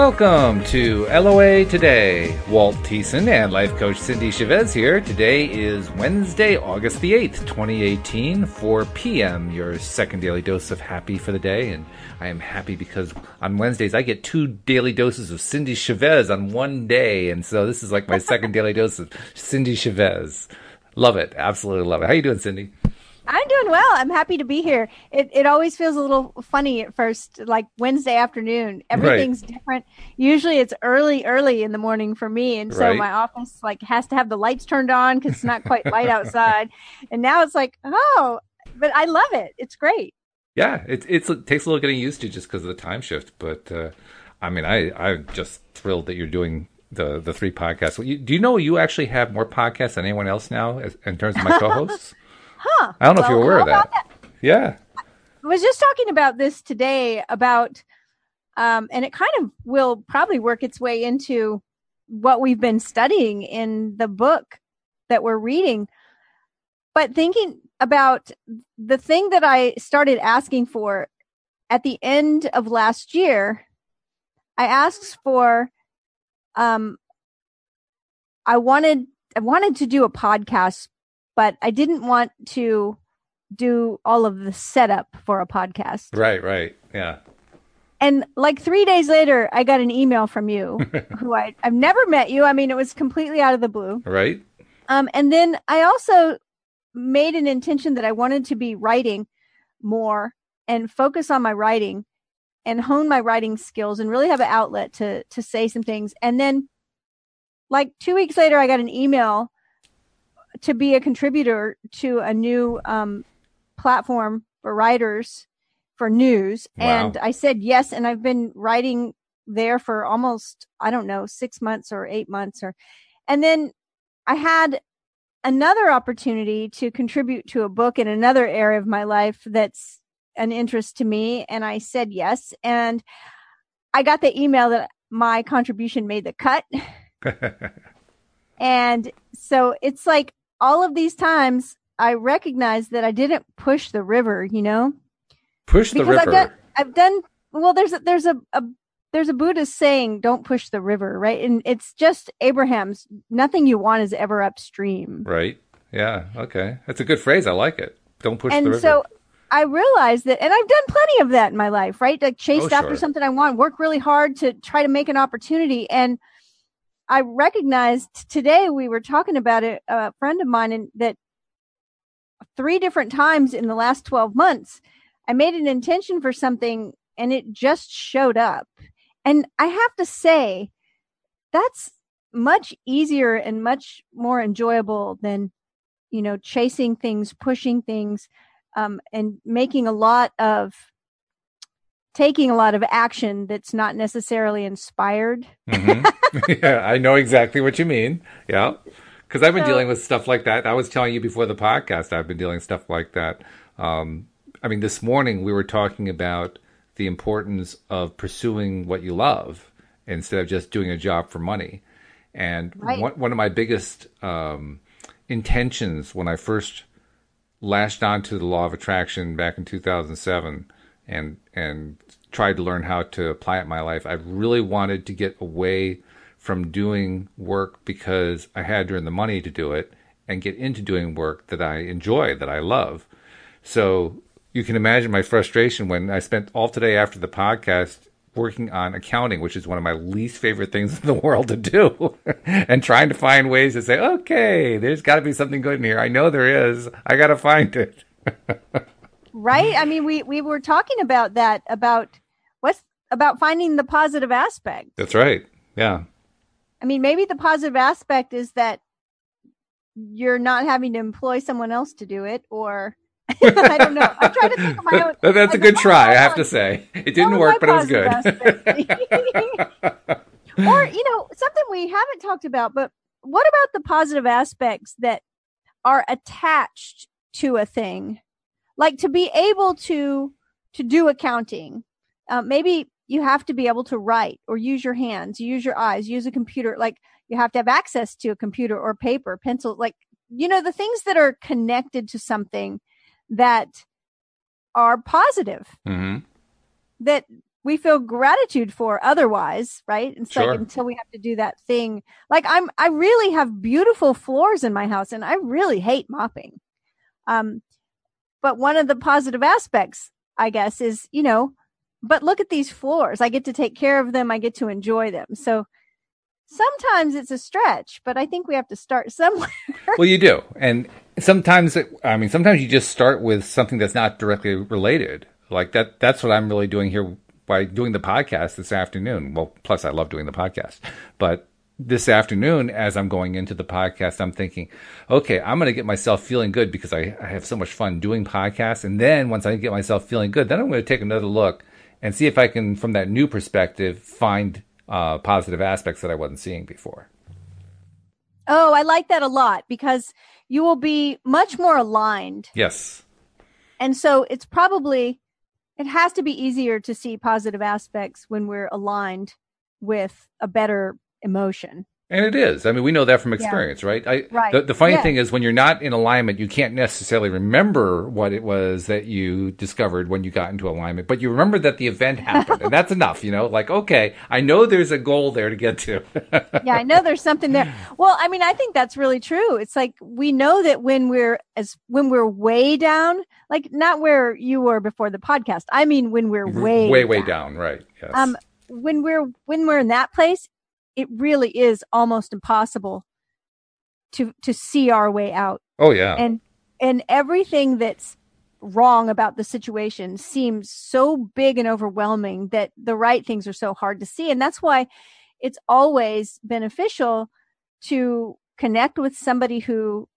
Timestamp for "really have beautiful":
302.88-304.14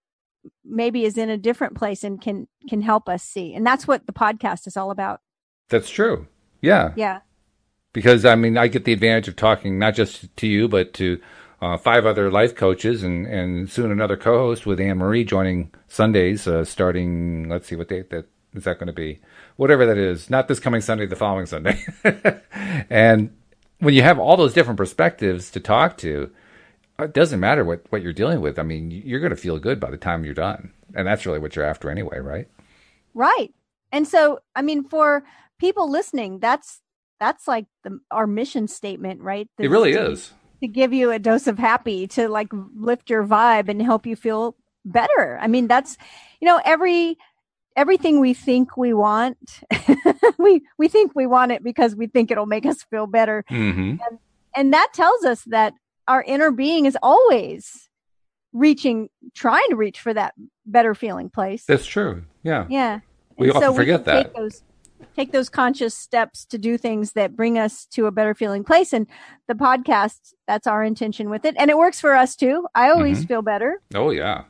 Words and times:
maybe 0.66 1.06
is 1.06 1.18
in 1.18 1.30
a 1.30 1.38
different 1.38 1.76
place 1.76 2.04
and 2.04 2.20
can 2.20 2.48
can 2.68 2.82
help 2.82 3.08
us 3.08 3.24
see. 3.24 3.54
And 3.54 3.66
that's 3.66 3.88
what 3.88 4.06
the 4.08 4.14
podcast 4.14 4.68
is 4.68 4.76
all 4.76 4.92
about. 4.92 5.22
that's 5.70 5.90
true. 5.90 6.28
Yeah. 6.62 6.94
Yeah. 6.96 7.20
Because 7.94 8.26
I 8.26 8.36
mean, 8.36 8.58
I 8.58 8.68
get 8.68 8.86
the 8.86 8.94
advantage 8.94 9.28
of 9.28 9.36
talking 9.36 9.80
not 9.80 9.96
just 9.96 10.36
to 10.38 10.48
you, 10.48 10.68
but 10.68 10.94
to 10.96 11.22
uh, 11.62 11.78
five 11.78 12.06
other 12.06 12.30
life 12.30 12.56
coaches, 12.56 13.04
and, 13.04 13.26
and 13.26 13.70
soon 13.70 13.92
another 13.92 14.18
co-host 14.18 14.66
with 14.66 14.82
Anne 14.82 14.98
Marie 14.98 15.24
joining 15.24 15.72
Sundays, 15.88 16.46
uh, 16.46 16.66
starting. 16.66 17.48
Let's 17.48 17.68
see 17.68 17.78
what 17.78 17.88
date 17.88 18.10
that 18.10 18.28
is 18.54 18.66
that 18.66 18.80
going 18.80 18.88
to 18.88 18.94
be, 18.94 19.20
whatever 19.56 19.86
that 19.86 19.98
is. 19.98 20.30
Not 20.30 20.48
this 20.48 20.60
coming 20.60 20.82
Sunday, 20.82 21.06
the 21.06 21.16
following 21.16 21.46
Sunday. 21.46 21.84
and 22.90 23.36
when 23.80 23.94
you 23.94 24.02
have 24.02 24.20
all 24.20 24.36
those 24.38 24.54
different 24.54 24.78
perspectives 24.78 25.50
to 25.52 25.60
talk 25.60 25.98
to, 26.00 26.32
it 27.00 27.14
doesn't 27.14 27.40
matter 27.40 27.64
what 27.64 27.86
what 27.90 28.02
you're 28.02 28.14
dealing 28.14 28.42
with. 28.42 28.60
I 28.60 28.64
mean, 28.64 28.92
you're 28.92 29.20
going 29.22 29.30
to 29.30 29.36
feel 29.36 29.58
good 29.58 29.80
by 29.80 29.90
the 29.90 29.98
time 29.98 30.26
you're 30.26 30.34
done, 30.34 30.74
and 30.94 31.08
that's 31.08 31.26
really 31.26 31.40
what 31.40 31.56
you're 31.56 31.66
after 31.66 31.90
anyway, 31.90 32.20
right? 32.20 32.48
Right. 33.14 33.54
And 33.92 34.08
so, 34.08 34.40
I 34.56 34.64
mean, 34.64 34.84
for 34.84 35.24
people 35.60 35.90
listening, 35.90 36.40
that's 36.40 36.82
that's 37.24 37.48
like 37.48 37.66
the 37.84 38.00
our 38.12 38.28
mission 38.28 38.68
statement, 38.68 39.22
right? 39.22 39.48
It 39.58 39.70
really 39.70 39.94
To- 39.94 40.12
is. 40.12 40.34
to 40.62 40.68
give 40.68 40.92
you 40.94 41.12
a 41.12 41.20
dose 41.20 41.48
of 41.48 41.58
happy, 41.58 42.06
to 42.08 42.28
like 42.28 42.50
lift 42.76 43.10
your 43.10 43.24
vibe 43.26 43.70
and 43.70 43.82
help 43.82 44.06
you 44.06 44.16
feel 44.16 44.56
better. 44.86 45.38
I 45.42 45.48
mean, 45.48 45.68
that's 45.68 45.98
you 46.42 46.48
know 46.50 46.60
every 46.66 47.18
everything 47.76 48.20
we 48.20 48.34
think 48.34 48.76
we 48.78 48.94
want, 48.94 49.62
we 50.38 50.62
we 50.78 50.88
think 50.90 51.14
we 51.16 51.26
want 51.26 51.52
it 51.54 51.64
because 51.64 51.96
we 51.96 52.08
think 52.08 52.30
it'll 52.30 52.46
make 52.46 52.66
us 52.66 52.84
feel 52.84 53.08
better, 53.08 53.46
hmm 53.48 53.96
and 54.56 54.72
that 54.74 54.90
tells 54.94 55.24
us 55.24 55.42
that 55.46 55.74
our 56.08 56.22
inner 56.24 56.52
being 56.52 56.86
is 56.86 56.96
always 57.02 57.90
reaching, 58.52 59.10
trying 59.34 59.68
to 59.70 59.76
reach 59.76 60.00
for 60.00 60.14
that 60.14 60.34
better 60.66 60.94
feeling 60.94 61.30
place. 61.30 61.64
That's 61.66 61.88
true. 61.88 62.26
Yeah. 62.44 62.68
Yeah. 62.70 63.00
We 63.36 63.48
And 63.48 63.58
often 63.58 63.74
forget 63.74 64.06
can 64.06 64.14
that. 64.16 64.34
Those, 64.36 64.62
take 65.16 65.32
those 65.32 65.50
conscious 65.50 65.94
steps 65.96 66.46
to 66.46 66.58
do 66.58 66.78
things 66.78 67.14
that 67.14 67.36
bring 67.36 67.58
us 67.58 67.86
to 67.92 68.06
a 68.06 68.12
better 68.12 68.34
feeling 68.34 68.64
place. 68.64 68.94
And 68.94 69.08
the 69.48 69.54
podcast, 69.54 70.34
that's 70.48 70.68
our 70.68 70.84
intention 70.84 71.30
with 71.30 71.46
it. 71.46 71.56
And 71.58 71.70
it 71.70 71.78
works 71.78 72.00
for 72.00 72.14
us 72.16 72.36
too. 72.36 72.66
I 72.76 72.90
always 72.90 73.20
Mm-hmm. 73.20 73.28
feel 73.28 73.42
better. 73.42 73.82
Oh 73.94 74.10
yeah. 74.12 74.44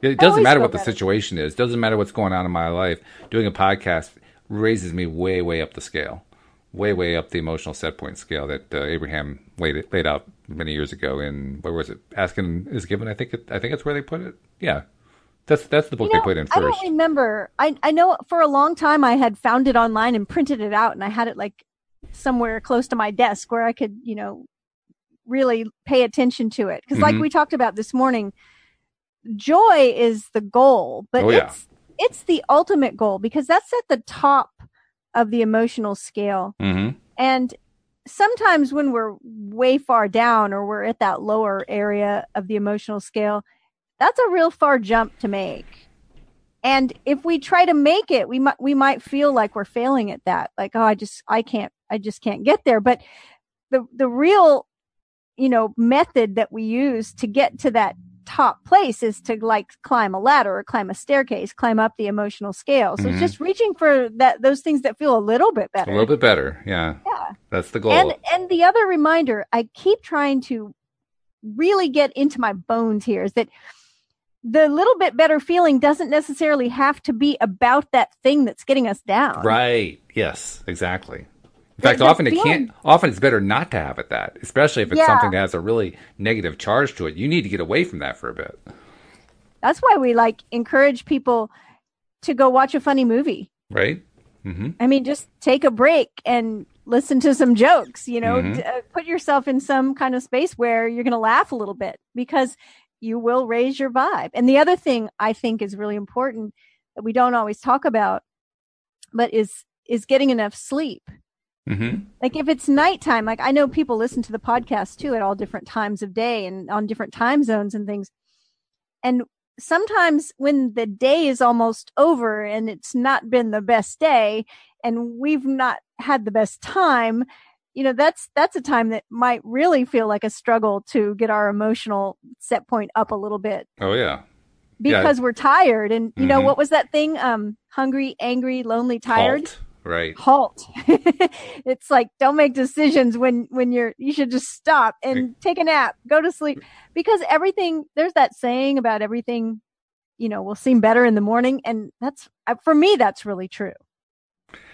It 0.00 0.18
doesn't 0.18 0.42
matter 0.42 0.58
what 0.60 0.72
the 0.72 0.78
better. 0.78 0.90
situation 0.90 1.38
is. 1.38 1.54
Doesn't 1.54 1.78
matter 1.78 1.96
what's 1.96 2.10
going 2.12 2.32
on 2.32 2.44
in 2.44 2.50
my 2.50 2.68
life. 2.68 2.98
Doing 3.30 3.46
a 3.46 3.52
podcast 3.52 4.10
raises 4.48 4.92
me 4.92 5.06
way, 5.06 5.40
way 5.42 5.62
up 5.62 5.74
the 5.74 5.80
scale, 5.80 6.24
way, 6.72 6.92
way 6.92 7.14
up 7.16 7.30
the 7.30 7.38
emotional 7.38 7.72
set 7.72 7.98
point 7.98 8.18
scale 8.18 8.48
that 8.48 8.74
uh, 8.74 8.82
Abraham 8.82 9.38
laid 9.58 9.84
laid 9.92 10.06
out 10.06 10.24
many 10.48 10.72
years 10.72 10.92
ago. 10.92 11.20
In 11.20 11.58
where 11.62 11.72
was 11.72 11.88
it? 11.88 11.98
Asking 12.16 12.66
is 12.72 12.84
given. 12.84 13.06
I 13.06 13.14
think 13.14 13.32
it, 13.32 13.48
I 13.50 13.60
think 13.60 13.72
it's 13.74 13.84
where 13.84 13.94
they 13.94 14.02
put 14.02 14.22
it. 14.22 14.34
Yeah, 14.58 14.82
that's 15.46 15.66
that's 15.66 15.88
the 15.88 15.96
book 15.96 16.08
You 16.10 16.16
know, 16.16 16.20
they 16.20 16.24
put 16.24 16.36
in 16.36 16.46
first. 16.46 16.56
I 16.56 16.60
don't 16.60 16.90
remember. 16.92 17.50
I, 17.58 17.76
I 17.82 17.90
know 17.90 18.16
for 18.28 18.40
a 18.40 18.46
long 18.46 18.74
time 18.74 19.04
I 19.04 19.16
had 19.16 19.38
found 19.38 19.68
it 19.68 19.76
online 19.76 20.14
and 20.14 20.28
printed 20.28 20.60
it 20.60 20.72
out 20.72 20.92
and 20.92 21.02
I 21.04 21.08
had 21.08 21.28
it 21.28 21.36
like 21.36 21.64
somewhere 22.12 22.60
close 22.60 22.88
to 22.88 22.96
my 22.96 23.10
desk 23.10 23.50
where 23.50 23.62
I 23.64 23.72
could, 23.72 23.96
you 24.02 24.14
know, 24.14 24.44
really 25.26 25.66
pay 25.86 26.02
attention 26.02 26.50
to 26.50 26.68
it. 26.68 26.82
Because 26.82 27.00
like 27.02 27.14
Mhm. 27.16 27.20
we 27.20 27.28
talked 27.30 27.52
about 27.52 27.74
this 27.76 27.92
morning, 27.94 28.32
joy 29.36 29.92
is 29.96 30.28
the 30.34 30.40
goal, 30.40 31.06
but 31.12 31.24
Oh, 31.24 31.30
yeah. 31.30 31.46
it's 31.46 31.68
it's 31.98 32.22
the 32.24 32.42
ultimate 32.48 32.96
goal 32.96 33.18
because 33.18 33.46
that's 33.46 33.72
at 33.72 33.84
the 33.88 33.98
top 33.98 34.50
of 35.14 35.30
the 35.30 35.42
emotional 35.42 35.94
scale. 35.94 36.54
hmm 36.58 36.90
And 37.18 37.54
sometimes 38.06 38.72
when 38.72 38.90
we're 38.92 39.14
way 39.22 39.78
far 39.78 40.08
down 40.08 40.52
or 40.52 40.66
we're 40.66 40.82
at 40.84 40.98
that 40.98 41.22
lower 41.22 41.64
area 41.68 42.26
of 42.34 42.48
the 42.48 42.56
emotional 42.56 42.98
scale, 42.98 43.44
that's 44.02 44.18
a 44.18 44.30
real 44.30 44.50
far 44.50 44.80
jump 44.80 45.16
to 45.20 45.28
make. 45.28 45.88
And 46.64 46.92
if 47.04 47.24
we 47.24 47.38
try 47.38 47.64
to 47.64 47.74
make 47.74 48.10
it, 48.10 48.28
we 48.28 48.38
might 48.40 48.60
we 48.60 48.74
might 48.74 49.00
feel 49.00 49.32
like 49.32 49.54
we're 49.54 49.64
failing 49.64 50.10
at 50.10 50.20
that. 50.24 50.50
Like, 50.58 50.72
oh, 50.74 50.82
I 50.82 50.94
just 50.96 51.22
I 51.28 51.42
can't 51.42 51.72
I 51.90 51.98
just 51.98 52.20
can't 52.20 52.42
get 52.42 52.64
there. 52.64 52.80
But 52.80 53.00
the 53.70 53.86
the 53.94 54.08
real, 54.08 54.66
you 55.36 55.48
know, 55.48 55.72
method 55.76 56.34
that 56.34 56.50
we 56.52 56.64
use 56.64 57.12
to 57.14 57.26
get 57.28 57.60
to 57.60 57.70
that 57.72 57.94
top 58.24 58.64
place 58.64 59.02
is 59.02 59.20
to 59.20 59.36
like 59.44 59.70
climb 59.82 60.14
a 60.14 60.20
ladder 60.20 60.56
or 60.58 60.64
climb 60.64 60.90
a 60.90 60.94
staircase, 60.94 61.52
climb 61.52 61.78
up 61.78 61.92
the 61.98 62.06
emotional 62.06 62.52
scale. 62.52 62.96
So 62.96 63.04
Mhm. 63.04 63.10
it's 63.12 63.20
just 63.20 63.40
reaching 63.40 63.74
for 63.74 64.08
that 64.16 64.42
those 64.42 64.60
things 64.62 64.82
that 64.82 64.98
feel 64.98 65.16
a 65.16 65.20
little 65.32 65.52
bit 65.52 65.70
better. 65.72 65.90
A 65.92 65.94
little 65.94 66.06
bit 66.16 66.20
better. 66.20 66.62
Yeah, 66.66 66.96
Yeah. 67.06 67.32
that's 67.50 67.70
the 67.70 67.78
goal. 67.80 67.92
And 67.92 68.14
and 68.32 68.48
the 68.48 68.64
other 68.64 68.84
reminder, 68.86 69.46
I 69.52 69.68
keep 69.74 70.02
trying 70.02 70.40
to 70.42 70.74
really 71.42 71.88
get 71.88 72.12
into 72.12 72.40
my 72.40 72.52
bones 72.52 73.04
here 73.04 73.24
is 73.24 73.32
that 73.32 73.48
the 74.44 74.68
little 74.68 74.96
bit 74.98 75.16
better 75.16 75.38
feeling 75.40 75.78
doesn't 75.78 76.10
necessarily 76.10 76.68
have 76.68 77.02
to 77.04 77.12
be 77.12 77.36
about 77.40 77.90
that 77.92 78.08
thing 78.22 78.44
that's 78.44 78.64
getting 78.64 78.86
us 78.88 79.00
down. 79.02 79.42
Right. 79.44 80.00
Yes. 80.14 80.64
Exactly. 80.66 81.26
In 81.78 81.82
fact, 81.82 82.00
often 82.00 82.26
it 82.26 82.34
can't. 82.42 82.70
Often 82.84 83.10
it's 83.10 83.18
better 83.18 83.40
not 83.40 83.70
to 83.72 83.76
have 83.78 83.98
it 83.98 84.08
that, 84.10 84.36
especially 84.42 84.82
if 84.82 84.92
it's 84.92 84.98
Yeah. 84.98 85.06
something 85.06 85.30
that 85.32 85.38
has 85.38 85.54
a 85.54 85.60
really 85.60 85.96
negative 86.18 86.58
charge 86.58 86.94
to 86.96 87.06
it. 87.06 87.16
You 87.16 87.26
need 87.28 87.42
to 87.42 87.48
get 87.48 87.60
away 87.60 87.84
from 87.84 87.98
that 88.00 88.16
for 88.16 88.28
a 88.28 88.34
bit. 88.34 88.58
That's 89.62 89.80
why 89.80 89.96
we 89.96 90.14
like 90.14 90.42
encourage 90.50 91.04
people 91.04 91.50
to 92.22 92.34
go 92.34 92.48
watch 92.48 92.74
a 92.74 92.80
funny 92.80 93.04
movie. 93.04 93.50
Right. 93.70 94.02
hmm 94.42 94.70
I 94.80 94.86
mean, 94.88 95.04
just 95.04 95.28
take 95.40 95.62
a 95.64 95.70
break 95.70 96.08
and 96.26 96.66
listen 96.84 97.20
to 97.20 97.32
some 97.32 97.54
jokes, 97.54 98.08
you 98.08 98.20
know, 98.20 98.42
Mhm. 98.42 98.56
d- 98.56 98.62
uh, 98.62 98.80
put 98.92 99.04
yourself 99.04 99.46
in 99.46 99.60
some 99.60 99.94
kind 99.94 100.16
of 100.16 100.22
space 100.22 100.54
where 100.58 100.88
you're 100.88 101.04
going 101.04 101.12
to 101.12 101.18
laugh 101.18 101.52
a 101.52 101.56
little 101.56 101.74
bit 101.74 101.96
because 102.12 102.56
you 103.02 103.18
will 103.18 103.46
raise 103.46 103.78
your 103.78 103.90
vibe. 103.90 104.30
And 104.32 104.48
the 104.48 104.58
other 104.58 104.76
thing 104.76 105.08
I 105.18 105.32
think 105.32 105.60
is 105.60 105.76
really 105.76 105.96
important 105.96 106.54
that 106.94 107.02
we 107.02 107.12
don't 107.12 107.34
always 107.34 107.58
talk 107.58 107.84
about, 107.84 108.22
but 109.12 109.34
is, 109.34 109.64
is 109.88 110.06
getting 110.06 110.30
enough 110.30 110.54
sleep. 110.54 111.02
Mm-hmm. 111.68 112.04
Like 112.20 112.36
if 112.36 112.48
it's 112.48 112.68
nighttime, 112.68 113.24
like 113.24 113.40
I 113.40 113.50
know 113.50 113.68
people 113.68 113.96
listen 113.96 114.22
to 114.22 114.32
the 114.32 114.38
podcast 114.38 114.96
too 114.98 115.14
at 115.14 115.22
all 115.22 115.34
different 115.34 115.66
times 115.66 116.02
of 116.02 116.14
day 116.14 116.46
and 116.46 116.70
on 116.70 116.86
different 116.86 117.12
time 117.12 117.44
zones 117.44 117.74
and 117.74 117.86
things. 117.86 118.10
And 119.02 119.22
sometimes 119.58 120.32
when 120.36 120.74
the 120.74 120.86
day 120.86 121.26
is 121.26 121.40
almost 121.40 121.92
over 121.96 122.44
and 122.44 122.70
it's 122.70 122.94
not 122.94 123.30
been 123.30 123.50
the 123.50 123.60
best 123.60 124.00
day 124.00 124.44
and 124.82 125.18
we've 125.18 125.44
not 125.44 125.78
had 126.00 126.24
the 126.24 126.30
best 126.30 126.60
time, 126.62 127.24
you 127.74 127.84
know, 127.84 127.92
that's, 127.92 128.28
that's 128.36 128.56
a 128.56 128.60
time 128.60 128.90
that 128.90 129.04
might 129.10 129.40
really 129.44 129.84
feel 129.84 130.06
like 130.08 130.24
a 130.24 130.30
struggle 130.30 130.82
to 130.90 131.14
get 131.16 131.30
our 131.30 131.48
emotional 131.48 132.18
set 132.38 132.68
point 132.68 132.90
up 132.94 133.10
a 133.10 133.14
little 133.16 133.38
bit 133.38 133.66
Oh 133.80 133.94
yeah. 133.94 134.22
because 134.80 135.20
we're 135.20 135.32
tired. 135.32 135.92
And, 135.92 136.12
you 136.16 136.26
know, 136.26 136.40
Mhm. 136.40 136.44
what 136.44 136.58
was 136.58 136.70
that 136.70 136.90
thing? 136.92 137.16
Um, 137.18 137.56
hungry, 137.68 138.16
angry, 138.20 138.62
lonely, 138.62 138.98
tired 138.98 139.48
Halt. 139.48 139.58
Right. 139.84 140.16
halt 140.16 140.64
it's 141.66 141.90
like 141.90 142.06
don't 142.20 142.36
make 142.36 142.54
decisions 142.54 143.18
when 143.18 143.48
when 143.50 143.72
you're 143.72 143.94
you 143.98 144.12
should 144.12 144.30
just 144.30 144.46
stop 144.48 144.94
and 145.02 145.34
take 145.40 145.58
a 145.58 145.64
nap 145.64 145.96
go 146.06 146.20
to 146.20 146.30
sleep 146.30 146.60
because 146.94 147.20
everything 147.28 147.82
there's 147.96 148.12
that 148.12 148.32
saying 148.32 148.78
about 148.78 149.02
everything 149.02 149.60
you 150.18 150.28
know 150.28 150.40
will 150.40 150.54
seem 150.54 150.80
better 150.80 151.04
in 151.04 151.16
the 151.16 151.20
morning 151.20 151.60
and 151.64 151.90
that's 152.00 152.28
uh, 152.46 152.54
for 152.62 152.76
me 152.76 152.94
that's 152.96 153.26
really 153.26 153.48
true 153.48 153.72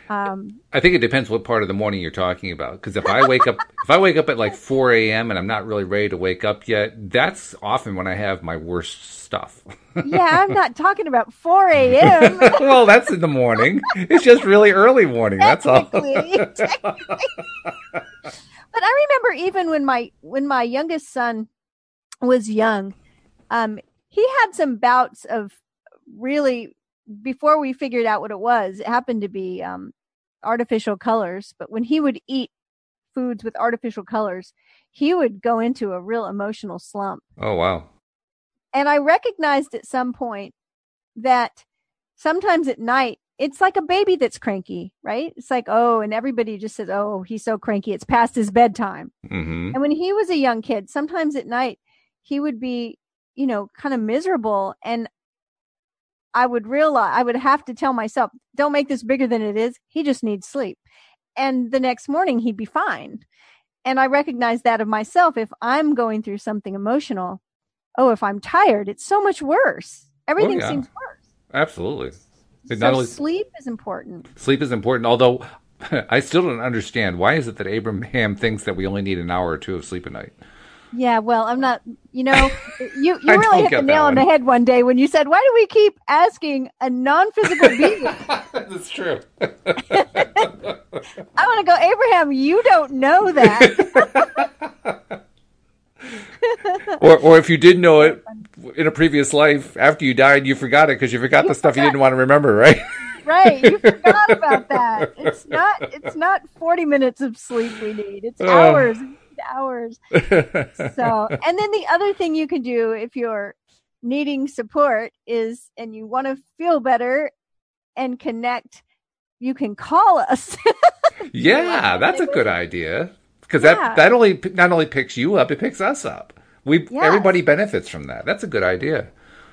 um 0.08 0.60
I 0.72 0.80
think 0.80 0.94
it 0.94 0.98
depends 0.98 1.30
what 1.30 1.44
part 1.44 1.62
of 1.62 1.68
the 1.68 1.74
morning 1.74 2.00
you're 2.00 2.10
talking 2.10 2.52
about. 2.52 2.72
Because 2.72 2.96
if 2.96 3.06
I 3.06 3.26
wake 3.26 3.46
up, 3.46 3.56
if 3.84 3.90
I 3.90 3.98
wake 3.98 4.16
up 4.16 4.28
at 4.28 4.36
like 4.38 4.54
4 4.54 4.92
a.m. 4.92 5.30
and 5.30 5.38
I'm 5.38 5.46
not 5.46 5.66
really 5.66 5.84
ready 5.84 6.10
to 6.10 6.16
wake 6.16 6.44
up 6.44 6.68
yet, 6.68 7.10
that's 7.10 7.54
often 7.62 7.94
when 7.94 8.06
I 8.06 8.14
have 8.14 8.42
my 8.42 8.56
worst 8.56 9.02
stuff. 9.22 9.62
yeah 10.06 10.42
i'm 10.42 10.52
not 10.54 10.74
talking 10.84 11.06
about 11.06 11.32
4 11.34 11.68
a.m 11.68 12.38
well, 12.60 12.86
that's 12.86 13.10
in 13.10 13.20
the 13.20 13.28
morning. 13.28 13.80
It's 13.94 14.24
just 14.24 14.44
really 14.44 14.70
early 14.70 15.04
morning. 15.06 15.38
That's 15.38 15.66
all. 15.66 15.84
Technically, 15.86 16.38
but 18.72 18.82
I 18.82 19.06
remember 19.08 19.44
even 19.46 19.70
when 19.70 19.84
my 19.84 20.10
when 20.20 20.46
my 20.46 20.62
youngest 20.62 21.12
son 21.12 21.48
was 22.20 22.48
young, 22.50 22.94
um, 23.50 23.78
he 24.08 24.26
had 24.40 24.52
some 24.52 24.76
bouts 24.76 25.24
of 25.24 25.52
really 26.16 26.74
before 27.22 27.58
we 27.60 27.72
figured 27.72 28.06
out 28.06 28.20
what 28.20 28.30
it 28.30 28.38
was. 28.38 28.80
It 28.80 28.86
happened 28.86 29.22
to 29.22 29.28
be 29.28 29.62
um, 29.62 29.92
artificial 30.44 30.96
colors, 30.96 31.54
but 31.58 31.70
when 31.70 31.84
he 31.84 32.00
would 32.00 32.20
eat 32.26 32.50
foods 33.14 33.42
with 33.42 33.56
artificial 33.56 34.04
colors, 34.04 34.52
he 34.90 35.14
would 35.14 35.42
go 35.42 35.58
into 35.58 35.92
a 35.92 36.00
real 36.00 36.26
emotional 36.26 36.78
slump. 36.78 37.22
Oh 37.40 37.54
wow. 37.54 37.88
And 38.72 38.88
I 38.88 38.98
recognized 38.98 39.74
at 39.74 39.86
some 39.86 40.12
point 40.12 40.54
that 41.16 41.64
sometimes 42.16 42.68
at 42.68 42.78
night, 42.78 43.18
it's 43.38 43.60
like 43.60 43.76
a 43.76 43.82
baby 43.82 44.16
that's 44.16 44.38
cranky, 44.38 44.92
right? 45.02 45.32
It's 45.36 45.50
like, 45.50 45.66
oh, 45.68 46.00
and 46.00 46.12
everybody 46.12 46.58
just 46.58 46.74
says, 46.74 46.90
oh, 46.90 47.22
he's 47.22 47.44
so 47.44 47.56
cranky. 47.56 47.92
It's 47.92 48.04
past 48.04 48.34
his 48.34 48.50
bedtime. 48.50 49.12
hmm 49.26 49.70
And 49.72 49.80
when 49.80 49.92
he 49.92 50.12
was 50.12 50.28
a 50.28 50.36
young 50.36 50.60
kid, 50.60 50.90
sometimes 50.90 51.36
at 51.36 51.46
night, 51.46 51.78
he 52.22 52.40
would 52.40 52.60
be, 52.60 52.98
you 53.36 53.46
know, 53.46 53.70
kind 53.76 53.94
of 53.94 54.00
miserable. 54.00 54.74
And 54.84 55.08
I 56.38 56.46
would 56.46 56.68
realize, 56.68 57.10
I 57.16 57.24
would 57.24 57.34
have 57.34 57.64
to 57.64 57.74
tell 57.74 57.92
myself, 57.92 58.30
don't 58.54 58.70
make 58.70 58.86
this 58.86 59.02
bigger 59.02 59.26
than 59.26 59.42
it 59.42 59.56
is. 59.56 59.76
He 59.88 60.04
just 60.04 60.22
needs 60.22 60.46
sleep. 60.46 60.78
And 61.36 61.72
the 61.72 61.80
next 61.80 62.08
morning, 62.08 62.38
he'd 62.38 62.56
be 62.56 62.64
fine. 62.64 63.18
And 63.84 63.98
I 63.98 64.06
recognize 64.06 64.62
that 64.62 64.80
of 64.80 64.86
myself. 64.86 65.36
If 65.36 65.50
I'm 65.60 65.96
going 65.96 66.22
through 66.22 66.38
something 66.38 66.76
emotional, 66.76 67.42
oh, 67.98 68.10
if 68.10 68.22
I'm 68.22 68.38
tired, 68.38 68.88
it's 68.88 69.04
so 69.04 69.20
much 69.20 69.42
worse. 69.42 70.06
Everything 70.28 70.62
oh, 70.62 70.64
yeah. 70.64 70.70
seems 70.70 70.86
worse. 70.86 71.26
Absolutely. 71.52 72.12
It 72.70 72.78
So 72.78 72.86
only 72.86 73.06
sleep 73.06 73.48
is 73.58 73.66
important. 73.66 74.28
sleep 74.38 74.62
is 74.62 74.70
important, 74.70 75.06
although 75.06 75.44
I 76.08 76.20
still 76.20 76.42
don't 76.42 76.60
understand 76.60 77.18
why 77.18 77.34
is 77.34 77.48
it 77.48 77.56
that 77.56 77.66
Abraham 77.66 78.36
thinks 78.36 78.62
that 78.62 78.76
we 78.76 78.86
only 78.86 79.02
need 79.02 79.18
an 79.18 79.32
hour 79.32 79.48
or 79.48 79.58
two 79.58 79.74
of 79.74 79.84
sleep 79.84 80.06
a 80.06 80.10
night. 80.10 80.34
Yeah, 80.92 81.18
well, 81.18 81.44
I'm 81.44 81.60
not. 81.60 81.82
You 82.12 82.24
know, 82.24 82.34
you 82.96 83.18
you 83.22 83.38
really 83.38 83.62
hit 83.62 83.70
the 83.70 83.82
nail 83.82 84.04
on 84.04 84.14
the 84.14 84.24
head 84.24 84.44
one 84.44 84.64
day 84.64 84.82
when 84.82 84.98
you 84.98 85.06
said, 85.06 85.28
"Why 85.28 85.40
do 85.46 85.52
we 85.54 85.66
keep 85.66 85.98
asking 86.08 86.70
a 86.80 86.90
non-physical 86.90 87.68
being?" 87.78 88.02
That's 88.52 88.90
true. 88.90 89.20
I 89.40 90.76
want 91.46 91.60
to 91.60 91.64
go, 91.64 91.76
Abraham. 91.76 92.32
You 92.32 92.62
don't 92.62 92.92
know 92.92 93.30
that. 93.32 95.22
or, 97.00 97.18
or 97.18 97.38
if 97.38 97.50
you 97.50 97.58
did 97.58 97.78
know 97.78 98.00
it 98.02 98.22
in 98.76 98.86
a 98.86 98.90
previous 98.90 99.32
life, 99.32 99.76
after 99.76 100.04
you 100.04 100.14
died, 100.14 100.46
you 100.46 100.54
forgot 100.54 100.90
it 100.90 100.94
because 100.94 101.12
you 101.12 101.20
forgot 101.20 101.46
the 101.46 101.54
stuff 101.54 101.76
you 101.76 101.82
didn't 101.82 102.00
want 102.00 102.12
to 102.12 102.16
remember, 102.16 102.54
right? 102.54 102.80
right? 103.24 103.62
You 103.62 103.78
forgot 103.78 104.30
about 104.30 104.68
that. 104.68 105.12
It's 105.18 105.46
not. 105.46 105.82
It's 105.94 106.16
not 106.16 106.42
40 106.58 106.84
minutes 106.86 107.20
of 107.20 107.36
sleep 107.36 107.72
we 107.82 107.92
need. 107.92 108.24
It's 108.24 108.40
Oh. 108.40 108.48
hours, 108.48 108.98
hours. 109.50 109.98
So, 110.94 111.28
and 111.44 111.58
then 111.58 111.70
the 111.70 111.86
other 111.90 112.14
thing 112.14 112.34
you 112.34 112.46
can 112.46 112.62
do 112.62 112.92
if 112.92 113.16
you're 113.16 113.54
needing 114.02 114.48
support 114.48 115.12
is, 115.26 115.70
and 115.76 115.94
you 115.94 116.06
want 116.06 116.26
to 116.26 116.36
feel 116.56 116.80
better 116.80 117.30
and 117.96 118.18
connect, 118.18 118.82
you 119.40 119.54
can 119.54 119.74
call 119.76 120.18
us. 120.18 120.56
yeah, 121.32 121.96
that's 121.98 122.20
a 122.20 122.26
good 122.26 122.46
idea 122.46 123.10
because 123.40 123.62
Yeah. 123.62 123.74
that 123.74 123.96
that 123.96 124.12
only 124.12 124.40
not 124.54 124.72
only 124.72 124.86
picks 124.86 125.16
you 125.16 125.36
up, 125.36 125.50
it 125.50 125.58
picks 125.58 125.80
us 125.80 126.04
up. 126.04 126.32
We 126.64 126.86
Yes. 126.90 127.04
everybody 127.04 127.42
benefits 127.42 127.88
from 127.88 128.04
that. 128.04 128.24
That's 128.26 128.44
a 128.44 128.46
good 128.48 128.62
idea. 128.62 129.08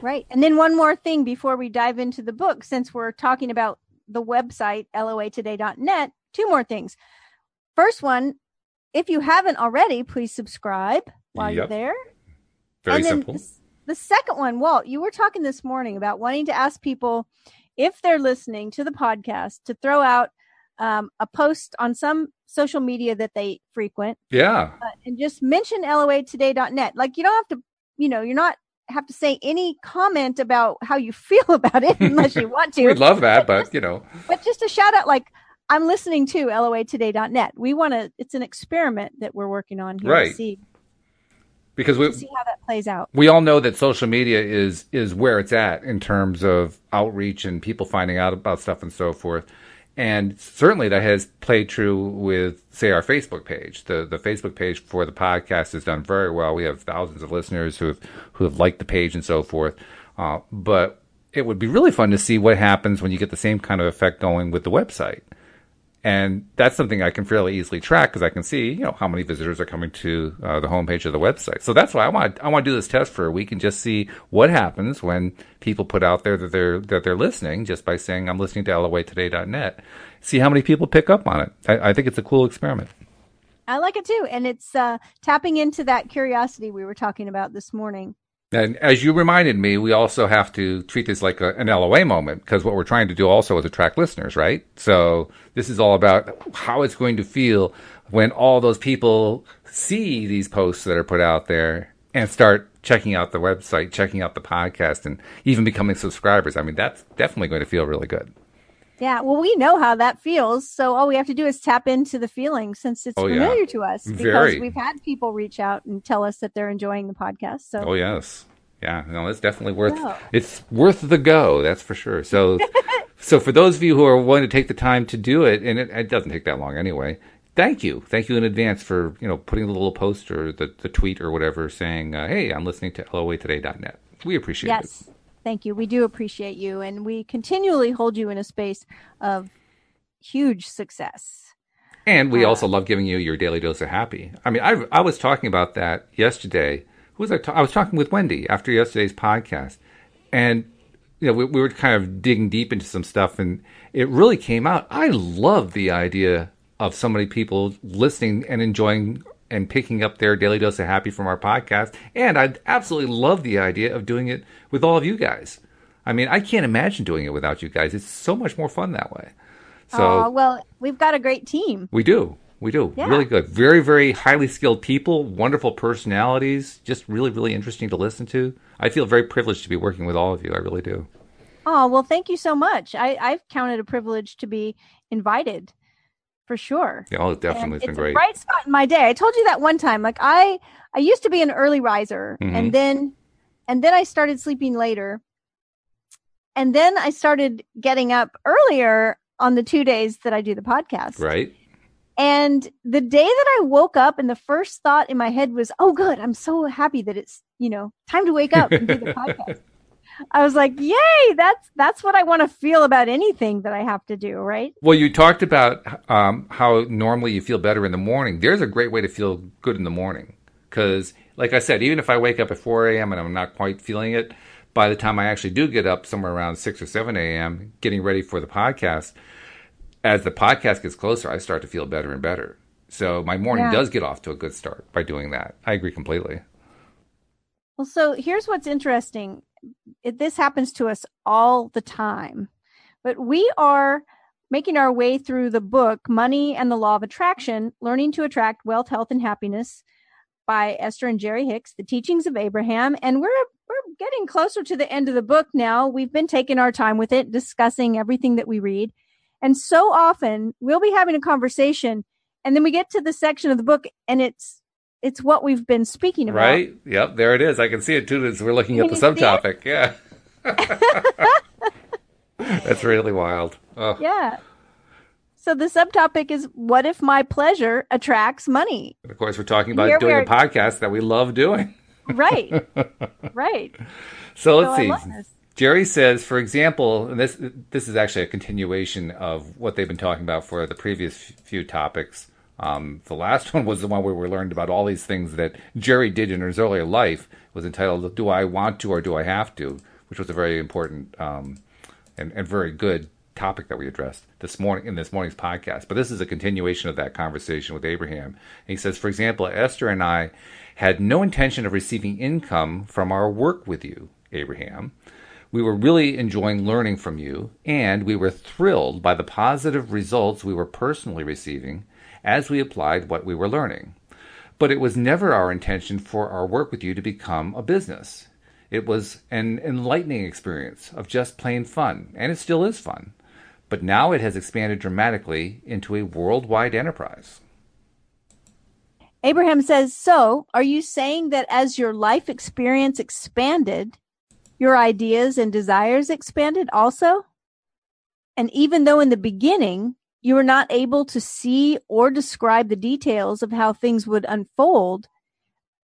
Right. 0.04 0.26
And 0.28 0.42
then 0.42 0.58
one 0.58 0.76
more 0.76 0.94
thing 0.94 1.24
before 1.24 1.56
we 1.56 1.70
dive 1.70 1.98
into 1.98 2.20
the 2.20 2.34
book, 2.34 2.62
since 2.62 2.92
we're 2.92 3.10
talking 3.10 3.50
about 3.50 3.78
the 4.06 4.22
website, 4.22 4.84
loatoday.net, 4.94 6.10
two 6.34 6.46
more 6.46 6.62
things. 6.62 6.98
First 7.74 8.02
one, 8.02 8.34
if 8.92 9.08
you 9.08 9.20
haven't 9.20 9.56
already, 9.56 10.02
please 10.02 10.30
subscribe 10.30 11.04
while 11.32 11.50
you're 11.50 11.66
there. 11.66 11.94
Very 12.84 12.96
and 12.98 13.04
simple. 13.06 13.32
The, 13.32 13.48
the 13.86 13.94
second 13.94 14.36
one, 14.36 14.60
Walt, 14.60 14.86
you 14.86 15.00
were 15.00 15.10
talking 15.10 15.42
this 15.42 15.64
morning 15.64 15.96
about 15.96 16.20
wanting 16.20 16.44
to 16.46 16.52
ask 16.54 16.82
people 16.82 17.26
if 17.78 18.02
they're 18.02 18.18
listening 18.18 18.70
to 18.72 18.84
the 18.84 18.90
podcast 18.90 19.60
to 19.64 19.72
throw 19.72 20.02
out 20.02 20.28
um, 20.78 21.08
a 21.18 21.26
post 21.26 21.74
on 21.78 21.94
some 21.94 22.28
social 22.44 22.82
media 22.82 23.14
that 23.14 23.32
they 23.34 23.62
frequent 23.72 24.18
Yeah. 24.30 24.72
uh, 24.82 24.86
and 25.06 25.18
just 25.18 25.42
mention 25.42 25.82
loatoday.net. 25.82 26.92
Like 26.94 27.16
you 27.16 27.22
don't 27.22 27.34
have 27.34 27.58
to, 27.58 27.64
you 27.96 28.10
know, 28.10 28.20
you're 28.20 28.34
not 28.34 28.58
have 28.88 29.06
to 29.06 29.12
say 29.12 29.38
any 29.42 29.76
comment 29.82 30.38
about 30.38 30.78
how 30.82 30.96
you 30.96 31.12
feel 31.30 31.44
about 31.48 31.82
it 31.82 31.98
unless 32.00 32.36
you 32.36 32.48
want 32.48 32.74
to. 32.74 32.86
We'd 32.86 32.98
love 32.98 33.20
that, 33.22 33.46
but 33.46 33.72
you 33.74 33.80
know, 33.80 34.02
but 34.28 34.42
just 34.44 34.62
a 34.62 34.68
shout 34.68 34.94
out 34.94 35.06
like 35.06 35.26
I'm 35.68 35.86
listening 35.86 36.26
to 36.28 36.46
loatoday.net. 36.46 37.52
We 37.56 37.74
want 37.74 37.94
to 37.94 38.12
it's 38.18 38.34
an 38.34 38.42
experiment 38.42 39.20
that 39.20 39.34
we're 39.34 39.48
working 39.48 39.80
on 39.80 39.98
here 39.98 40.10
Right. 40.10 40.28
to 40.28 40.34
see 40.34 40.58
because 41.76 41.98
we 41.98 42.12
see 42.12 42.28
how 42.36 42.44
that 42.44 42.62
plays 42.64 42.86
out. 42.86 43.08
We 43.14 43.28
all 43.28 43.40
know 43.40 43.60
that 43.60 43.76
social 43.76 44.08
media 44.08 44.40
is 44.40 44.84
is 44.92 45.14
where 45.14 45.38
it's 45.38 45.52
at 45.52 45.82
in 45.84 46.00
terms 46.00 46.44
of 46.44 46.78
outreach 46.92 47.44
and 47.44 47.60
people 47.60 47.86
finding 47.86 48.18
out 48.18 48.32
about 48.32 48.60
stuff 48.60 48.82
and 48.82 48.92
so 48.92 49.12
forth. 49.12 49.46
And 49.96 50.38
certainly 50.40 50.88
that 50.88 51.02
has 51.02 51.26
played 51.40 51.68
true 51.68 52.08
with, 52.08 52.62
say, 52.70 52.90
our 52.90 53.02
Facebook 53.02 53.44
page. 53.44 53.84
The 53.84 54.04
the 54.04 54.18
Facebook 54.18 54.56
page 54.56 54.80
for 54.80 55.06
the 55.06 55.12
podcast 55.12 55.72
has 55.72 55.84
done 55.84 56.02
very 56.02 56.30
well. 56.30 56.54
We 56.54 56.64
have 56.64 56.82
thousands 56.82 57.22
of 57.22 57.30
listeners 57.30 57.78
who 57.78 57.86
have 57.86 58.00
who 58.32 58.44
have 58.44 58.58
liked 58.58 58.80
the 58.80 58.84
page 58.84 59.14
and 59.14 59.24
so 59.24 59.42
forth. 59.42 59.76
Uh, 60.18 60.40
but 60.50 61.00
it 61.32 61.46
would 61.46 61.58
be 61.58 61.66
really 61.66 61.90
fun 61.90 62.10
to 62.10 62.18
see 62.18 62.38
what 62.38 62.56
happens 62.56 63.02
when 63.02 63.12
you 63.12 63.18
get 63.18 63.30
the 63.30 63.36
same 63.36 63.58
kind 63.58 63.80
of 63.80 63.86
effect 63.86 64.20
going 64.20 64.50
with 64.50 64.64
the 64.64 64.70
website. 64.70 65.20
And 66.04 66.46
that's 66.56 66.76
something 66.76 67.02
I 67.02 67.08
can 67.08 67.24
fairly 67.24 67.56
easily 67.56 67.80
track 67.80 68.10
because 68.10 68.22
I 68.22 68.28
can 68.28 68.42
see, 68.42 68.68
you 68.68 68.84
know, 68.84 68.92
how 68.92 69.08
many 69.08 69.22
visitors 69.22 69.58
are 69.58 69.64
coming 69.64 69.90
to 69.92 70.36
uh, 70.42 70.60
the 70.60 70.68
homepage 70.68 71.06
of 71.06 71.12
the 71.12 71.18
website. 71.18 71.62
So 71.62 71.72
that's 71.72 71.94
why 71.94 72.04
I 72.04 72.08
want 72.08 72.38
I 72.42 72.48
want 72.48 72.66
to 72.66 72.70
do 72.70 72.74
this 72.76 72.86
test 72.86 73.10
for 73.10 73.24
a 73.24 73.30
week 73.30 73.50
and 73.50 73.60
just 73.60 73.80
see 73.80 74.10
what 74.28 74.50
happens 74.50 75.02
when 75.02 75.32
people 75.60 75.86
put 75.86 76.02
out 76.02 76.22
there 76.22 76.36
that 76.36 76.52
they're 76.52 76.78
that 76.78 77.04
they're 77.04 77.16
listening 77.16 77.64
just 77.64 77.86
by 77.86 77.96
saying 77.96 78.28
I'm 78.28 78.38
listening 78.38 78.66
to 78.66 78.72
LOAtoday.net. 78.72 79.80
See 80.20 80.38
how 80.38 80.50
many 80.50 80.60
people 80.60 80.86
pick 80.86 81.08
up 81.08 81.26
on 81.26 81.40
it. 81.40 81.52
I, 81.66 81.90
I 81.90 81.92
think 81.94 82.06
it's 82.06 82.18
a 82.18 82.22
cool 82.22 82.44
experiment. 82.44 82.90
I 83.66 83.78
like 83.78 83.96
it 83.96 84.04
too, 84.04 84.28
and 84.30 84.46
it's 84.46 84.74
uh, 84.74 84.98
tapping 85.22 85.56
into 85.56 85.84
that 85.84 86.10
curiosity 86.10 86.70
we 86.70 86.84
were 86.84 86.94
talking 86.94 87.28
about 87.28 87.54
this 87.54 87.72
morning. 87.72 88.14
And 88.54 88.76
as 88.78 89.02
you 89.02 89.12
reminded 89.12 89.58
me, 89.58 89.78
we 89.78 89.92
also 89.92 90.26
have 90.26 90.52
to 90.52 90.82
treat 90.84 91.06
this 91.06 91.22
like 91.22 91.40
a, 91.40 91.54
an 91.56 91.66
LOA 91.66 92.04
moment 92.04 92.44
because 92.44 92.64
what 92.64 92.74
we're 92.74 92.84
trying 92.84 93.08
to 93.08 93.14
do 93.14 93.28
also 93.28 93.58
is 93.58 93.64
attract 93.64 93.98
listeners, 93.98 94.36
right? 94.36 94.64
So 94.76 95.28
this 95.54 95.68
is 95.68 95.80
all 95.80 95.94
about 95.94 96.36
how 96.54 96.82
it's 96.82 96.94
going 96.94 97.16
to 97.16 97.24
feel 97.24 97.74
when 98.10 98.30
all 98.30 98.60
those 98.60 98.78
people 98.78 99.44
see 99.64 100.26
these 100.26 100.48
posts 100.48 100.84
that 100.84 100.96
are 100.96 101.04
put 101.04 101.20
out 101.20 101.46
there 101.46 101.92
and 102.12 102.30
start 102.30 102.70
checking 102.82 103.14
out 103.14 103.32
the 103.32 103.40
website, 103.40 103.90
checking 103.90 104.22
out 104.22 104.34
the 104.34 104.40
podcast, 104.40 105.04
and 105.04 105.20
even 105.44 105.64
becoming 105.64 105.96
subscribers. 105.96 106.56
I 106.56 106.62
mean, 106.62 106.76
that's 106.76 107.02
definitely 107.16 107.48
going 107.48 107.60
to 107.60 107.66
feel 107.66 107.84
really 107.84 108.06
good. 108.06 108.32
Yeah, 109.04 109.20
well, 109.20 109.38
we 109.38 109.54
know 109.56 109.78
how 109.78 109.94
that 109.96 110.18
feels. 110.18 110.66
So 110.66 110.96
all 110.96 111.06
we 111.06 111.14
have 111.16 111.26
to 111.26 111.34
do 111.34 111.44
is 111.44 111.60
tap 111.60 111.86
into 111.86 112.18
the 112.18 112.26
feeling 112.26 112.74
since 112.74 113.06
it's 113.06 113.18
oh, 113.18 113.28
familiar 113.28 113.60
yeah. 113.60 113.66
to 113.66 113.82
us 113.82 114.06
because 114.06 114.22
Very. 114.22 114.58
we've 114.58 114.74
had 114.74 115.02
people 115.02 115.34
reach 115.34 115.60
out 115.60 115.84
and 115.84 116.02
tell 116.02 116.24
us 116.24 116.38
that 116.38 116.54
they're 116.54 116.70
enjoying 116.70 117.08
the 117.08 117.12
podcast. 117.12 117.68
So 117.68 117.84
Oh 117.84 117.92
yes. 117.92 118.46
Yeah, 118.82 119.04
no, 119.06 119.26
it's 119.26 119.40
definitely 119.40 119.74
worth 119.74 119.94
no. 119.94 120.16
it's 120.32 120.62
worth 120.70 121.02
the 121.02 121.18
go, 121.18 121.60
that's 121.60 121.82
for 121.82 121.94
sure. 121.94 122.24
So 122.24 122.58
so 123.18 123.38
for 123.40 123.52
those 123.52 123.76
of 123.76 123.82
you 123.82 123.94
who 123.94 124.06
are 124.06 124.16
willing 124.16 124.42
to 124.42 124.48
take 124.48 124.68
the 124.68 124.74
time 124.74 125.04
to 125.06 125.18
do 125.18 125.44
it 125.44 125.62
and 125.62 125.78
it, 125.78 125.90
it 125.90 126.08
doesn't 126.08 126.30
take 126.30 126.46
that 126.46 126.58
long 126.58 126.78
anyway. 126.78 127.18
Thank 127.56 127.84
you. 127.84 128.02
Thank 128.08 128.30
you 128.30 128.38
in 128.38 128.44
advance 128.44 128.82
for, 128.82 129.16
you 129.20 129.28
know, 129.28 129.36
putting 129.36 129.66
the 129.66 129.72
little 129.74 129.92
post 129.92 130.30
or 130.30 130.50
the, 130.50 130.72
the 130.78 130.88
tweet 130.88 131.20
or 131.20 131.30
whatever 131.30 131.68
saying, 131.68 132.14
uh, 132.14 132.26
"Hey, 132.26 132.50
I'm 132.50 132.64
listening 132.64 132.92
to 132.92 133.04
loatoday.net." 133.04 133.98
We 134.24 134.34
appreciate 134.34 134.70
yes. 134.70 135.02
it. 135.02 135.13
Thank 135.44 135.66
you. 135.66 135.74
We 135.74 135.86
do 135.86 136.04
appreciate 136.04 136.56
you, 136.56 136.80
and 136.80 137.04
we 137.04 137.22
continually 137.22 137.90
hold 137.90 138.16
you 138.16 138.30
in 138.30 138.38
a 138.38 138.44
space 138.44 138.86
of 139.20 139.50
huge 140.18 140.66
success. 140.66 141.52
And 142.06 142.32
we 142.32 142.44
uh, 142.44 142.48
also 142.48 142.66
love 142.66 142.86
giving 142.86 143.06
you 143.06 143.18
your 143.18 143.36
daily 143.36 143.60
dose 143.60 143.82
of 143.82 143.88
happy. 143.88 144.32
I 144.44 144.50
mean, 144.50 144.62
I 144.62 144.86
I 144.90 145.02
was 145.02 145.18
talking 145.18 145.46
about 145.46 145.74
that 145.74 146.08
yesterday. 146.14 146.84
Who 147.14 147.22
was 147.22 147.30
I? 147.30 147.38
Ta- 147.38 147.52
I 147.52 147.60
was 147.60 147.72
talking 147.72 147.98
with 147.98 148.10
Wendy 148.10 148.48
after 148.48 148.72
yesterday's 148.72 149.12
podcast, 149.12 149.76
and 150.32 150.70
you 151.20 151.28
know 151.28 151.34
we, 151.34 151.44
we 151.44 151.60
were 151.60 151.68
kind 151.68 151.94
of 151.94 152.22
digging 152.22 152.48
deep 152.48 152.72
into 152.72 152.86
some 152.86 153.04
stuff, 153.04 153.38
and 153.38 153.62
it 153.92 154.08
really 154.08 154.38
came 154.38 154.66
out. 154.66 154.86
I 154.90 155.08
love 155.08 155.74
the 155.74 155.90
idea 155.90 156.50
of 156.80 156.94
so 156.94 157.08
many 157.08 157.26
people 157.26 157.74
listening 157.82 158.44
and 158.48 158.60
enjoying 158.62 159.22
and 159.50 159.68
picking 159.68 160.02
up 160.02 160.18
their 160.18 160.36
daily 160.36 160.58
dose 160.58 160.78
of 160.78 160.86
happy 160.86 161.10
from 161.10 161.26
our 161.26 161.38
podcast. 161.38 161.94
And 162.14 162.38
I 162.38 162.54
absolutely 162.66 163.14
love 163.14 163.42
the 163.42 163.58
idea 163.58 163.94
of 163.94 164.06
doing 164.06 164.28
it 164.28 164.44
with 164.70 164.82
all 164.82 164.96
of 164.96 165.04
you 165.04 165.16
guys. 165.16 165.60
I 166.06 166.12
mean, 166.12 166.28
I 166.28 166.40
can't 166.40 166.64
imagine 166.64 167.04
doing 167.04 167.24
it 167.24 167.32
without 167.32 167.62
you 167.62 167.68
guys. 167.68 167.94
It's 167.94 168.04
so 168.04 168.36
much 168.36 168.58
more 168.58 168.68
fun 168.68 168.92
that 168.92 169.12
way. 169.12 169.30
So, 169.88 170.28
well, 170.30 170.66
we've 170.80 170.98
got 170.98 171.14
a 171.14 171.18
great 171.18 171.46
team. 171.46 171.88
We 171.92 172.02
do. 172.02 172.36
We 172.60 172.72
do. 172.72 172.92
Yeah. 172.96 173.08
Really 173.08 173.26
good. 173.26 173.46
Very, 173.48 173.80
very 173.82 174.12
highly 174.12 174.48
skilled 174.48 174.82
people, 174.82 175.22
wonderful 175.24 175.72
personalities, 175.72 176.80
just 176.84 177.06
really, 177.08 177.30
really 177.30 177.54
interesting 177.54 177.90
to 177.90 177.96
listen 177.96 178.26
to. 178.26 178.54
I 178.80 178.88
feel 178.88 179.06
very 179.06 179.24
privileged 179.24 179.62
to 179.64 179.68
be 179.68 179.76
working 179.76 180.06
with 180.06 180.16
all 180.16 180.32
of 180.32 180.42
you. 180.42 180.52
I 180.52 180.58
really 180.58 180.82
do. 180.82 181.06
Oh, 181.66 181.86
well, 181.86 182.02
thank 182.02 182.28
you 182.28 182.36
so 182.36 182.54
much. 182.54 182.94
I, 182.94 183.16
I've 183.20 183.46
counted 183.48 183.80
a 183.80 183.84
privilege 183.84 184.36
to 184.38 184.46
be 184.46 184.76
invited 185.10 185.72
for 186.46 186.56
sure. 186.56 187.06
Yeah, 187.10 187.18
oh, 187.20 187.34
definitely, 187.34 187.76
it's, 187.76 187.84
it's 187.84 187.86
been 187.86 187.94
great. 187.94 188.14
bright 188.14 188.36
spot 188.36 188.66
in 188.66 188.72
my 188.72 188.86
day. 188.86 189.08
I 189.08 189.12
told 189.12 189.34
you 189.36 189.44
that 189.44 189.60
one 189.60 189.78
time. 189.78 190.02
Like 190.02 190.18
I, 190.20 190.58
I 190.94 190.98
used 190.98 191.22
to 191.24 191.30
be 191.30 191.42
an 191.42 191.50
early 191.50 191.80
riser, 191.80 192.38
mm-hmm. 192.40 192.54
and 192.54 192.72
then, 192.72 193.14
and 193.68 193.82
then 193.82 193.94
I 193.94 194.04
started 194.04 194.40
sleeping 194.40 194.74
later, 194.74 195.20
and 196.56 196.74
then 196.74 196.96
I 196.98 197.10
started 197.10 197.64
getting 197.80 198.12
up 198.12 198.36
earlier 198.44 199.18
on 199.38 199.54
the 199.54 199.62
two 199.62 199.84
days 199.84 200.18
that 200.18 200.32
I 200.32 200.40
do 200.40 200.54
the 200.54 200.62
podcast. 200.62 201.18
Right. 201.18 201.54
And 202.16 202.68
the 202.84 203.00
day 203.00 203.24
that 203.24 203.58
I 203.58 203.64
woke 203.64 203.96
up, 203.96 204.18
and 204.18 204.30
the 204.30 204.36
first 204.36 204.82
thought 204.82 205.10
in 205.10 205.16
my 205.16 205.30
head 205.30 205.52
was, 205.52 205.72
"Oh, 205.78 205.92
good! 205.92 206.20
I'm 206.20 206.34
so 206.34 206.66
happy 206.66 207.02
that 207.02 207.16
it's 207.16 207.42
you 207.58 207.70
know 207.70 207.92
time 208.08 208.26
to 208.26 208.32
wake 208.32 208.56
up 208.56 208.70
and 208.70 208.86
do 208.86 208.96
the 208.96 209.06
podcast." 209.14 209.60
I 210.30 210.42
was 210.42 210.54
like, 210.54 210.78
"Yay! 210.80 211.34
That's 211.36 211.70
that's 211.76 212.02
what 212.02 212.14
I 212.14 212.22
want 212.22 212.42
to 212.42 212.48
feel 212.48 212.84
about 212.84 213.08
anything 213.08 213.62
that 213.62 213.72
I 213.72 213.82
have 213.82 214.04
to 214.06 214.16
do." 214.16 214.38
Right. 214.38 214.74
Well, 214.80 214.96
you 214.96 215.12
talked 215.12 215.42
about 215.42 216.10
um, 216.10 216.46
how 216.50 216.86
normally 216.88 217.32
you 217.32 217.40
feel 217.40 217.58
better 217.58 217.84
in 217.84 217.92
the 217.92 217.98
morning. 217.98 218.40
There's 218.40 218.60
a 218.60 218.66
great 218.66 218.92
way 218.92 219.00
to 219.00 219.08
feel 219.08 219.36
good 219.62 219.76
in 219.76 219.84
the 219.84 219.90
morning 219.90 220.34
because, 220.70 221.14
like 221.36 221.52
I 221.52 221.58
said, 221.58 221.82
even 221.82 221.98
if 221.98 222.10
I 222.10 222.16
wake 222.16 222.40
up 222.40 222.50
at 222.50 222.58
4 222.58 222.88
a.m. 222.88 223.12
and 223.12 223.20
I'm 223.20 223.32
not 223.32 223.54
quite 223.54 223.80
feeling 223.80 224.12
it, 224.12 224.32
by 224.74 224.88
the 224.88 224.96
time 224.96 225.18
I 225.18 225.26
actually 225.26 225.50
do 225.50 225.68
get 225.68 225.86
up 225.86 226.04
somewhere 226.04 226.32
around 226.32 226.56
6 226.56 226.82
or 226.82 226.86
7 226.86 227.16
a.m., 227.16 227.72
getting 227.80 228.02
ready 228.02 228.22
for 228.22 228.40
the 228.40 228.46
podcast, 228.46 229.12
as 230.02 230.24
the 230.24 230.30
podcast 230.30 230.82
gets 230.82 230.94
closer, 230.94 231.30
I 231.30 231.38
start 231.38 231.62
to 231.62 231.68
feel 231.68 231.86
better 231.86 232.12
and 232.12 232.20
better. 232.20 232.58
So 232.88 233.22
my 233.22 233.38
morning 233.38 233.66
yeah. 233.66 233.72
does 233.72 233.88
get 233.88 234.02
off 234.02 234.22
to 234.22 234.30
a 234.30 234.36
good 234.36 234.54
start 234.54 234.90
by 234.92 235.02
doing 235.02 235.30
that. 235.30 235.54
I 235.64 235.72
agree 235.72 235.92
completely. 235.92 236.40
Well, 237.76 237.86
so 237.86 238.12
here's 238.12 238.46
what's 238.46 238.66
interesting 238.66 239.42
it, 240.02 240.18
this 240.18 240.36
happens 240.36 240.72
to 240.74 240.88
us 240.88 241.04
all 241.24 241.68
the 241.68 241.80
time. 241.80 242.48
But 243.02 243.18
we 243.18 243.50
are 243.56 244.02
making 244.50 244.76
our 244.76 244.92
way 244.92 245.18
through 245.18 245.50
the 245.50 245.60
book 245.60 246.08
Money 246.08 246.54
and 246.54 246.70
the 246.70 246.76
Law 246.76 246.96
of 246.96 247.02
Attraction 247.02 247.72
Learning 247.80 248.12
to 248.12 248.24
Attract 248.24 248.64
Wealth, 248.64 248.88
Health, 248.88 249.10
and 249.10 249.20
Happiness 249.20 249.82
by 250.46 250.76
Esther 250.78 251.08
and 251.08 251.18
Jerry 251.18 251.46
Hicks, 251.46 251.74
The 251.76 251.84
Teachings 251.84 252.26
of 252.26 252.36
Abraham. 252.36 252.96
And 253.02 253.20
we're 253.20 253.44
we're 253.68 253.94
getting 253.98 254.26
closer 254.26 254.62
to 254.62 254.76
the 254.76 254.90
end 254.92 255.08
of 255.08 255.14
the 255.14 255.22
book 255.22 255.48
now. 255.54 255.88
We've 255.88 256.12
been 256.12 256.26
taking 256.26 256.58
our 256.58 256.70
time 256.70 256.98
with 256.98 257.12
it, 257.12 257.30
discussing 257.30 257.98
everything 257.98 258.36
that 258.36 258.48
we 258.48 258.58
read. 258.60 258.92
And 259.42 259.56
so 259.56 259.92
often 259.92 260.54
we'll 260.60 260.80
be 260.80 260.92
having 260.92 261.14
a 261.14 261.20
conversation 261.20 262.04
and 262.44 262.54
then 262.54 262.62
we 262.62 262.70
get 262.70 262.90
to 262.90 263.00
the 263.00 263.12
section 263.12 263.50
of 263.50 263.56
the 263.56 263.62
book 263.62 263.86
and 264.06 264.20
it's 264.20 264.60
it's 265.04 265.22
what 265.22 265.44
we've 265.44 265.66
been 265.66 265.84
speaking 265.84 266.30
about. 266.30 266.40
Right? 266.40 266.74
Yep, 266.86 267.16
there 267.16 267.34
it 267.34 267.42
is. 267.42 267.60
I 267.60 267.68
can 267.68 267.82
see 267.82 267.94
it 267.94 268.08
too 268.08 268.24
as 268.26 268.42
we're 268.42 268.54
looking 268.54 268.76
can 268.76 268.86
at 268.86 268.90
the 268.90 268.96
subtopic. 268.96 269.64
Yeah. 269.64 269.92
That's 272.38 272.82
really 272.82 273.12
wild. 273.12 273.58
Oh. 273.76 273.98
Yeah. 274.00 274.38
So 275.36 275.54
the 275.54 275.66
subtopic 275.66 276.30
is 276.30 276.48
what 276.54 276.86
if 276.86 277.02
my 277.02 277.22
pleasure 277.22 277.86
attracts 277.90 278.48
money? 278.48 278.96
And 279.02 279.12
of 279.12 279.18
course, 279.18 279.36
we're 279.36 279.44
talking 279.44 279.74
about 279.74 280.00
doing 280.00 280.16
a 280.16 280.24
podcast 280.24 280.78
that 280.78 280.90
we 280.90 281.00
love 281.00 281.34
doing. 281.34 281.74
right. 282.08 282.66
Right. 283.34 283.74
So 284.34 284.58
let's 284.58 284.76
see. 284.76 284.92
Jerry 285.56 285.84
says, 285.84 286.24
for 286.24 286.38
example, 286.38 287.08
and 287.08 287.18
this 287.18 287.36
this 287.70 287.88
is 287.88 287.96
actually 287.96 288.22
a 288.22 288.28
continuation 288.28 289.10
of 289.10 289.56
what 289.58 289.74
they've 289.76 289.88
been 289.88 289.96
talking 289.96 290.22
about 290.22 290.44
for 290.44 290.66
the 290.66 290.74
previous 290.74 291.16
few 291.42 291.64
topics. 291.64 292.30
Um, 292.58 293.02
the 293.06 293.14
last 293.14 293.54
one 293.54 293.64
was 293.64 293.80
the 293.80 293.88
one 293.88 294.02
where 294.02 294.14
we 294.14 294.28
learned 294.28 294.52
about 294.52 294.70
all 294.70 294.84
these 294.84 295.04
things 295.04 295.36
that 295.36 295.56
Jerry 295.76 296.10
did 296.10 296.30
in 296.30 296.40
his 296.40 296.58
earlier 296.58 296.84
life. 296.84 297.28
It 297.30 297.54
was 297.54 297.64
entitled 297.64 298.14
"Do 298.14 298.28
I 298.28 298.44
Want 298.44 298.80
to 298.80 298.92
or 298.92 299.00
Do 299.00 299.16
I 299.16 299.22
Have 299.22 299.54
to," 299.56 299.78
which 300.08 300.18
was 300.18 300.30
a 300.30 300.34
very 300.34 300.58
important 300.58 301.18
um, 301.20 301.58
and, 302.16 302.32
and 302.32 302.46
very 302.46 302.72
good 302.72 303.08
topic 303.34 303.68
that 303.68 303.78
we 303.78 303.88
addressed 303.88 304.24
this 304.38 304.60
morning 304.60 304.86
in 304.86 304.94
this 304.94 305.12
morning's 305.12 305.34
podcast. 305.34 305.88
But 305.88 305.96
this 305.96 306.10
is 306.10 306.20
a 306.20 306.26
continuation 306.26 306.88
of 306.88 306.96
that 306.96 307.14
conversation 307.14 307.74
with 307.74 307.84
Abraham. 307.84 308.26
And 308.26 308.36
he 308.66 308.76
says, 308.76 308.96
for 308.96 309.08
example, 309.08 309.46
Esther 309.46 309.88
and 309.88 310.02
I 310.02 310.30
had 310.76 311.00
no 311.00 311.22
intention 311.22 311.66
of 311.66 311.72
receiving 311.72 312.18
income 312.18 312.84
from 312.84 313.12
our 313.12 313.30
work 313.30 313.66
with 313.66 313.84
you, 313.84 314.08
Abraham. 314.32 314.92
We 315.52 315.62
were 315.62 315.74
really 315.74 316.18
enjoying 316.18 316.66
learning 316.66 316.96
from 316.96 317.18
you, 317.18 317.50
and 317.64 318.02
we 318.02 318.16
were 318.16 318.30
thrilled 318.30 319.02
by 319.02 319.14
the 319.14 319.22
positive 319.22 319.92
results 319.92 320.42
we 320.42 320.54
were 320.54 320.66
personally 320.66 321.22
receiving 321.22 321.84
as 322.24 322.50
we 322.50 322.58
applied 322.58 323.08
what 323.08 323.24
we 323.24 323.34
were 323.34 323.48
learning. 323.48 323.94
But 324.58 324.70
it 324.70 324.80
was 324.80 324.96
never 324.96 325.32
our 325.32 325.52
intention 325.52 325.98
for 325.98 326.30
our 326.30 326.46
work 326.46 326.70
with 326.70 326.82
you 326.82 326.94
to 326.94 327.02
become 327.02 327.54
a 327.54 327.62
business. 327.62 328.28
It 328.70 328.86
was 328.86 329.20
an 329.30 329.58
enlightening 329.58 330.24
experience 330.24 330.90
of 330.94 331.06
just 331.06 331.38
plain 331.38 331.64
fun, 331.64 332.12
and 332.16 332.32
it 332.32 332.38
still 332.38 332.64
is 332.64 332.80
fun. 332.80 333.12
But 333.68 333.82
now 333.82 334.12
it 334.12 334.20
has 334.20 334.36
expanded 334.36 334.78
dramatically 334.78 335.60
into 335.64 335.96
a 335.96 336.02
worldwide 336.02 336.74
enterprise. 336.74 337.40
Abraham 339.22 339.62
says, 339.62 339.96
So, 339.96 340.46
are 340.52 340.62
you 340.62 340.82
saying 340.82 341.30
that 341.30 341.46
as 341.48 341.78
your 341.78 341.94
life 341.94 342.28
experience 342.28 342.98
expanded, 342.98 343.96
your 344.58 344.76
ideas 344.76 345.38
and 345.38 345.52
desires 345.52 346.10
expanded 346.10 346.68
also? 346.72 347.24
And 348.36 348.52
even 348.52 348.84
though 348.84 349.00
in 349.00 349.08
the 349.08 349.16
beginning 349.16 349.96
you 350.24 350.34
were 350.34 350.42
not 350.42 350.66
able 350.70 351.04
to 351.04 351.20
see 351.20 351.78
or 351.86 352.10
describe 352.10 352.70
the 352.70 352.76
details 352.76 353.42
of 353.42 353.52
how 353.52 353.74
things 353.74 354.06
would 354.06 354.24
unfold, 354.26 355.06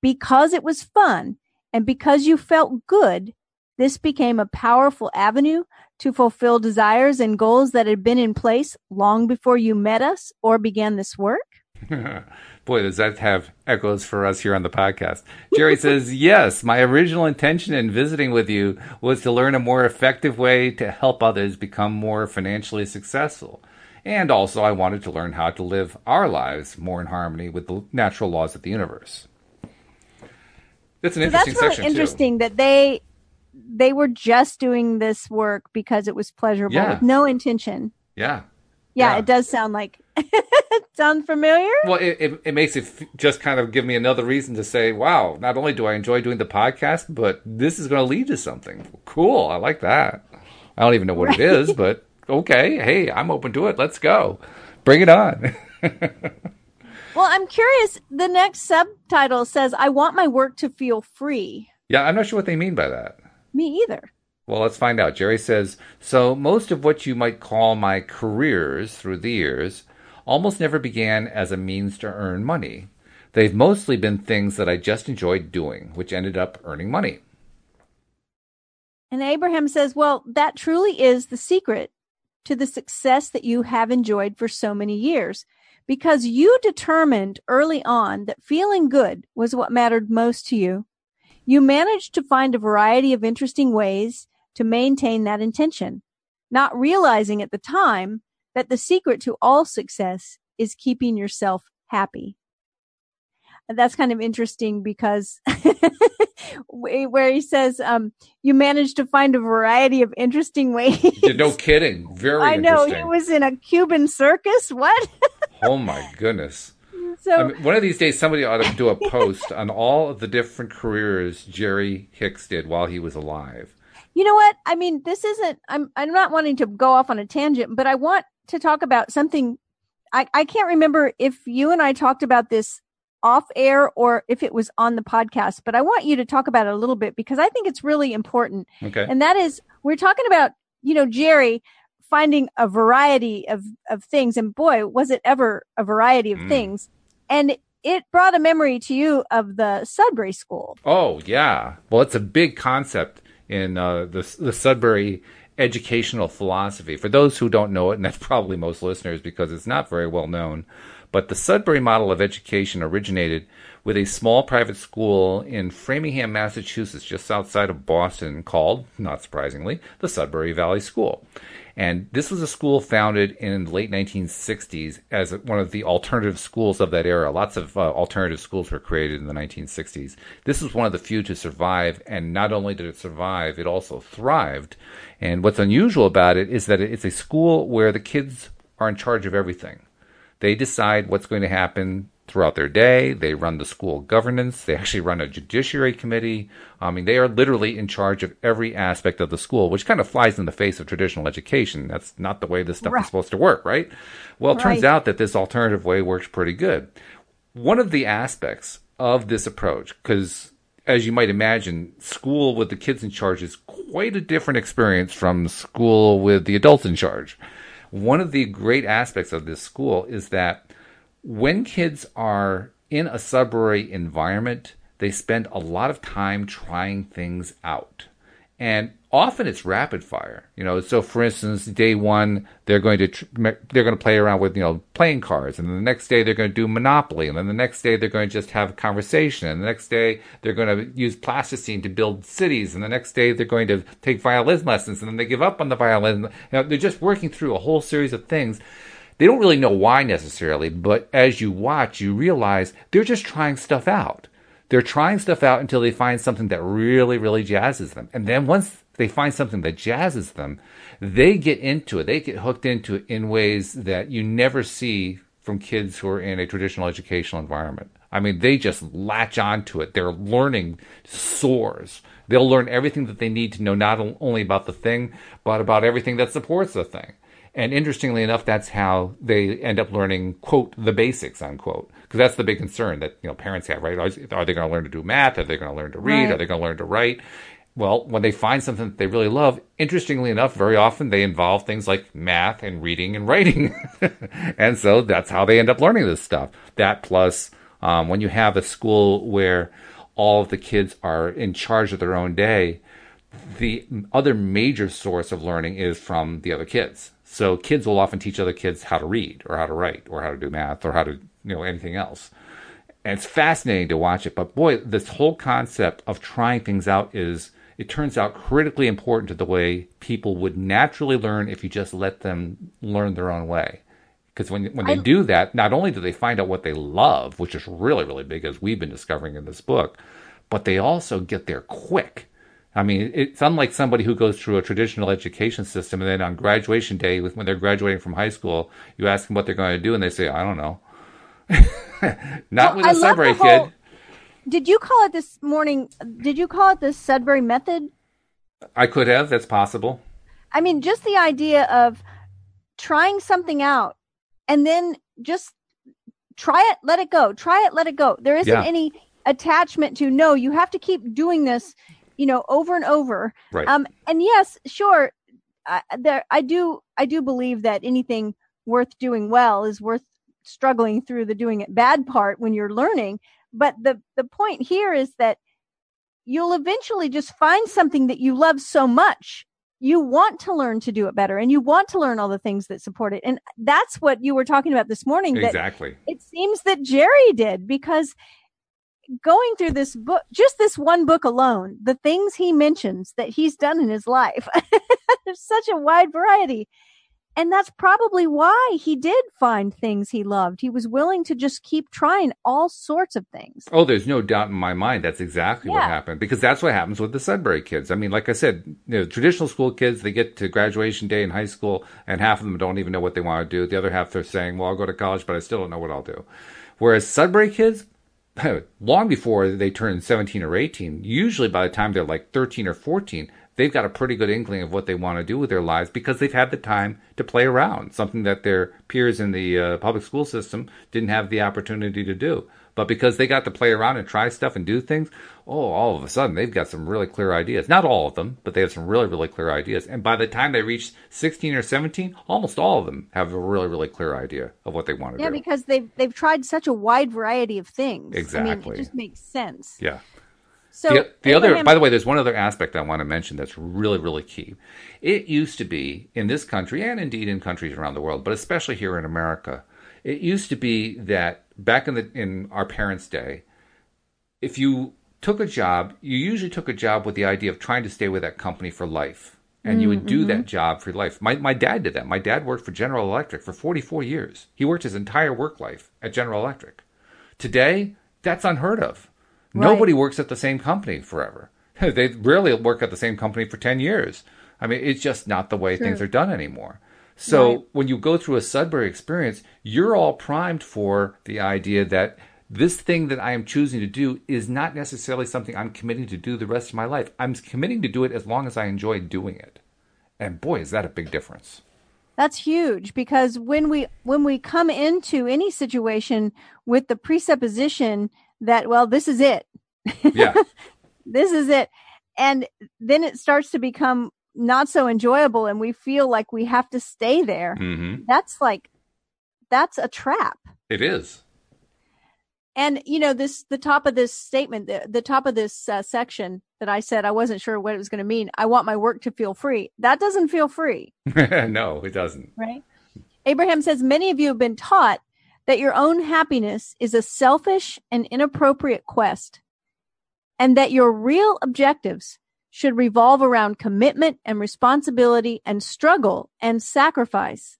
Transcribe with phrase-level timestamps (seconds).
[0.03, 1.38] because it was fun
[1.72, 3.33] and because you felt good,
[3.79, 5.64] this became a powerful avenue
[6.01, 10.33] to fulfill desires and goals that had been in place long before you met us
[10.42, 11.40] or began this work?
[12.66, 15.22] Boy, does that have echoes for us here on the podcast.
[15.55, 19.85] Jerry says, Yes, my original intention in visiting with you was to learn a more
[19.85, 23.62] effective way to help others become more financially successful.
[24.07, 27.66] And also, I wanted to learn how to live our lives more in harmony with
[27.66, 29.27] the natural laws of the universe.
[31.03, 33.01] That's an so interesting that's really section, interesting that they
[33.75, 36.90] they were just doing this work because it was pleasurable Yeah.
[36.95, 37.90] with no intention.
[38.14, 38.42] Yeah.
[38.95, 39.19] Yeah, Yeah.
[39.19, 39.99] it does sound like
[40.95, 41.69] sound familiar.
[41.85, 44.62] Well, it, it, it makes it f- just kind of give me another reason to
[44.64, 48.09] say, wow, not only do I enjoy doing the podcast, but this is going to
[48.09, 48.87] lead to something.
[49.05, 49.49] Cool.
[49.49, 50.25] I like that.
[50.79, 52.77] I don't even know what it is, but okay.
[52.77, 53.79] Hey, I'm open to it.
[53.79, 54.39] Let's go.
[54.85, 55.55] Bring it on.
[57.15, 57.99] Well, I'm curious.
[58.11, 62.37] The next subtitle says, "I want my work to feel free." yeah, I'm not sure
[62.37, 63.19] what they mean by that.
[63.55, 64.12] Me either.
[64.47, 65.17] Well, let's find out.
[65.17, 69.85] Jerry says, So, most of what you might call my careers through the years
[70.27, 72.89] almost never began as a means to earn money.
[73.33, 77.21] They've mostly been things that I just enjoyed doing, which ended up earning money.
[79.11, 81.91] And Abraham says, Well, that truly is the secret
[82.47, 85.45] to the success that you have enjoyed for so many years
[85.87, 90.87] because you determined early on that feeling good was what mattered most to you.
[91.45, 96.03] You managed to find a variety of interesting ways to maintain that intention,
[96.51, 98.23] not realizing at the time
[98.55, 102.37] that the secret to all success is keeping yourself happy.
[103.68, 105.40] And that's kind of interesting because
[106.68, 111.02] where he says, um, you managed to find a variety of interesting ways.
[111.22, 112.14] no kidding.
[112.14, 114.70] Very I know he was in a Cuban circus.
[114.70, 115.09] What?
[115.62, 116.74] oh my goodness.
[117.20, 120.11] so I mean, one of these days, somebody ought to do a post on all
[120.11, 123.74] of the different careers Jerry Hicks did while he was alive.
[124.14, 124.57] you know what?
[124.64, 125.59] I mean, this isn't.
[125.68, 125.90] I'm.
[125.96, 129.11] I'm not wanting to go off on a tangent, but I want to talk about
[129.11, 129.59] something.
[130.12, 132.81] I I can't remember if you and I talked about this
[133.31, 136.47] off air or if it was on the podcast, but I want you to talk
[136.49, 138.67] about it a little bit because I think it's really important.
[138.83, 139.07] Okay.
[139.11, 141.62] And that is, we're talking about, you know, Jerry
[142.09, 144.37] finding a variety of, of things.
[144.37, 146.49] And boy, was it ever a variety of Mm.
[146.49, 146.89] things.
[147.29, 150.77] And it brought a memory to you of the Sudbury School.
[150.85, 151.77] Oh yeah.
[151.91, 155.23] Well, it's a big concept in uh, the the Sudbury
[155.59, 156.97] educational philosophy.
[156.97, 160.07] For those who don't know it, and that's probably most listeners because it's not very
[160.07, 160.65] well known,
[161.16, 163.46] but the Sudbury model of education originated
[163.85, 169.81] with a small private school in Framingham, Massachusetts, just outside of Boston, called, not surprisingly,
[170.00, 171.26] the Sudbury Valley School.
[171.74, 176.38] And this was a school founded in the late 1960s as one of the alternative
[176.38, 177.31] schools of that era.
[177.31, 180.16] Lots of uh, alternative schools were created in the 1960s.
[180.44, 183.66] This was one of the few to survive, and not only did it survive, it
[183.66, 184.76] also thrived.
[185.18, 188.96] And what's unusual about it is that it's a school where the kids are in
[188.96, 189.86] charge of everything.
[190.40, 193.12] They decide what's going to happen throughout their day.
[193.12, 194.64] They run the school governance.
[194.64, 196.51] They actually run a judiciary committee.
[196.81, 200.01] I mean, they are literally in charge of every aspect of the school, which kind
[200.01, 201.88] of flies in the face of traditional education.
[201.88, 203.01] That's not the way this stuff Right.
[203.03, 203.88] is supposed to work, right?
[204.38, 206.88] Well, it turns out that this alternative way works pretty good.
[207.55, 210.53] One of the aspects of this approach, because
[210.87, 215.12] as you might imagine, school with the kids in charge is quite a different experience
[215.12, 217.38] from school with the adults in charge.
[217.97, 220.71] One of the great aspects of this school is that
[221.23, 227.55] when kids are in a Sudbury environment, they spend a lot of time trying things
[227.65, 228.09] out.
[228.59, 230.81] And often it's rapid fire, you know.
[230.81, 234.57] So, for instance, day one they're going to tr- they're going to play around with
[234.57, 237.37] you know playing cards, and then the next day they're going to do Monopoly, and
[237.37, 240.20] then the next day they're going to just have a conversation, and the next day
[240.42, 243.83] they're going to use plasticine to build cities, and the next day they're going to
[244.02, 246.22] take violin lessons, and then they give up on the violin.
[246.22, 248.61] You know, they're just working through a whole series of things
[249.18, 253.57] they don't really know why necessarily, but as you watch, you realize they're just trying
[253.57, 254.29] stuff out.
[254.68, 258.09] They're trying stuff out until they find something that really, really jazzes them.
[258.12, 260.61] And then once they find something that jazzes them,
[261.00, 262.05] they get into it.
[262.05, 266.20] They get hooked into it in ways that you never see from kids who are
[266.20, 267.90] in a traditional educational environment.
[268.11, 269.94] I mean, they just latch onto it.
[269.94, 272.02] Their learning soars.
[272.29, 275.12] They'll learn everything that they need to know, not only about the thing,
[275.44, 277.12] but about everything that supports the thing.
[277.55, 281.90] And interestingly enough, that's how they end up learning, quote, the basics, unquote.
[282.07, 283.99] Because that's the big concern that, you know, parents have, right?
[283.99, 284.09] Are
[284.45, 285.38] they going to learn to do math?
[285.38, 286.25] Are they going to learn to read?
[286.25, 286.33] Right.
[286.33, 287.21] Are they going to learn to write?
[287.75, 291.66] Well, when they find something that they really love, interestingly enough, very often they involve
[291.66, 293.75] things like math and reading and writing.
[294.57, 296.51] and so that's how they end up learning this stuff.
[296.77, 297.51] That plus,
[297.83, 299.71] um, when you have a school where
[300.14, 302.81] all of the kids are in charge of their own day,
[303.59, 307.11] the other major source of learning is from the other kids.
[307.25, 310.23] So kids will often teach other kids how to read or how to write or
[310.23, 312.31] how to do math or how to, you know, anything else.
[313.05, 314.35] And it's fascinating to watch it.
[314.35, 319.29] But boy, this whole concept of trying things out is, it turns out critically important
[319.29, 323.47] to the way people would naturally learn if you just let them learn their own
[323.47, 323.81] way.
[324.35, 326.73] Because when when they I, do that, not only do they find out what they
[326.73, 329.99] love, which is really really big, as we've been discovering in this book,
[330.51, 332.29] but they also get there quick
[332.77, 336.35] I mean, it's unlike somebody who goes through a traditional education system and then on
[336.35, 339.83] graduation day, when they're graduating from high school, you ask them what they're going to
[339.83, 340.79] do and they say, I don't know.
[342.51, 343.75] Not well, with a Sudbury whole, kid.
[344.49, 345.89] Did you call it this morning?
[346.23, 347.89] Did you call it the Sudbury method?
[348.75, 349.29] I could have.
[349.29, 350.01] That's possible.
[350.53, 352.03] I mean, just the idea of
[352.79, 353.97] trying something out
[354.49, 355.53] and then just
[356.37, 358.17] try it, let it go, try it, let it go.
[358.21, 358.65] There isn't yeah.
[358.65, 358.93] any
[359.25, 361.75] attachment to no, you have to keep doing this
[362.17, 363.33] you know, over and over.
[363.53, 363.69] Right.
[363.69, 365.13] Um, and yes, sure,
[365.67, 368.35] I, there I do I do believe that anything
[368.67, 370.03] worth doing well is worth
[370.47, 373.21] struggling through the doing it bad part when you're learning.
[373.53, 375.39] But the the point here is that
[376.25, 379.47] you'll eventually just find something that you love so much
[379.79, 382.39] you want to learn to do it better and you want to learn all the
[382.39, 386.23] things that support it and that's what you were talking about this morning exactly it
[386.23, 388.15] seems that jerry did because
[389.23, 393.57] going through this book, just this one book alone, the things he mentions that he's
[393.57, 394.49] done in his life,
[395.25, 396.69] there's such a wide variety.
[397.37, 400.62] And that's probably why he did find things he loved.
[400.62, 403.66] He was willing to just keep trying all sorts of things.
[403.70, 405.81] Oh, there's no doubt in my mind that's exactly yeah.
[405.81, 407.90] what happened because that's what happens with the Sudbury kids.
[407.90, 411.22] I mean, like I said, you know, traditional school kids, they get to graduation day
[411.22, 413.66] in high school and half of them don't even know what they want to do.
[413.66, 415.79] The other half they're saying, well, I'll go to college, but I still don't know
[415.79, 416.25] what I'll do.
[416.79, 417.85] Whereas Sudbury kids,
[418.81, 422.75] long before they turn 17 or 18, usually by the time they're like 13 or
[422.75, 425.62] 14, they've got a pretty good inkling of what they want to do with their
[425.62, 429.59] lives because they've had the time to play around, something that their peers in the
[429.59, 432.49] uh, public school system didn't have the opportunity to do.
[432.75, 435.09] But because they got to play around and try stuff and do things,
[435.47, 437.71] oh, all of a sudden they've got some really clear ideas.
[437.71, 439.87] Not all of them, but they have some really, really clear ideas.
[439.87, 443.38] And by the time they reach 16 or 17, almost all of them have a
[443.38, 445.35] really, really clear idea of what they want to yeah, do.
[445.35, 448.14] Yeah, because they've they've tried such a wide variety of things.
[448.14, 448.51] Exactly.
[448.51, 449.79] I mean, it just makes sense.
[449.81, 450.01] Yeah.
[450.77, 453.39] So the, the other, by the way, there's one other aspect I want to mention
[453.39, 454.57] that's really, really key.
[455.01, 458.35] It used to be in this country, and indeed in countries around the world, but
[458.35, 459.65] especially here in America,
[460.05, 463.45] it used to be that back in the in our parents' day,
[464.43, 467.83] if you took a job, you usually took a job with the idea of trying
[467.83, 469.39] to stay with that company for life.
[469.65, 470.29] And you would do mm-hmm.
[470.29, 471.23] that job for life.
[471.23, 472.07] My, my dad did that.
[472.07, 474.47] My dad worked for General Electric for 44 years.
[474.55, 476.83] He worked his entire work life at General Electric.
[477.39, 479.09] Today, that's unheard of.
[479.57, 479.69] Right.
[479.69, 481.51] Nobody works at the same company forever.
[481.81, 484.25] they rarely work at the same company for 10 years.
[484.61, 485.87] I mean, it's just not the way True.
[485.87, 486.81] things are done anymore.
[487.16, 487.64] So right.
[487.73, 492.81] when you go through a Sudbury experience, you're all primed for the idea that this
[492.81, 496.37] thing that I am choosing to do is not necessarily something I'm committing to do
[496.37, 497.11] the rest of my life.
[497.19, 499.59] I'm committing to do it as long as I enjoy doing it.
[500.21, 501.62] And boy, is that a big difference.
[502.16, 506.33] That's huge because when we when we come into any situation
[506.64, 509.46] with the presupposition that well this is it.
[510.03, 510.35] Yeah.
[511.07, 511.70] this is it.
[512.18, 512.46] And
[512.81, 516.81] then it starts to become not so enjoyable and we feel like we have to
[516.81, 517.57] stay there.
[517.59, 518.03] Mm-hmm.
[518.07, 518.70] That's like
[519.51, 520.38] that's a trap.
[520.68, 521.22] It is.
[522.55, 525.83] And you know this the top of this statement the, the top of this uh,
[525.83, 528.31] section that I said I wasn't sure what it was going to mean.
[528.37, 529.72] I want my work to feel free.
[529.79, 530.94] That doesn't feel free.
[531.14, 532.33] no, it doesn't.
[532.37, 532.62] Right?
[533.27, 535.01] Abraham says many of you have been taught
[535.47, 539.41] that your own happiness is a selfish and inappropriate quest
[540.39, 542.19] and that your real objectives
[542.51, 547.59] should revolve around commitment and responsibility and struggle and sacrifice.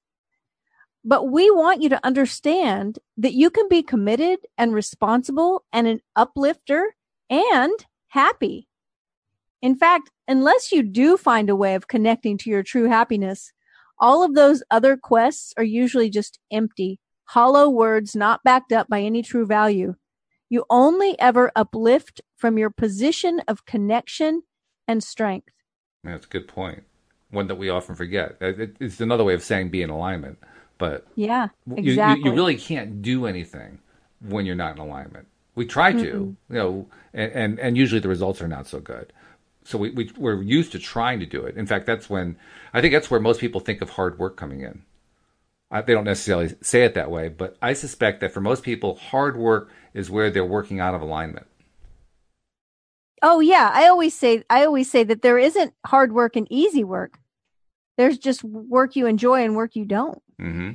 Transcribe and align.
But 1.05 1.31
we 1.31 1.51
want 1.51 1.83
you 1.83 1.89
to 1.91 2.05
understand 2.05 2.99
that 3.17 3.35
you 3.35 3.51
can 3.51 3.69
be 3.69 3.83
committed 3.83 4.41
and 4.59 4.75
responsible 4.75 5.65
and 5.73 5.87
an 5.87 6.01
uplifter 6.17 6.97
and 7.31 7.87
happy. 8.09 8.69
In 9.63 9.77
fact, 9.77 10.11
unless 10.27 10.73
you 10.73 10.83
do 10.83 11.17
find 11.17 11.49
a 11.49 11.57
way 11.57 11.75
of 11.75 11.89
connecting 11.89 12.39
to 12.39 12.51
your 12.51 12.63
true 12.63 12.89
happiness, 12.89 13.53
all 13.99 14.23
of 14.23 14.35
those 14.35 14.63
other 14.71 14.97
quests 14.97 15.55
are 15.57 15.65
usually 15.65 16.11
just 16.11 16.39
empty, 16.51 16.99
hollow 17.27 17.69
words 17.69 18.15
not 18.17 18.43
backed 18.45 18.73
up 18.73 18.89
by 18.89 19.01
any 19.03 19.23
true 19.23 19.47
value. 19.47 19.95
You 20.49 20.65
only 20.71 21.19
ever 21.19 21.51
uplift 21.57 22.21
from 22.37 22.57
your 22.59 22.71
position 22.71 23.41
of 23.49 23.65
connection 23.67 24.43
and 24.87 25.03
strength. 25.03 25.49
That's 26.05 26.27
a 26.27 26.29
good 26.29 26.47
point. 26.49 26.85
one 27.31 27.49
that 27.49 27.57
we 27.57 27.69
often 27.69 27.97
forget. 27.97 28.37
Uh, 28.41 28.53
it's 28.79 29.01
another 29.01 29.25
way 29.25 29.35
of 29.35 29.43
saying 29.43 29.69
be 29.71 29.83
in 29.83 29.91
alignment, 29.91 30.39
but 30.79 31.07
Yeah, 31.17 31.49
you- 31.67 31.75
exactly. 31.77 32.23
you, 32.23 32.31
you 32.31 32.37
really 32.37 32.57
can't 32.57 33.03
do 33.03 33.27
anything 33.27 33.81
when 34.21 34.47
you're 34.47 34.55
not 34.55 34.77
in 34.77 34.79
alignment. 34.79 35.27
We 35.57 35.67
try 35.67 35.93
to, 35.93 35.99
you 35.99 36.37
know, 36.49 36.87
and, 37.13 37.33
and, 37.33 37.59
and 37.59 37.77
usually 37.77 38.01
the 38.01 38.09
results 38.09 38.41
are 38.41 38.47
not 38.49 38.69
so 38.69 38.79
good. 38.79 39.13
So 39.65 39.77
we, 39.79 39.91
we, 39.91 40.13
we're 40.17 40.41
used 40.43 40.71
to 40.73 40.79
trying 40.79 41.19
to 41.19 41.27
do 41.27 41.45
it. 41.45 41.57
In 41.57 41.67
fact, 41.67 41.87
that's 41.87 42.09
when, 42.09 42.37
I 42.73 42.81
think 42.81 42.93
that's 42.93 43.11
where 43.11 43.19
most 43.19 43.41
people 43.41 43.61
think 43.61 43.83
of 43.83 43.91
hard 43.91 44.17
work 44.21 44.37
coming 44.37 44.61
in. 44.61 44.83
I, 45.71 45.83
they 45.83 45.95
don't 45.95 46.05
necessarily 46.05 46.55
say 46.61 46.85
it 46.85 46.95
that 46.95 47.11
way, 47.11 47.29
but 47.29 47.57
I 47.61 47.73
suspect 47.73 48.21
that 48.21 48.33
for 48.33 48.41
most 48.41 48.63
people, 48.63 48.97
hard 48.97 49.37
work 49.37 49.71
is 49.95 50.11
where 50.11 50.31
they're 50.31 50.45
working 50.45 50.79
out 50.79 50.95
of 50.95 51.03
alignment. 51.03 51.47
Oh 53.23 53.41
yeah, 53.41 53.71
I 53.73 53.89
always 53.89 54.17
say 54.17 54.45
I 54.49 54.65
always 54.65 54.91
say 54.91 55.03
that 55.05 55.23
there 55.23 55.39
isn't 55.39 55.75
hard 55.87 56.13
work 56.13 56.37
and 56.37 56.47
easy 56.51 56.85
work. 56.85 57.19
There's 57.97 58.19
just 58.19 58.45
work 58.45 58.95
you 58.95 59.07
enjoy 59.07 59.43
and 59.45 59.57
work 59.57 59.75
you 59.75 59.85
don't. 59.87 60.23
hmm 60.39 60.73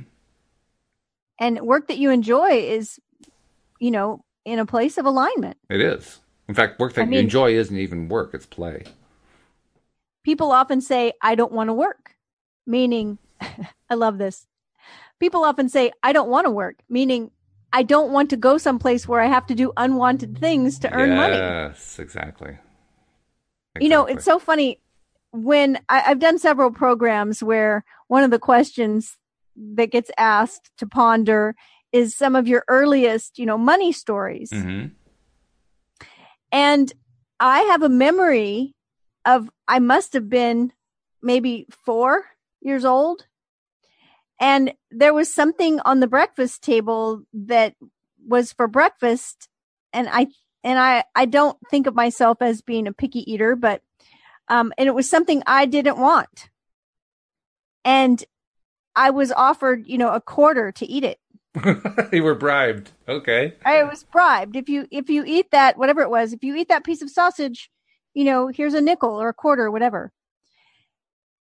And 1.38 1.60
work 1.60 1.88
that 1.88 1.98
you 1.98 2.10
enjoy 2.10 2.50
is 2.50 2.98
you 3.82 3.90
know, 3.90 4.24
in 4.44 4.60
a 4.60 4.64
place 4.64 4.96
of 4.96 5.06
alignment. 5.06 5.56
It 5.68 5.80
is. 5.80 6.20
In 6.48 6.54
fact, 6.54 6.78
work 6.78 6.94
that 6.94 7.08
I 7.08 7.10
you 7.10 7.18
enjoy 7.18 7.54
isn't 7.54 7.76
even 7.76 8.08
work, 8.08 8.32
it's 8.32 8.46
play. 8.46 8.84
People 10.22 10.52
often 10.52 10.80
say 10.80 11.12
I 11.20 11.34
don't 11.34 11.52
want 11.52 11.68
to 11.68 11.74
work, 11.74 12.14
meaning 12.64 13.18
I 13.90 13.94
love 13.94 14.18
this. 14.18 14.46
People 15.22 15.44
often 15.44 15.68
say 15.68 15.92
I 16.02 16.12
don't 16.12 16.28
want 16.28 16.46
to 16.46 16.50
work, 16.50 16.80
meaning 16.88 17.30
I 17.72 17.84
don't 17.84 18.10
want 18.10 18.28
to 18.30 18.36
go 18.36 18.58
someplace 18.58 19.06
where 19.06 19.20
I 19.20 19.26
have 19.26 19.46
to 19.46 19.54
do 19.54 19.72
unwanted 19.76 20.36
things 20.36 20.80
to 20.80 20.92
earn 20.92 21.14
money. 21.14 21.36
Yes, 21.36 22.00
exactly. 22.00 22.58
You 23.78 23.88
know, 23.88 24.04
it's 24.04 24.24
so 24.24 24.40
funny 24.40 24.80
when 25.30 25.78
I, 25.88 26.02
I've 26.08 26.18
done 26.18 26.40
several 26.40 26.72
programs 26.72 27.40
where 27.40 27.84
one 28.08 28.24
of 28.24 28.32
the 28.32 28.40
questions 28.40 29.16
that 29.54 29.92
gets 29.92 30.10
asked 30.18 30.72
to 30.78 30.88
ponder 30.88 31.54
is 31.92 32.16
some 32.16 32.34
of 32.34 32.48
your 32.48 32.64
earliest, 32.66 33.38
you 33.38 33.46
know, 33.46 33.56
money 33.56 33.92
stories. 33.92 34.50
Mm-hmm. 34.50 34.88
And 36.50 36.92
I 37.38 37.60
have 37.60 37.84
a 37.84 37.88
memory 37.88 38.74
of 39.24 39.48
I 39.68 39.78
must 39.78 40.14
have 40.14 40.28
been 40.28 40.72
maybe 41.22 41.68
four 41.70 42.24
years 42.60 42.84
old. 42.84 43.26
And 44.42 44.74
there 44.90 45.14
was 45.14 45.32
something 45.32 45.78
on 45.84 46.00
the 46.00 46.08
breakfast 46.08 46.64
table 46.64 47.22
that 47.32 47.76
was 48.26 48.52
for 48.52 48.66
breakfast. 48.66 49.48
And 49.92 50.08
I, 50.10 50.26
and 50.64 50.80
I, 50.80 51.04
I 51.14 51.26
don't 51.26 51.56
think 51.70 51.86
of 51.86 51.94
myself 51.94 52.38
as 52.42 52.60
being 52.60 52.88
a 52.88 52.92
picky 52.92 53.20
eater, 53.32 53.54
but, 53.54 53.82
um, 54.48 54.72
and 54.76 54.88
it 54.88 54.96
was 54.96 55.08
something 55.08 55.44
I 55.46 55.66
didn't 55.66 55.96
want. 55.96 56.50
And 57.84 58.22
I 58.96 59.10
was 59.10 59.30
offered, 59.30 59.86
you 59.86 59.96
know, 59.96 60.10
a 60.10 60.20
quarter 60.20 60.72
to 60.72 60.86
eat 60.86 61.04
it. 61.04 61.20
you 62.12 62.24
were 62.24 62.34
bribed. 62.34 62.90
Okay. 63.08 63.54
I 63.64 63.84
was 63.84 64.02
bribed. 64.02 64.56
If 64.56 64.68
you 64.68 64.88
if 64.90 65.08
you 65.08 65.22
eat 65.24 65.52
that, 65.52 65.78
whatever 65.78 66.00
it 66.00 66.10
was, 66.10 66.32
if 66.32 66.42
you 66.42 66.56
eat 66.56 66.68
that 66.68 66.84
piece 66.84 67.02
of 67.02 67.10
sausage, 67.10 67.70
you 68.14 68.24
know, 68.24 68.48
here's 68.48 68.74
a 68.74 68.80
nickel 68.80 69.20
or 69.20 69.28
a 69.28 69.34
quarter 69.34 69.66
or 69.66 69.70
whatever. 69.70 70.12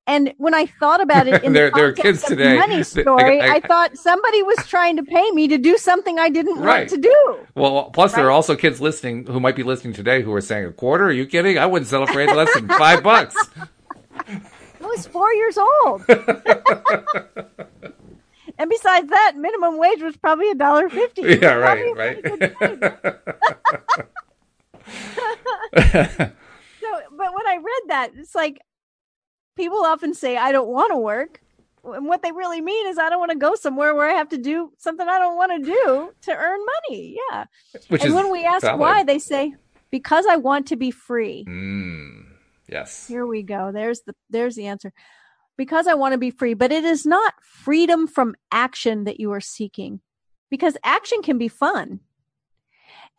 And 0.09 0.33
when 0.37 0.55
I 0.55 0.65
thought 0.65 1.01
about 1.01 1.27
it 1.27 1.43
in 1.43 1.53
There- 1.53 1.69
the 1.73 1.75
there 1.77 1.93
kids 1.93 2.23
of 2.23 2.29
today 2.29 2.57
money 2.57 2.77
that- 2.77 2.97
I- 2.97 3.01
story, 3.03 3.39
I- 3.41 3.55
I, 3.55 3.59
thought 3.59 3.95
somebody 3.95 4.41
was 4.41 4.57
trying 4.67 4.97
to 4.97 5.03
pay 5.03 5.29
me 5.31 5.47
to 5.49 5.57
do 5.59 5.77
something 5.77 6.17
I 6.17 6.29
didn't 6.29 6.59
Right. 6.59 6.79
want 6.79 6.89
to 6.89 6.97
do. 6.97 7.37
Well, 7.55 7.91
plus 7.91 8.13
there 8.13 8.25
are 8.25 8.31
also 8.31 8.55
kids 8.55 8.81
listening 8.81 9.27
who 9.27 9.39
might 9.39 9.55
be 9.55 9.61
listening 9.63 9.93
today 9.93 10.23
who 10.23 10.33
are 10.33 10.41
saying 10.41 10.65
a 10.65 10.71
quarter. 10.71 11.05
Are 11.05 11.11
you 11.11 11.27
kidding? 11.27 11.59
I 11.59 11.67
wouldn't 11.67 11.87
settle 11.87 12.07
for 12.07 12.19
anything 12.19 12.37
less 12.37 12.51
than 12.55 12.67
five 12.69 13.03
bucks. 13.03 13.35
I 14.81 14.85
was 14.85 15.05
four 15.05 15.31
years 15.33 15.57
old. 15.57 16.03
and 18.57 18.67
besides 18.69 19.09
that, 19.09 19.33
minimum 19.37 19.77
wage 19.77 20.01
was 20.01 20.17
probably 20.17 20.49
a 20.49 20.55
dollar 20.55 20.89
fifty. 20.89 21.21
Yeah, 21.21 21.53
right, 21.53 21.95
right. 21.95 22.21
pretty 22.23 22.37
good 22.37 22.55
wage. 22.59 22.81
So, 26.81 26.87
but 27.11 27.33
when 27.35 27.47
I 27.47 27.57
read 27.57 27.89
that, 27.89 28.11
it's 28.15 28.33
like 28.33 28.59
people 29.55 29.83
often 29.83 30.13
say, 30.13 30.37
I 30.37 30.51
don't 30.51 30.69
want 30.69 30.91
to 30.91 30.97
work. 30.97 31.41
And 31.83 32.07
what 32.07 32.21
they 32.21 32.31
really 32.31 32.61
mean 32.61 32.87
is, 32.87 32.97
I 32.97 33.09
don't 33.09 33.19
want 33.19 33.31
to 33.31 33.37
go 33.37 33.55
somewhere 33.55 33.95
where 33.95 34.09
I 34.09 34.13
have 34.13 34.29
to 34.29 34.37
do 34.37 34.71
something 34.77 35.07
I 35.07 35.17
don't 35.17 35.37
want 35.37 35.63
to 35.63 35.71
do 35.71 36.11
to 36.21 36.35
earn 36.35 36.59
money. 36.89 37.17
Yeah. 37.31 37.45
Which 37.87 38.01
and 38.01 38.09
is 38.09 38.13
when 38.13 38.31
we 38.31 38.45
ask 38.45 38.63
valid. 38.63 38.79
why, 38.79 39.03
they 39.03 39.19
say, 39.19 39.55
because 39.89 40.25
I 40.25 40.35
want 40.35 40.67
to 40.67 40.75
be 40.75 40.91
free. 40.91 41.45
Mm, 41.47 42.25
yes. 42.67 43.07
Here 43.07 43.25
we 43.25 43.43
go. 43.43 43.71
There's 43.71 44.01
the 44.01 44.13
there's 44.29 44.55
the 44.55 44.67
answer. 44.67 44.93
Because 45.57 45.87
I 45.87 45.93
want 45.93 46.13
to 46.13 46.17
be 46.17 46.31
free, 46.31 46.53
but 46.53 46.71
it 46.71 46.85
is 46.85 47.05
not 47.05 47.33
freedom 47.43 48.07
from 48.07 48.35
action 48.51 49.03
that 49.03 49.19
you 49.19 49.31
are 49.33 49.41
seeking. 49.41 49.99
Because 50.49 50.77
action 50.83 51.21
can 51.21 51.37
be 51.37 51.49
fun. 51.49 51.99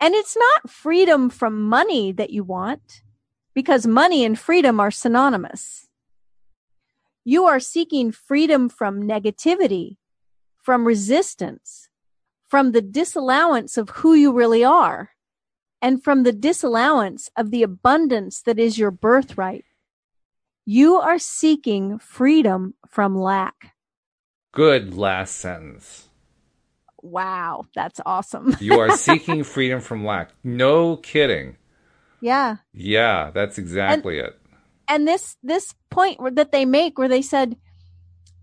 And 0.01 0.15
it's 0.15 0.37
not 0.37 0.71
freedom 0.71 1.29
from 1.29 1.69
money 1.69 2.13
that 2.13 2.31
you 2.31 2.43
want, 2.43 3.03
because 3.53 3.87
money 3.87 4.25
and 4.25 4.39
freedom 4.39 4.81
are 4.81 4.91
synonymous. 4.91 5.90
You 7.31 7.47
are 7.47 7.61
seeking 7.61 8.11
freedom 8.11 8.69
from 8.69 9.05
negativity, 9.05 9.99
from 10.61 10.85
resistance, 10.85 11.89
from 12.49 12.73
the 12.73 12.83
disallowance 12.83 13.77
of 13.77 13.89
who 13.91 14.15
you 14.15 14.33
really 14.33 14.65
are, 14.65 15.11
and 15.81 16.03
from 16.03 16.25
the 16.25 16.33
disallowance 16.33 17.31
of 17.37 17.53
the 17.53 17.63
abundance 17.63 18.43
that 18.43 18.59
is 18.59 18.81
your 18.81 18.91
birthright. 18.91 19.65
You 20.67 20.97
are 20.97 21.21
seeking 21.21 22.01
freedom 22.01 22.75
from 22.89 23.15
lack. 23.17 23.75
Good 24.51 24.95
last 24.97 25.37
sentence. 25.37 26.09
Wow, 27.01 27.67
that's 27.77 28.01
awesome. 28.05 28.57
You 28.61 28.81
are 28.81 28.97
seeking 28.97 29.45
freedom 29.45 29.81
from 29.81 30.05
lack. 30.05 30.31
No 30.43 30.97
kidding. 30.97 31.59
yeah. 32.21 32.57
Yeah, 32.73 33.31
that's 33.33 33.57
exactly 33.57 34.19
it. 34.19 34.40
And 34.91 35.07
this 35.07 35.37
this 35.43 35.73
point 35.91 36.19
that 36.35 36.51
they 36.51 36.65
make 36.65 36.99
where 36.99 37.09
they 37.09 37.23
said 37.23 37.57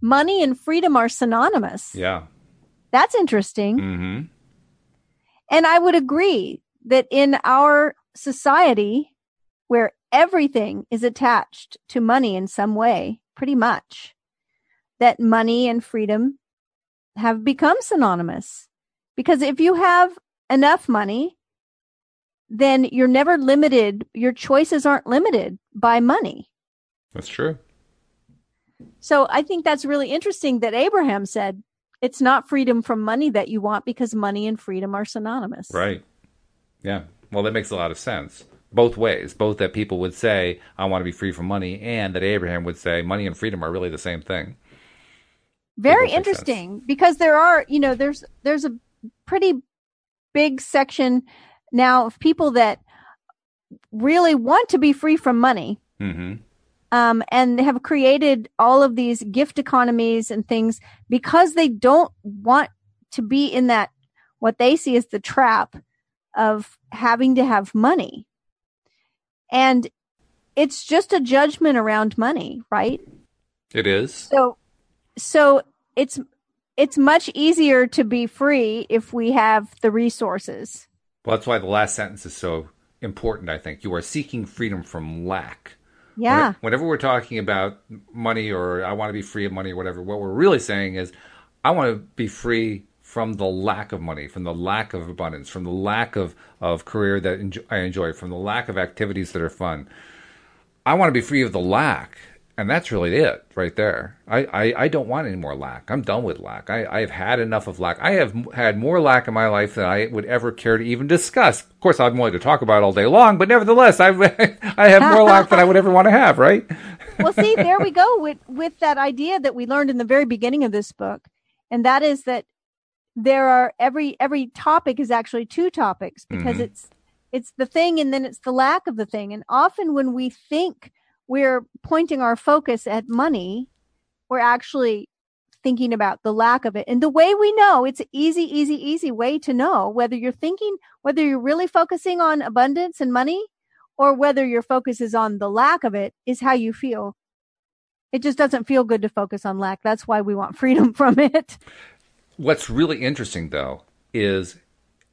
money 0.01 0.41
and 0.41 0.57
freedom 0.57 0.95
are 0.95 1.09
synonymous. 1.09 1.93
Yeah. 1.93 2.23
That's 2.91 3.15
interesting. 3.15 3.77
hmm 3.77 4.21
And 5.51 5.67
I 5.67 5.77
would 5.77 5.95
agree 5.95 6.63
that 6.85 7.07
in 7.11 7.37
our 7.43 7.95
society 8.15 9.13
where 9.67 9.91
everything 10.11 10.85
is 10.89 11.03
attached 11.03 11.77
to 11.89 11.99
money 11.99 12.35
in 12.37 12.47
some 12.47 12.75
way, 12.75 13.19
pretty 13.35 13.55
much, 13.55 14.15
that 14.99 15.19
money 15.19 15.67
and 15.67 15.83
freedom 15.83 16.39
have 17.17 17.43
become 17.43 17.77
synonymous. 17.81 18.69
Because 19.17 19.41
if 19.41 19.59
you 19.59 19.73
have 19.73 20.17
enough 20.49 20.87
money, 20.87 21.36
then 22.49 22.85
you're 22.85 23.07
never 23.07 23.37
limited. 23.37 24.05
Your 24.13 24.31
choices 24.31 24.85
aren't 24.85 25.07
limited 25.07 25.59
by 25.73 25.99
money. 25.99 26.49
That's 27.13 27.27
true. 27.27 27.57
So 28.99 29.27
I 29.29 29.41
think 29.41 29.65
that's 29.65 29.85
really 29.85 30.11
interesting 30.11 30.59
that 30.59 30.73
Abraham 30.73 31.25
said 31.25 31.63
it's 32.01 32.21
not 32.21 32.47
freedom 32.47 32.81
from 32.81 33.01
money 33.01 33.29
that 33.31 33.47
you 33.47 33.59
want 33.59 33.85
because 33.85 34.13
money 34.13 34.45
and 34.47 34.59
freedom 34.59 34.93
are 34.93 35.05
synonymous. 35.05 35.69
Right. 35.73 36.03
Yeah. 36.83 37.03
Well, 37.31 37.43
that 37.43 37.53
makes 37.53 37.71
a 37.71 37.75
lot 37.75 37.91
of 37.91 37.97
sense. 37.97 38.45
Both 38.71 38.97
ways. 38.97 39.33
Both 39.33 39.57
that 39.57 39.73
people 39.73 39.99
would 39.99 40.13
say, 40.13 40.59
I 40.77 40.85
want 40.85 41.01
to 41.01 41.05
be 41.05 41.11
free 41.11 41.31
from 41.31 41.45
money, 41.47 41.79
and 41.81 42.13
that 42.13 42.23
Abraham 42.23 42.63
would 42.65 42.77
say, 42.77 43.01
money 43.01 43.25
and 43.25 43.35
freedom 43.35 43.63
are 43.63 43.71
really 43.71 43.89
the 43.89 43.97
same 43.97 44.21
thing. 44.21 44.57
very 45.77 46.11
interesting 46.11 46.81
because 46.85 47.17
there 47.17 47.37
are 47.37 47.65
you 47.67 47.79
know 47.79 47.95
there's 47.95 48.23
there's 48.43 48.65
a 48.65 48.75
pretty 49.25 49.53
big 50.33 50.59
section 50.59 51.23
now 51.71 52.05
of 52.05 52.19
people 52.19 52.51
that 52.51 52.79
really 53.91 54.35
want 54.35 54.69
to 54.69 54.77
be 54.77 54.93
free 54.93 55.17
from 55.17 55.39
money 55.39 55.79
hmm 55.99 56.35
um, 56.89 57.21
and 57.33 57.59
have 57.59 57.83
created 57.83 58.47
all 58.57 58.81
of 58.81 58.95
these 58.95 59.21
gift 59.23 59.59
economies 59.59 60.31
and 60.31 60.47
things 60.47 60.79
because 61.09 61.53
they 61.53 61.67
don't 61.67 62.13
want 62.23 62.69
to 63.11 63.21
be 63.21 63.47
in 63.47 63.67
that 63.67 63.89
what 64.39 64.57
they 64.57 64.77
see 64.77 64.95
as 64.95 65.07
the 65.07 65.19
trap 65.19 65.75
of 66.33 66.77
having 66.93 67.35
to 67.35 67.43
have 67.43 67.75
money 67.75 68.25
and 69.51 69.89
it's 70.55 70.85
just 70.85 71.11
a 71.11 71.19
judgment 71.19 71.77
around 71.77 72.17
money 72.17 72.61
right 72.71 73.01
It 73.73 73.85
is. 73.85 74.13
so, 74.13 74.57
so 75.17 75.61
it's 75.95 76.19
it's 76.77 76.97
much 76.97 77.29
easier 77.33 77.87
to 77.87 78.03
be 78.03 78.27
free 78.27 78.85
if 78.87 79.11
we 79.11 79.31
have 79.31 79.73
the 79.81 79.91
resources. 79.91 80.87
Well, 81.27 81.35
that's 81.35 81.45
why 81.45 81.57
the 81.57 81.65
last 81.65 81.93
sentence 81.93 82.25
is 82.25 82.37
so 82.37 82.69
important, 83.01 83.49
I 83.49 83.57
think. 83.57 83.83
You 83.83 83.93
are 83.95 84.01
seeking 84.01 84.45
freedom 84.45 84.81
from 84.81 85.27
lack. 85.27 85.73
Yeah, 86.15 86.53
Whenever, 86.61 86.87
we're 86.87 86.95
talking 86.95 87.37
about 87.37 87.79
money 88.13 88.49
or 88.49 88.85
I 88.85 88.93
want 88.93 89.09
to 89.09 89.13
be 89.13 89.21
free 89.21 89.45
of 89.45 89.51
money 89.51 89.73
or 89.73 89.75
whatever, 89.75 90.01
what 90.01 90.21
we're 90.21 90.31
really 90.31 90.57
saying 90.57 90.95
is 90.95 91.11
I 91.65 91.71
want 91.71 91.93
to 91.93 91.97
be 92.15 92.29
free 92.29 92.85
from 93.01 93.33
the 93.33 93.45
lack 93.45 93.91
of 93.91 93.99
money, 93.99 94.29
from 94.29 94.45
the 94.45 94.53
lack 94.53 94.93
of 94.93 95.09
abundance, 95.09 95.49
from 95.49 95.65
the 95.65 95.69
lack 95.69 96.15
of, 96.15 96.33
of 96.61 96.85
career 96.85 97.19
that 97.19 97.41
enjo- 97.41 97.65
I 97.69 97.79
enjoy, 97.79 98.13
from 98.13 98.29
the 98.29 98.37
lack 98.37 98.69
of 98.69 98.77
activities 98.77 99.33
that 99.33 99.41
are 99.41 99.49
fun. 99.49 99.89
I 100.85 100.93
want 100.93 101.09
to 101.09 101.13
be 101.13 101.19
free 101.19 101.41
of 101.41 101.51
the 101.51 101.59
lack. 101.59 102.17
And 102.57 102.67
that's 102.67 102.91
really 102.91 103.15
it 103.15 103.45
right 103.53 103.75
there. 103.75 104.17
I, 104.27 104.45
I, 104.45 104.73
I, 104.75 104.87
don't 104.87 105.07
want 105.07 105.27
any 105.27 105.35
more 105.35 105.55
lack. 105.55 105.91
I'm 105.91 106.01
done 106.01 106.23
with 106.23 106.39
lack. 106.39 106.71
I, 106.71 106.87
I've 106.87 107.11
had 107.11 107.39
enough 107.39 107.67
of 107.67 107.79
lack. 107.79 107.99
I 108.01 108.13
have 108.13 108.33
had 108.51 108.79
more 108.79 108.99
lack 108.99 109.27
in 109.27 109.35
my 109.35 109.47
life 109.47 109.75
than 109.75 109.85
I 109.85 110.07
would 110.07 110.25
ever 110.25 110.51
care 110.51 110.77
to 110.77 110.83
even 110.83 111.05
discuss. 111.05 111.61
Of 111.61 111.79
course, 111.79 111.99
I'm 111.99 112.17
willing 112.17 112.33
to 112.33 112.39
talk 112.39 112.63
about 112.63 112.79
it 112.79 112.83
all 112.83 112.93
day 112.93 113.05
long, 113.05 113.37
but 113.37 113.47
nevertheless, 113.47 113.99
I've, 113.99 114.19
I 114.77 114.89
have 114.89 115.03
more 115.03 115.23
lack 115.23 115.49
than 115.49 115.59
I 115.59 115.63
would 115.63 115.75
ever 115.75 115.91
want 115.91 116.07
to 116.07 116.11
have, 116.11 116.39
right? 116.39 116.65
well, 117.19 117.31
see, 117.31 117.53
there 117.55 117.79
we 117.79 117.91
go 117.91 118.19
with, 118.19 118.39
with 118.47 118.79
that 118.79 118.97
idea 118.97 119.39
that 119.39 119.53
we 119.53 119.67
learned 119.67 119.91
in 119.91 119.99
the 119.99 120.03
very 120.03 120.25
beginning 120.25 120.63
of 120.63 120.71
this 120.71 120.91
book. 120.91 121.27
And 121.69 121.85
that 121.85 122.01
is 122.01 122.23
that 122.23 122.45
there 123.15 123.47
are 123.49 123.73
every, 123.79 124.17
every 124.19 124.47
topic 124.47 124.99
is 124.99 125.11
actually 125.11 125.45
two 125.45 125.69
topics 125.69 126.25
because 126.25 126.55
mm-hmm. 126.55 126.63
it's, 126.63 126.89
it's 127.31 127.53
the 127.55 127.65
thing 127.67 127.99
and 127.99 128.11
then 128.11 128.25
it's 128.25 128.39
the 128.39 128.51
lack 128.51 128.87
of 128.87 128.95
the 128.95 129.05
thing. 129.05 129.31
And 129.31 129.43
often 129.47 129.93
when 129.93 130.13
we 130.13 130.31
think 130.31 130.91
we're 131.27 131.65
pointing 131.83 132.21
our 132.21 132.35
focus 132.35 132.87
at 132.87 133.07
money, 133.07 133.69
we're 134.29 134.39
actually 134.39 135.09
thinking 135.63 135.93
about 135.93 136.23
the 136.23 136.33
lack 136.33 136.65
of 136.65 136.75
it. 136.75 136.85
And 136.87 137.01
the 137.01 137.09
way 137.09 137.35
we 137.35 137.51
know, 137.53 137.85
it's 137.85 137.99
an 137.99 138.07
easy, 138.11 138.43
easy, 138.43 138.75
easy 138.75 139.11
way 139.11 139.37
to 139.39 139.53
know 139.53 139.89
whether 139.89 140.15
you're 140.15 140.31
thinking, 140.31 140.77
whether 141.01 141.21
you're 141.21 141.39
really 141.39 141.67
focusing 141.67 142.21
on 142.21 142.41
abundance 142.41 143.01
and 143.01 143.11
money 143.11 143.43
or 143.97 144.13
whether 144.13 144.45
your 144.45 144.61
focus 144.61 145.01
is 145.01 145.15
on 145.15 145.39
the 145.39 145.49
lack 145.49 145.83
of 145.83 145.95
it 145.95 146.13
is 146.25 146.39
how 146.39 146.53
you 146.53 146.71
feel. 146.71 147.15
It 148.11 148.21
just 148.21 148.37
doesn't 148.37 148.67
feel 148.67 148.83
good 148.83 149.01
to 149.01 149.09
focus 149.09 149.45
on 149.45 149.57
lack. 149.57 149.81
That's 149.83 150.07
why 150.07 150.21
we 150.21 150.35
want 150.35 150.57
freedom 150.63 150.93
from 150.93 151.19
it. 151.19 151.57
What's 152.37 152.69
really 152.69 153.01
interesting 153.01 153.49
though 153.49 153.83
is 154.13 154.57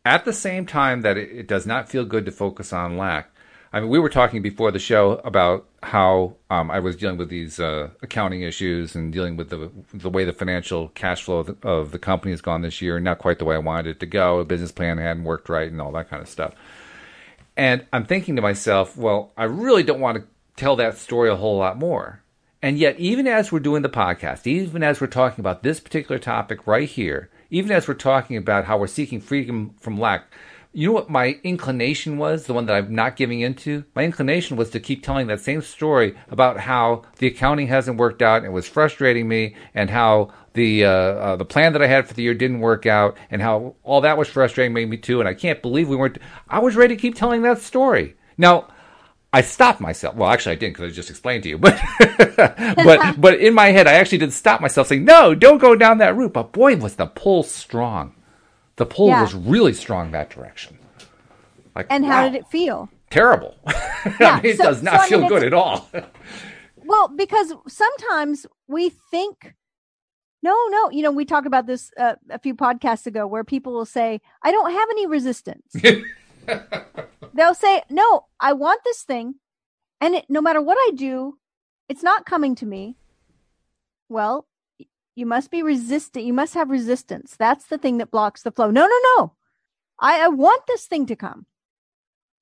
at 0.04 0.24
the 0.24 0.32
same 0.32 0.66
time 0.66 1.00
that 1.00 1.16
it, 1.16 1.48
does 1.48 1.66
not 1.66 1.88
feel 1.88 2.04
good 2.04 2.26
to 2.26 2.32
focus 2.32 2.72
on 2.72 2.98
lack, 2.98 3.34
I 3.74 3.80
mean, 3.80 3.88
we 3.88 3.98
were 3.98 4.08
talking 4.08 4.40
before 4.40 4.70
the 4.70 4.78
show 4.78 5.20
about 5.24 5.66
how 5.82 6.36
um, 6.48 6.70
I 6.70 6.78
was 6.78 6.94
dealing 6.94 7.16
with 7.16 7.28
these 7.28 7.58
uh, 7.58 7.90
accounting 8.02 8.42
issues 8.42 8.94
and 8.94 9.12
dealing 9.12 9.36
with 9.36 9.50
the 9.50 9.68
the 9.92 10.08
way 10.08 10.24
the 10.24 10.32
financial 10.32 10.90
cash 10.90 11.24
flow 11.24 11.38
of 11.38 11.46
the, 11.46 11.68
of 11.68 11.90
the, 11.90 11.98
company 11.98 12.30
has 12.30 12.40
gone 12.40 12.62
this 12.62 12.80
year, 12.80 13.00
not 13.00 13.18
quite 13.18 13.40
the 13.40 13.44
way 13.44 13.56
I 13.56 13.58
wanted 13.58 13.88
it 13.88 14.00
to 14.00 14.06
go. 14.06 14.38
A 14.38 14.44
business 14.44 14.70
plan 14.70 14.98
hadn't 14.98 15.24
worked 15.24 15.48
right, 15.48 15.68
and 15.68 15.80
all 15.80 15.90
that 15.90 16.08
kind 16.08 16.22
of 16.22 16.28
stuff. 16.28 16.54
And 17.56 17.84
I'm 17.92 18.06
thinking 18.06 18.36
to 18.36 18.42
myself, 18.42 18.96
well, 18.96 19.32
I 19.36 19.42
really 19.42 19.82
don't 19.82 19.98
want 19.98 20.18
to 20.18 20.24
tell 20.54 20.76
that 20.76 20.96
story 20.96 21.28
a 21.28 21.34
whole 21.34 21.58
lot 21.58 21.76
more. 21.76 22.22
And 22.62 22.78
yet, 22.78 23.00
even 23.00 23.26
as 23.26 23.50
we're 23.50 23.58
doing 23.58 23.82
the 23.82 23.88
podcast, 23.88 24.46
even 24.46 24.84
as 24.84 25.00
we're 25.00 25.08
talking 25.08 25.42
about 25.42 25.64
this 25.64 25.80
particular 25.80 26.20
topic 26.20 26.64
right 26.68 26.88
here, 26.88 27.28
even 27.50 27.72
as 27.72 27.88
we're 27.88 27.94
talking 27.94 28.36
about 28.36 28.66
how 28.66 28.78
we're 28.78 28.86
seeking 28.86 29.20
freedom 29.20 29.74
from 29.80 29.98
lack, 29.98 30.26
you 30.74 30.88
know 30.88 30.94
what 30.94 31.08
my 31.08 31.38
inclination 31.44 32.18
was, 32.18 32.46
the 32.46 32.52
one 32.52 32.66
that 32.66 32.74
I'm 32.74 32.94
not 32.94 33.16
giving 33.16 33.40
into? 33.40 33.84
My 33.94 34.02
inclination 34.02 34.56
was 34.56 34.70
to 34.70 34.80
keep 34.80 35.04
telling 35.04 35.28
that 35.28 35.40
same 35.40 35.62
story 35.62 36.16
about 36.28 36.58
how 36.58 37.02
the 37.18 37.28
accounting 37.28 37.68
hasn't 37.68 37.96
worked 37.96 38.22
out 38.22 38.38
and 38.38 38.46
it 38.46 38.50
was 38.50 38.68
frustrating 38.68 39.28
me, 39.28 39.54
and 39.74 39.88
how 39.88 40.32
the 40.54 40.84
uh, 40.84 40.90
uh, 40.90 41.36
the 41.36 41.44
plan 41.44 41.72
that 41.74 41.82
I 41.82 41.86
had 41.86 42.08
for 42.08 42.14
the 42.14 42.22
year 42.22 42.34
didn't 42.34 42.60
work 42.60 42.86
out, 42.86 43.16
and 43.30 43.40
how 43.40 43.76
all 43.84 44.00
that 44.00 44.18
was 44.18 44.28
frustrating 44.28 44.72
made 44.74 44.90
me 44.90 44.96
too. 44.96 45.20
And 45.20 45.28
I 45.28 45.34
can't 45.34 45.62
believe 45.62 45.88
we 45.88 45.96
weren't. 45.96 46.18
I 46.48 46.58
was 46.58 46.74
ready 46.74 46.96
to 46.96 47.00
keep 47.00 47.14
telling 47.14 47.42
that 47.42 47.60
story. 47.60 48.16
Now, 48.36 48.68
I 49.32 49.42
stopped 49.42 49.80
myself. 49.80 50.16
Well, 50.16 50.30
actually, 50.30 50.52
I 50.52 50.58
didn't 50.58 50.74
because 50.74 50.92
I 50.92 50.94
just 50.94 51.10
explained 51.10 51.44
to 51.44 51.48
you. 51.48 51.58
But 51.58 51.80
but 52.84 53.20
but 53.20 53.40
in 53.40 53.54
my 53.54 53.66
head, 53.68 53.86
I 53.86 53.94
actually 53.94 54.18
did 54.18 54.32
stop 54.32 54.60
myself, 54.60 54.88
saying, 54.88 55.04
"No, 55.04 55.34
don't 55.34 55.58
go 55.58 55.76
down 55.76 55.98
that 55.98 56.16
route." 56.16 56.32
But 56.32 56.52
boy, 56.52 56.76
was 56.76 56.96
the 56.96 57.06
pull 57.06 57.44
strong. 57.44 58.14
The 58.76 58.86
pull 58.86 59.08
yeah. 59.08 59.22
was 59.22 59.34
really 59.34 59.72
strong 59.72 60.10
that 60.12 60.30
direction. 60.30 60.78
Like, 61.74 61.86
and 61.90 62.04
how 62.04 62.22
wow, 62.22 62.28
did 62.28 62.38
it 62.38 62.48
feel? 62.48 62.88
Terrible. 63.10 63.56
Yeah, 64.20 64.32
I 64.32 64.42
mean, 64.42 64.52
it 64.52 64.58
so, 64.58 64.64
does 64.64 64.82
not 64.82 64.92
so, 64.92 64.98
I 64.98 65.00
mean, 65.00 65.08
feel 65.08 65.28
good 65.30 65.44
at 65.44 65.54
all. 65.54 65.88
well, 66.84 67.08
because 67.08 67.54
sometimes 67.66 68.44
we 68.68 68.90
think, 68.90 69.54
no, 70.42 70.54
no, 70.68 70.90
you 70.90 71.00
know, 71.00 71.10
we 71.10 71.24
talked 71.24 71.46
about 71.46 71.66
this 71.66 71.90
uh, 71.98 72.16
a 72.28 72.38
few 72.38 72.54
podcasts 72.54 73.06
ago 73.06 73.26
where 73.26 73.44
people 73.44 73.72
will 73.72 73.86
say, 73.86 74.20
I 74.42 74.52
don't 74.52 74.70
have 74.72 74.90
any 74.90 75.06
resistance. 75.06 75.72
They'll 77.34 77.54
say, 77.54 77.82
no, 77.88 78.26
I 78.40 78.52
want 78.52 78.82
this 78.84 79.04
thing. 79.04 79.36
And 80.02 80.16
it, 80.16 80.26
no 80.28 80.42
matter 80.42 80.60
what 80.60 80.76
I 80.78 80.90
do, 80.94 81.38
it's 81.88 82.02
not 82.02 82.26
coming 82.26 82.54
to 82.56 82.66
me. 82.66 82.98
Well, 84.10 84.46
you 85.14 85.26
must 85.26 85.50
be 85.50 85.62
resistant. 85.62 86.24
You 86.24 86.32
must 86.32 86.54
have 86.54 86.70
resistance. 86.70 87.36
That's 87.38 87.66
the 87.66 87.78
thing 87.78 87.98
that 87.98 88.10
blocks 88.10 88.42
the 88.42 88.50
flow. 88.50 88.70
No, 88.70 88.86
no, 88.86 88.98
no. 89.16 89.32
I, 90.00 90.24
I 90.24 90.28
want 90.28 90.62
this 90.66 90.86
thing 90.86 91.06
to 91.06 91.16
come. 91.16 91.46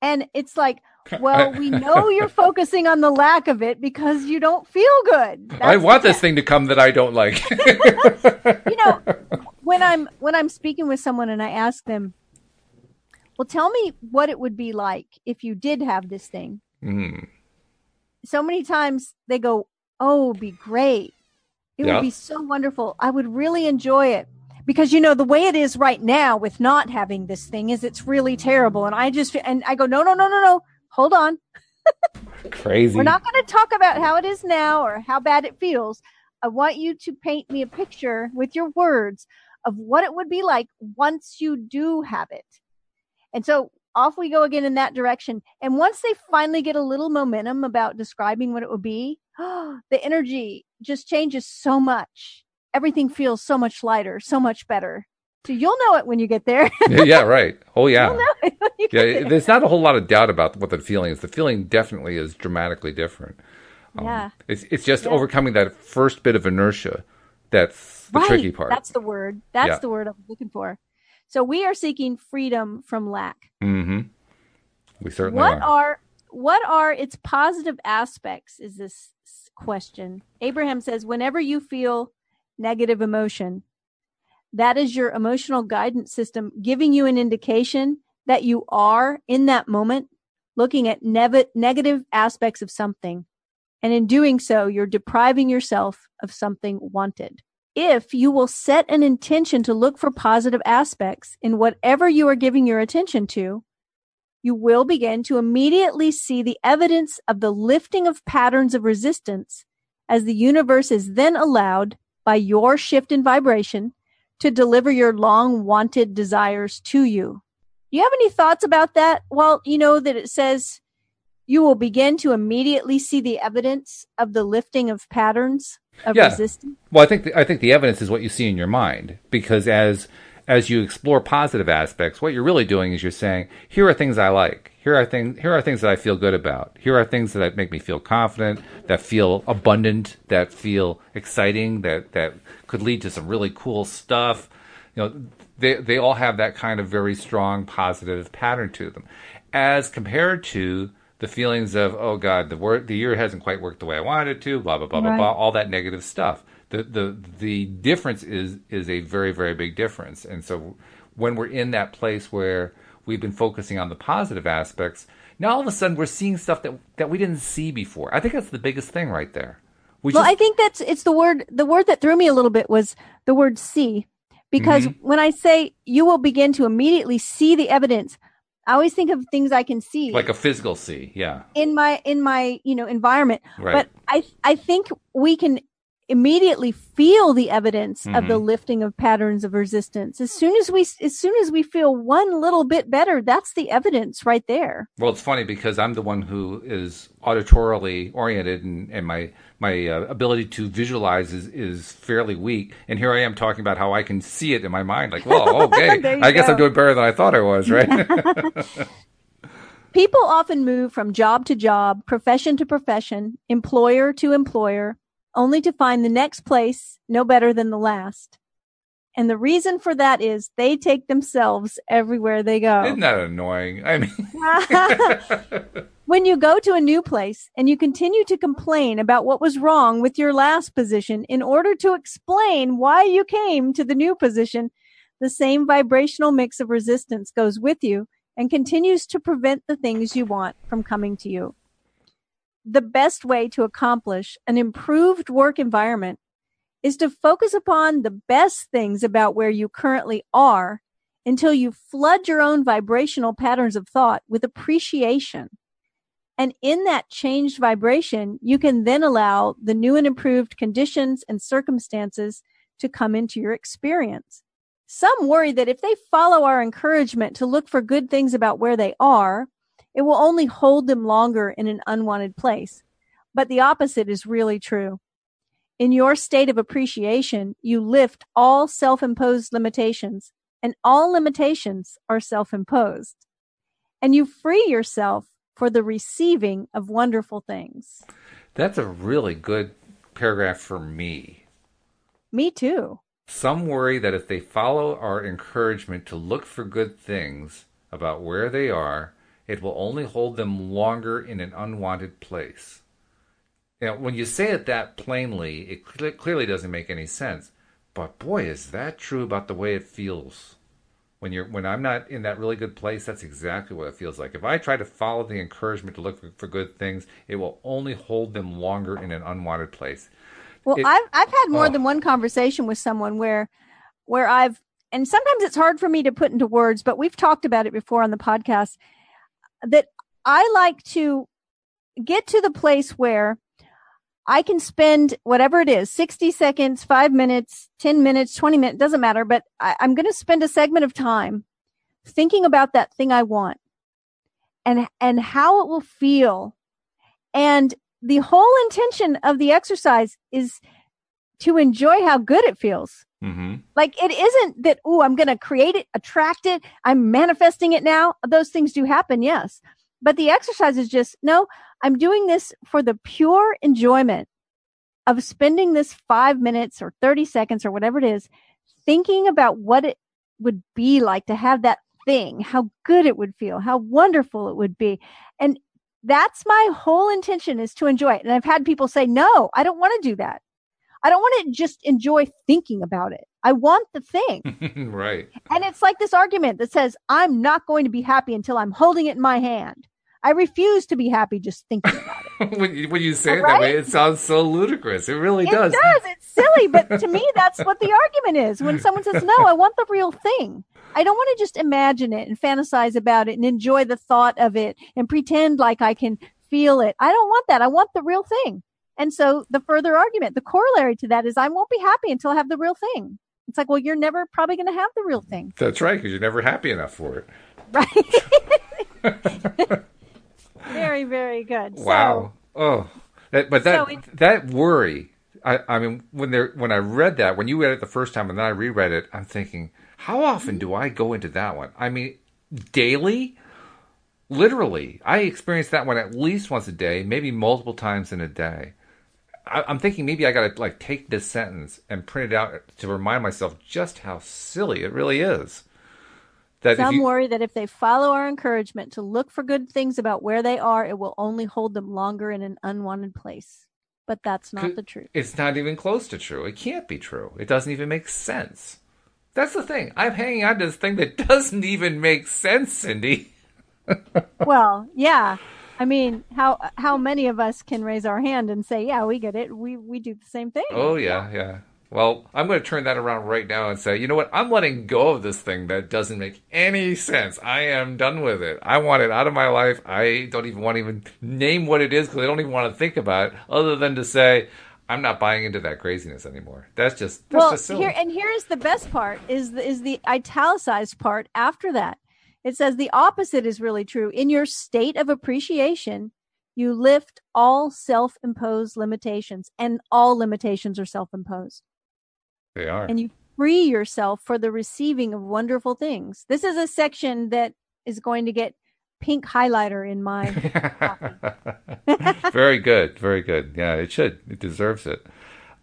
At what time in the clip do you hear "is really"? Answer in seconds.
274.09-274.59, 493.47-493.85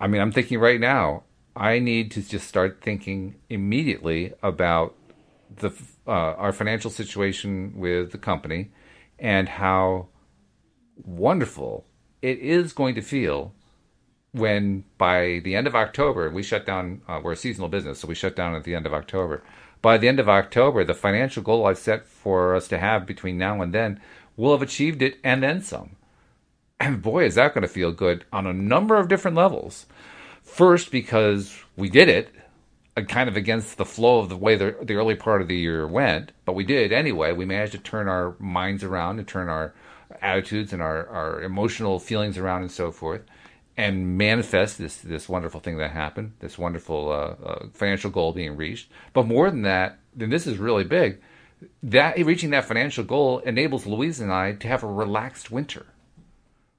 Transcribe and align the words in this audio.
i 0.01 0.07
mean 0.07 0.21
i'm 0.21 0.31
thinking 0.31 0.59
right 0.59 0.81
now 0.81 1.23
i 1.55 1.79
need 1.79 2.11
to 2.11 2.21
just 2.21 2.45
start 2.45 2.79
thinking 2.81 3.35
immediately 3.49 4.33
about 4.43 4.93
the 5.55 5.71
uh, 6.09 6.33
our 6.37 6.51
financial 6.51 6.89
situation 6.89 7.73
with 7.75 8.11
the 8.11 8.17
company 8.17 8.71
and 9.19 9.47
how 9.47 10.07
wonderful 10.95 11.85
it 12.21 12.39
is 12.39 12.73
going 12.73 12.95
to 12.95 13.01
feel 13.01 13.53
when 14.31 14.83
by 14.97 15.39
the 15.43 15.55
end 15.55 15.67
of 15.67 15.75
October 15.75 16.29
we 16.29 16.43
shut 16.43 16.65
down. 16.65 17.01
Uh, 17.07 17.19
we're 17.23 17.33
a 17.33 17.37
seasonal 17.37 17.69
business, 17.69 17.99
so 17.99 18.07
we 18.07 18.15
shut 18.15 18.35
down 18.35 18.55
at 18.55 18.63
the 18.63 18.75
end 18.75 18.85
of 18.85 18.93
October. 18.93 19.43
By 19.81 19.97
the 19.97 20.07
end 20.07 20.19
of 20.19 20.27
October, 20.27 20.83
the 20.83 20.93
financial 20.93 21.43
goal 21.43 21.65
I've 21.65 21.77
set 21.77 22.05
for 22.05 22.55
us 22.55 22.67
to 22.69 22.79
have 22.79 23.05
between 23.05 23.37
now 23.37 23.61
and 23.61 23.73
then, 23.73 24.01
we'll 24.35 24.51
have 24.51 24.61
achieved 24.61 25.01
it 25.01 25.19
and 25.23 25.41
then 25.41 25.61
some. 25.61 25.95
And 26.79 27.01
boy, 27.01 27.25
is 27.25 27.35
that 27.35 27.53
going 27.53 27.61
to 27.61 27.67
feel 27.67 27.91
good 27.91 28.25
on 28.33 28.47
a 28.47 28.53
number 28.53 28.97
of 28.97 29.07
different 29.07 29.37
levels. 29.37 29.85
First, 30.43 30.91
because 30.91 31.57
we 31.77 31.89
did 31.89 32.09
it, 32.09 32.33
kind 33.07 33.29
of 33.29 33.37
against 33.37 33.77
the 33.77 33.85
flow 33.85 34.19
of 34.19 34.29
the 34.29 34.37
way 34.37 34.55
the, 34.55 34.75
the 34.81 34.95
early 34.95 35.15
part 35.15 35.41
of 35.41 35.47
the 35.47 35.55
year 35.55 35.87
went, 35.87 36.31
but 36.45 36.53
we 36.53 36.63
did 36.63 36.91
anyway. 36.91 37.31
We 37.31 37.45
managed 37.45 37.73
to 37.73 37.77
turn 37.77 38.07
our 38.07 38.35
minds 38.39 38.83
around 38.83 39.19
and 39.19 39.27
turn 39.27 39.49
our 39.49 39.73
attitudes 40.21 40.73
and 40.73 40.81
our, 40.81 41.07
our 41.07 41.41
emotional 41.41 41.99
feelings 41.99 42.37
around 42.37 42.61
and 42.61 42.71
so 42.71 42.91
forth 42.91 43.21
and 43.79 44.17
manifest 44.17 44.77
this 44.77 44.97
this 44.97 45.29
wonderful 45.29 45.61
thing 45.61 45.77
that 45.77 45.91
happened, 45.91 46.33
this 46.39 46.57
wonderful 46.57 47.09
uh, 47.09 47.47
uh, 47.47 47.67
financial 47.73 48.11
goal 48.11 48.33
being 48.33 48.57
reached. 48.57 48.89
But 49.13 49.25
more 49.25 49.49
than 49.49 49.61
that, 49.61 49.99
then 50.13 50.29
this 50.29 50.45
is 50.45 50.57
really 50.57 50.83
big. 50.83 51.21
That 51.81 52.17
reaching 52.17 52.49
that 52.49 52.65
financial 52.65 53.05
goal 53.05 53.39
enables 53.39 53.85
Louise 53.85 54.19
and 54.19 54.33
I 54.33 54.51
to 54.51 54.67
have 54.67 54.83
a 54.83 54.87
relaxed 54.87 55.49
winter, 55.49 55.85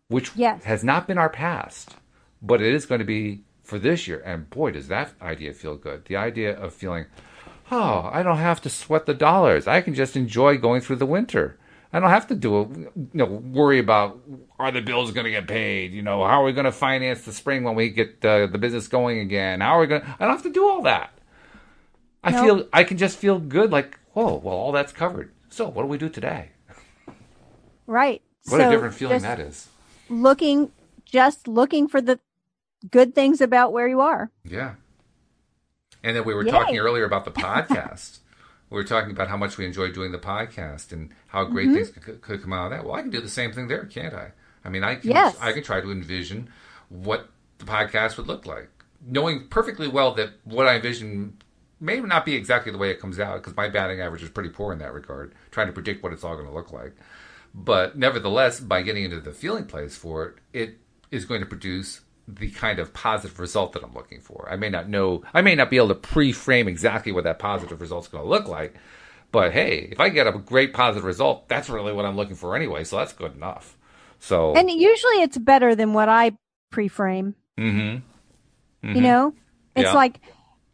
which 0.08 0.32
yes. 0.36 0.64
has 0.64 0.84
not 0.84 1.06
been 1.06 1.16
our 1.16 1.30
past, 1.30 1.96
but 2.42 2.60
it 2.60 2.74
is 2.74 2.84
going 2.84 2.98
to 2.98 3.06
be 3.06 3.44
for 3.70 3.78
this 3.78 4.06
year. 4.06 4.20
And 4.26 4.50
boy, 4.50 4.72
does 4.72 4.88
that 4.88 5.12
idea 5.22 5.54
feel 5.54 5.76
good! 5.76 6.04
The 6.04 6.16
idea 6.16 6.54
of 6.58 6.74
feeling, 6.74 7.06
oh, 7.70 8.10
I 8.12 8.22
don't 8.22 8.36
have 8.36 8.60
to 8.62 8.68
sweat 8.68 9.06
the 9.06 9.14
dollars. 9.14 9.66
I 9.66 9.80
can 9.80 9.94
just 9.94 10.16
enjoy 10.16 10.58
going 10.58 10.82
through 10.82 10.96
the 10.96 11.06
winter. 11.06 11.56
I 11.92 11.98
don't 11.98 12.10
have 12.10 12.28
to 12.28 12.34
do 12.34 12.56
a, 12.56 12.68
you 12.68 12.90
know 13.14 13.24
worry 13.24 13.78
about 13.78 14.20
are 14.58 14.70
the 14.70 14.82
bills 14.82 15.12
going 15.12 15.24
to 15.24 15.30
get 15.30 15.46
paid? 15.48 15.92
You 15.92 16.02
know, 16.02 16.24
how 16.24 16.42
are 16.42 16.44
we 16.44 16.52
going 16.52 16.66
to 16.66 16.72
finance 16.72 17.22
the 17.22 17.32
spring 17.32 17.64
when 17.64 17.74
we 17.74 17.88
get 17.88 18.24
uh, 18.24 18.46
the 18.46 18.58
business 18.58 18.88
going 18.88 19.20
again? 19.20 19.60
How 19.60 19.78
are 19.78 19.80
we 19.80 19.86
going? 19.86 20.02
to... 20.02 20.16
I 20.20 20.26
don't 20.26 20.34
have 20.34 20.42
to 20.42 20.52
do 20.52 20.68
all 20.68 20.82
that. 20.82 21.12
I 22.22 22.32
feel 22.32 22.68
I 22.72 22.84
can 22.84 22.98
just 22.98 23.16
feel 23.16 23.38
good. 23.38 23.70
Like, 23.70 23.98
oh, 24.14 24.34
well, 24.36 24.54
all 24.54 24.72
that's 24.72 24.92
covered. 24.92 25.32
So, 25.48 25.68
what 25.68 25.82
do 25.82 25.88
we 25.88 25.96
do 25.96 26.08
today? 26.10 26.50
Right. 27.86 28.20
What 28.44 28.58
so 28.58 28.68
a 28.68 28.70
different 28.70 28.94
feeling 28.94 29.22
that 29.22 29.40
is. 29.40 29.68
Looking, 30.08 30.70
just 31.04 31.48
looking 31.48 31.88
for 31.88 32.00
the 32.00 32.20
good 32.90 33.14
things 33.14 33.40
about 33.40 33.72
where 33.72 33.88
you 33.88 34.00
are. 34.00 34.30
Yeah. 34.44 34.74
And 36.02 36.16
then 36.16 36.24
we 36.24 36.34
were 36.34 36.44
Yay. 36.44 36.50
talking 36.50 36.78
earlier 36.78 37.04
about 37.04 37.24
the 37.24 37.30
podcast 37.30 38.20
we 38.70 38.76
were 38.76 38.84
talking 38.84 39.10
about 39.10 39.28
how 39.28 39.36
much 39.36 39.58
we 39.58 39.66
enjoy 39.66 39.90
doing 39.90 40.12
the 40.12 40.18
podcast 40.18 40.92
and 40.92 41.10
how 41.26 41.44
great 41.44 41.66
mm-hmm. 41.66 41.74
things 41.74 41.90
could, 41.90 42.20
could, 42.22 42.40
come 42.40 42.52
out 42.52 42.66
of 42.66 42.70
that. 42.70 42.84
Well, 42.84 42.94
I 42.94 43.02
can 43.02 43.10
do 43.10 43.20
the 43.20 43.28
same 43.28 43.52
thing 43.52 43.68
there, 43.68 43.84
can't 43.84 44.14
I? 44.14 44.30
I 44.64 44.68
mean, 44.68 44.84
I 44.84 44.94
can, 44.94 45.10
yes. 45.10 45.36
I 45.40 45.52
can 45.52 45.64
try 45.64 45.80
to 45.80 45.90
envision 45.90 46.48
what 46.88 47.28
the 47.58 47.64
podcast 47.64 48.16
would 48.16 48.28
look 48.28 48.46
like, 48.46 48.70
knowing 49.04 49.48
perfectly 49.48 49.88
well 49.88 50.14
that 50.14 50.30
what 50.44 50.68
I 50.68 50.76
envision 50.76 51.38
may 51.80 51.98
not 51.98 52.24
be 52.24 52.34
exactly 52.34 52.70
the 52.70 52.78
way 52.78 52.90
it 52.90 53.00
comes 53.00 53.18
out 53.18 53.38
because 53.38 53.56
my 53.56 53.68
batting 53.68 54.00
average 54.00 54.22
is 54.22 54.30
pretty 54.30 54.50
poor 54.50 54.72
in 54.72 54.78
that 54.78 54.94
regard, 54.94 55.34
trying 55.50 55.66
to 55.66 55.72
predict 55.72 56.02
what 56.02 56.12
it's 56.12 56.22
all 56.22 56.36
going 56.36 56.46
to 56.46 56.54
look 56.54 56.72
like. 56.72 56.94
But 57.52 57.98
nevertheless, 57.98 58.60
by 58.60 58.82
getting 58.82 59.02
into 59.02 59.20
the 59.20 59.32
feeling 59.32 59.64
place 59.64 59.96
for 59.96 60.26
it, 60.26 60.34
it 60.52 60.78
is 61.10 61.24
going 61.24 61.40
to 61.40 61.46
produce 61.46 62.02
the 62.38 62.50
kind 62.50 62.78
of 62.78 62.92
positive 62.92 63.38
result 63.38 63.72
that 63.72 63.82
I'm 63.82 63.94
looking 63.94 64.20
for. 64.20 64.48
I 64.50 64.56
may 64.56 64.68
not 64.68 64.88
know, 64.88 65.22
I 65.34 65.42
may 65.42 65.54
not 65.54 65.70
be 65.70 65.76
able 65.76 65.88
to 65.88 65.94
pre-frame 65.94 66.68
exactly 66.68 67.12
what 67.12 67.24
that 67.24 67.38
positive 67.38 67.80
result 67.80 68.04
is 68.04 68.08
going 68.08 68.24
to 68.24 68.30
look 68.30 68.48
like, 68.48 68.74
but 69.32 69.52
hey, 69.52 69.88
if 69.92 70.00
I 70.00 70.08
get 70.08 70.26
a 70.26 70.32
great 70.32 70.72
positive 70.72 71.04
result, 71.04 71.48
that's 71.48 71.68
really 71.68 71.92
what 71.92 72.04
I'm 72.04 72.16
looking 72.16 72.36
for 72.36 72.56
anyway. 72.56 72.84
So 72.84 72.96
that's 72.96 73.12
good 73.12 73.34
enough. 73.34 73.76
So 74.18 74.54
and 74.54 74.70
usually 74.70 75.22
it's 75.22 75.38
better 75.38 75.74
than 75.74 75.92
what 75.92 76.08
I 76.08 76.32
pre-frame. 76.70 77.34
Mm-hmm. 77.58 77.78
mm-hmm. 77.78 78.94
You 78.94 79.00
know, 79.00 79.34
it's 79.76 79.86
yeah. 79.86 79.94
like 79.94 80.20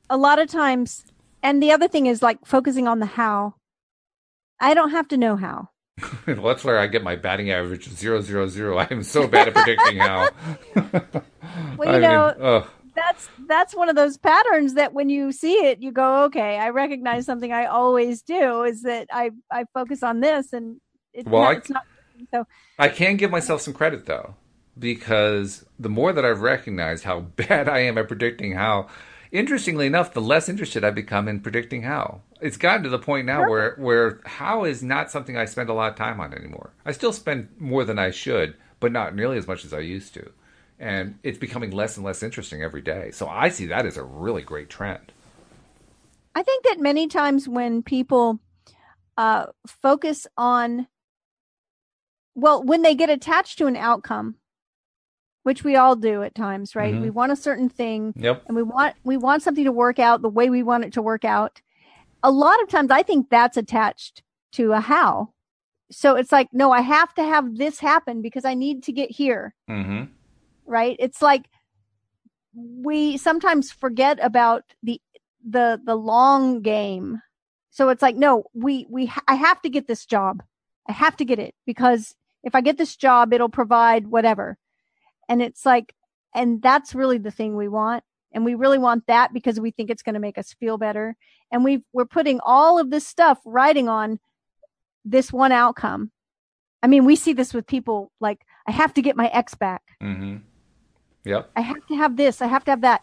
a 0.09 0.17
lot 0.17 0.39
of 0.39 0.49
times, 0.49 1.05
and 1.43 1.63
the 1.63 1.73
other 1.73 1.89
thing 1.89 2.07
is 2.07 2.23
like 2.23 2.45
focusing 2.45 2.89
on 2.89 2.99
the 2.99 3.07
how. 3.07 3.55
I 4.59 4.75
don't 4.75 4.91
have 4.91 5.09
to 5.09 5.17
know 5.17 5.37
how. 5.37 5.69
That's 6.27 6.65
where 6.65 6.79
I 6.79 6.87
get 6.87 7.03
my 7.03 7.17
batting 7.17 7.51
average 7.51 7.89
zero 7.89 8.21
zero 8.21 8.49
zero. 8.49 8.79
I 8.79 8.89
am 8.91 9.03
so 9.03 9.27
bad 9.27 9.49
at 9.49 9.55
predicting 9.55 9.99
how. 9.99 10.31
well, 11.77 11.89
you 11.89 11.93
I 11.93 11.99
know, 11.99 12.35
mean, 12.39 12.63
that's 12.95 13.29
that's 13.47 13.75
one 13.75 13.89
of 13.89 13.97
those 13.97 14.17
patterns 14.17 14.75
that 14.75 14.93
when 14.93 15.09
you 15.09 15.33
see 15.33 15.55
it, 15.55 15.81
you 15.81 15.93
go, 15.93 16.25
okay, 16.25 16.59
I 16.59 16.71
recognize 16.71 17.23
mm-hmm. 17.23 17.33
something 17.33 17.53
I 17.53 17.67
always 17.67 18.23
do 18.23 18.65
is 18.65 18.83
that 18.83 19.09
I 19.13 19.31
I 19.51 19.65
focus 19.73 20.03
on 20.03 20.21
this 20.21 20.53
and 20.53 20.81
it, 21.13 21.27
well, 21.27 21.51
it's 21.51 21.71
I, 21.71 21.75
not. 21.75 21.83
So 22.33 22.47
I 22.79 22.89
can 22.89 23.17
give 23.17 23.31
myself 23.31 23.61
some 23.61 23.75
credit 23.75 24.07
though, 24.07 24.35
because 24.79 25.65
the 25.79 25.89
more 25.89 26.13
that 26.13 26.25
I've 26.25 26.41
recognized 26.41 27.05
how 27.05 27.21
bad 27.37 27.69
I 27.69 27.81
am 27.81 27.99
at 27.99 28.09
predicting 28.09 28.53
how, 28.53 28.89
interestingly 29.33 29.87
enough, 29.87 30.13
the 30.13 30.21
less 30.21 30.49
interested 30.49 30.85
I've 30.85 30.95
become 30.95 31.29
in 31.29 31.41
predicting 31.41 31.83
how. 31.83 32.21
It's 32.41 32.57
gotten 32.57 32.83
to 32.85 32.89
the 32.89 32.99
point 32.99 33.27
now 33.27 33.49
where 33.49 33.75
where 33.77 34.21
how 34.25 34.65
is 34.65 34.83
not 34.83 35.11
something 35.11 35.37
I 35.37 35.45
spend 35.45 35.69
a 35.69 35.75
lot 35.75 35.91
of 35.91 35.97
time 35.97 36.21
on 36.21 36.35
anymore. 36.35 36.73
I 36.85 36.93
still 36.93 37.13
spend 37.13 37.49
more 37.59 37.85
than 37.85 37.99
I 37.99 38.11
should, 38.11 38.57
but 38.81 38.93
not 38.93 39.15
nearly 39.15 39.39
as 39.39 39.47
much 39.47 39.65
as 39.65 39.73
I 39.73 39.81
used 39.81 40.15
to. 40.15 40.31
And 40.79 41.19
it's 41.23 41.39
becoming 41.39 41.71
less 41.71 41.97
and 41.97 42.05
less 42.05 42.23
interesting 42.23 42.63
every 42.63 42.83
day. 42.83 43.11
So 43.11 43.29
I 43.29 43.49
see 43.49 43.67
that 43.67 43.87
as 43.87 43.97
a 43.97 44.05
really 44.05 44.43
great 44.43 44.69
trend. 44.69 45.13
I 46.35 46.43
think 46.43 46.65
that 46.65 46.79
many 46.79 47.09
times 47.09 47.49
when 47.49 47.83
people 47.83 48.41
uh, 49.17 49.47
focus 49.67 50.27
on, 50.37 50.87
well, 52.35 52.63
when 52.63 52.83
they 52.83 52.95
get 52.95 53.09
attached 53.09 53.57
to 53.59 53.67
an 53.67 53.77
outcome, 53.77 54.37
which 55.47 55.63
we 55.63 55.77
all 55.77 55.95
do 55.95 56.25
at 56.25 56.35
times, 56.35 56.75
right? 56.75 56.93
Mm-hmm. 56.93 57.05
We 57.05 57.11
want 57.11 57.31
a 57.31 57.37
certain 57.37 57.69
thing, 57.69 58.13
yep. 58.17 58.43
and 58.49 58.57
we 58.57 58.65
want 58.65 58.97
we 59.05 59.17
want 59.17 59.45
something 59.45 59.63
to 59.63 59.71
work 59.71 60.01
out 60.01 60.21
the 60.21 60.29
way 60.29 60.51
we 60.51 60.65
want 60.65 60.85
it 60.85 60.93
to 60.95 61.03
work 61.03 61.25
out. 61.25 61.63
A 62.25 62.33
lot 62.33 62.61
of 62.61 62.69
times, 62.69 62.91
I 62.91 63.05
think 63.05 63.31
that's 63.31 63.57
attached 63.57 64.25
to 64.55 64.73
a 64.73 64.81
how. 64.81 65.33
So 65.93 66.17
it's 66.17 66.33
like, 66.33 66.49
no, 66.53 66.73
I 66.73 66.81
have 66.81 67.15
to 67.15 67.23
have 67.23 67.59
this 67.59 67.79
happen 67.79 68.23
because 68.23 68.45
I 68.45 68.55
need 68.55 68.83
to 68.83 68.93
get 68.93 69.13
here. 69.13 69.55
Mm-hmm. 69.71 70.11
Right? 70.67 70.97
It's 70.99 71.23
like 71.23 71.49
we 72.53 73.17
sometimes 73.17 73.71
forget 73.71 74.19
about 74.21 74.65
the 74.83 75.01
the 75.49 75.81
the 75.85 75.95
long 75.95 76.61
game. 76.61 77.23
So 77.71 77.91
it's 77.91 78.03
like, 78.03 78.17
no, 78.17 78.47
we 78.53 78.85
we 78.91 79.13
I 79.29 79.37
have 79.37 79.63
to 79.63 79.69
get 79.69 79.87
this 79.87 80.07
job. 80.07 80.43
I 80.89 80.93
have 80.93 81.17
to 81.19 81.25
get 81.25 81.39
it 81.39 81.55
because 81.67 82.17
if 82.43 82.57
I 82.57 82.63
get 82.63 82.79
this 82.79 82.97
job, 82.97 83.33
it'll 83.33 83.49
provide 83.49 84.09
whatever 84.09 84.59
and 85.29 85.43
it's 85.43 85.65
like 85.67 85.95
and 86.35 86.61
that's 86.61 86.95
really 86.95 87.19
the 87.19 87.31
thing 87.31 87.57
we 87.57 87.69
want 87.69 88.05
and 88.37 88.45
we 88.45 88.55
really 88.55 88.77
want 88.77 89.07
that 89.07 89.33
because 89.33 89.59
we 89.59 89.71
think 89.71 89.89
it's 89.89 90.03
going 90.03 90.15
to 90.15 90.21
make 90.21 90.37
us 90.37 90.53
feel 90.53 90.77
better. 90.77 91.17
And 91.51 91.65
we 91.65 91.83
we're 91.95 92.05
putting 92.05 92.39
all 92.45 92.79
of 92.79 92.91
this 92.91 93.07
stuff 93.07 93.39
riding 93.47 93.89
on 93.89 94.19
this 95.07 95.33
one 95.33 95.53
outcome. 95.53 96.11
I 96.83 96.87
mean, 96.89 97.07
we 97.07 97.17
see 97.17 97.33
this 97.33 97.55
with 97.55 97.67
people 97.67 98.13
like, 98.21 98.43
I 98.69 98.73
have 98.73 98.93
to 98.95 99.03
get 99.03 99.17
my 99.17 99.29
ex 99.29 99.55
back. 99.55 99.81
Mm-hmm. 100.03 100.37
Yep. 101.25 101.51
I 101.57 101.61
have 101.63 101.87
to 101.87 101.97
have 101.97 102.17
this. 102.17 102.43
I 102.43 102.47
have 102.47 102.65
to 102.67 102.73
have 102.73 102.83
that. 102.83 103.03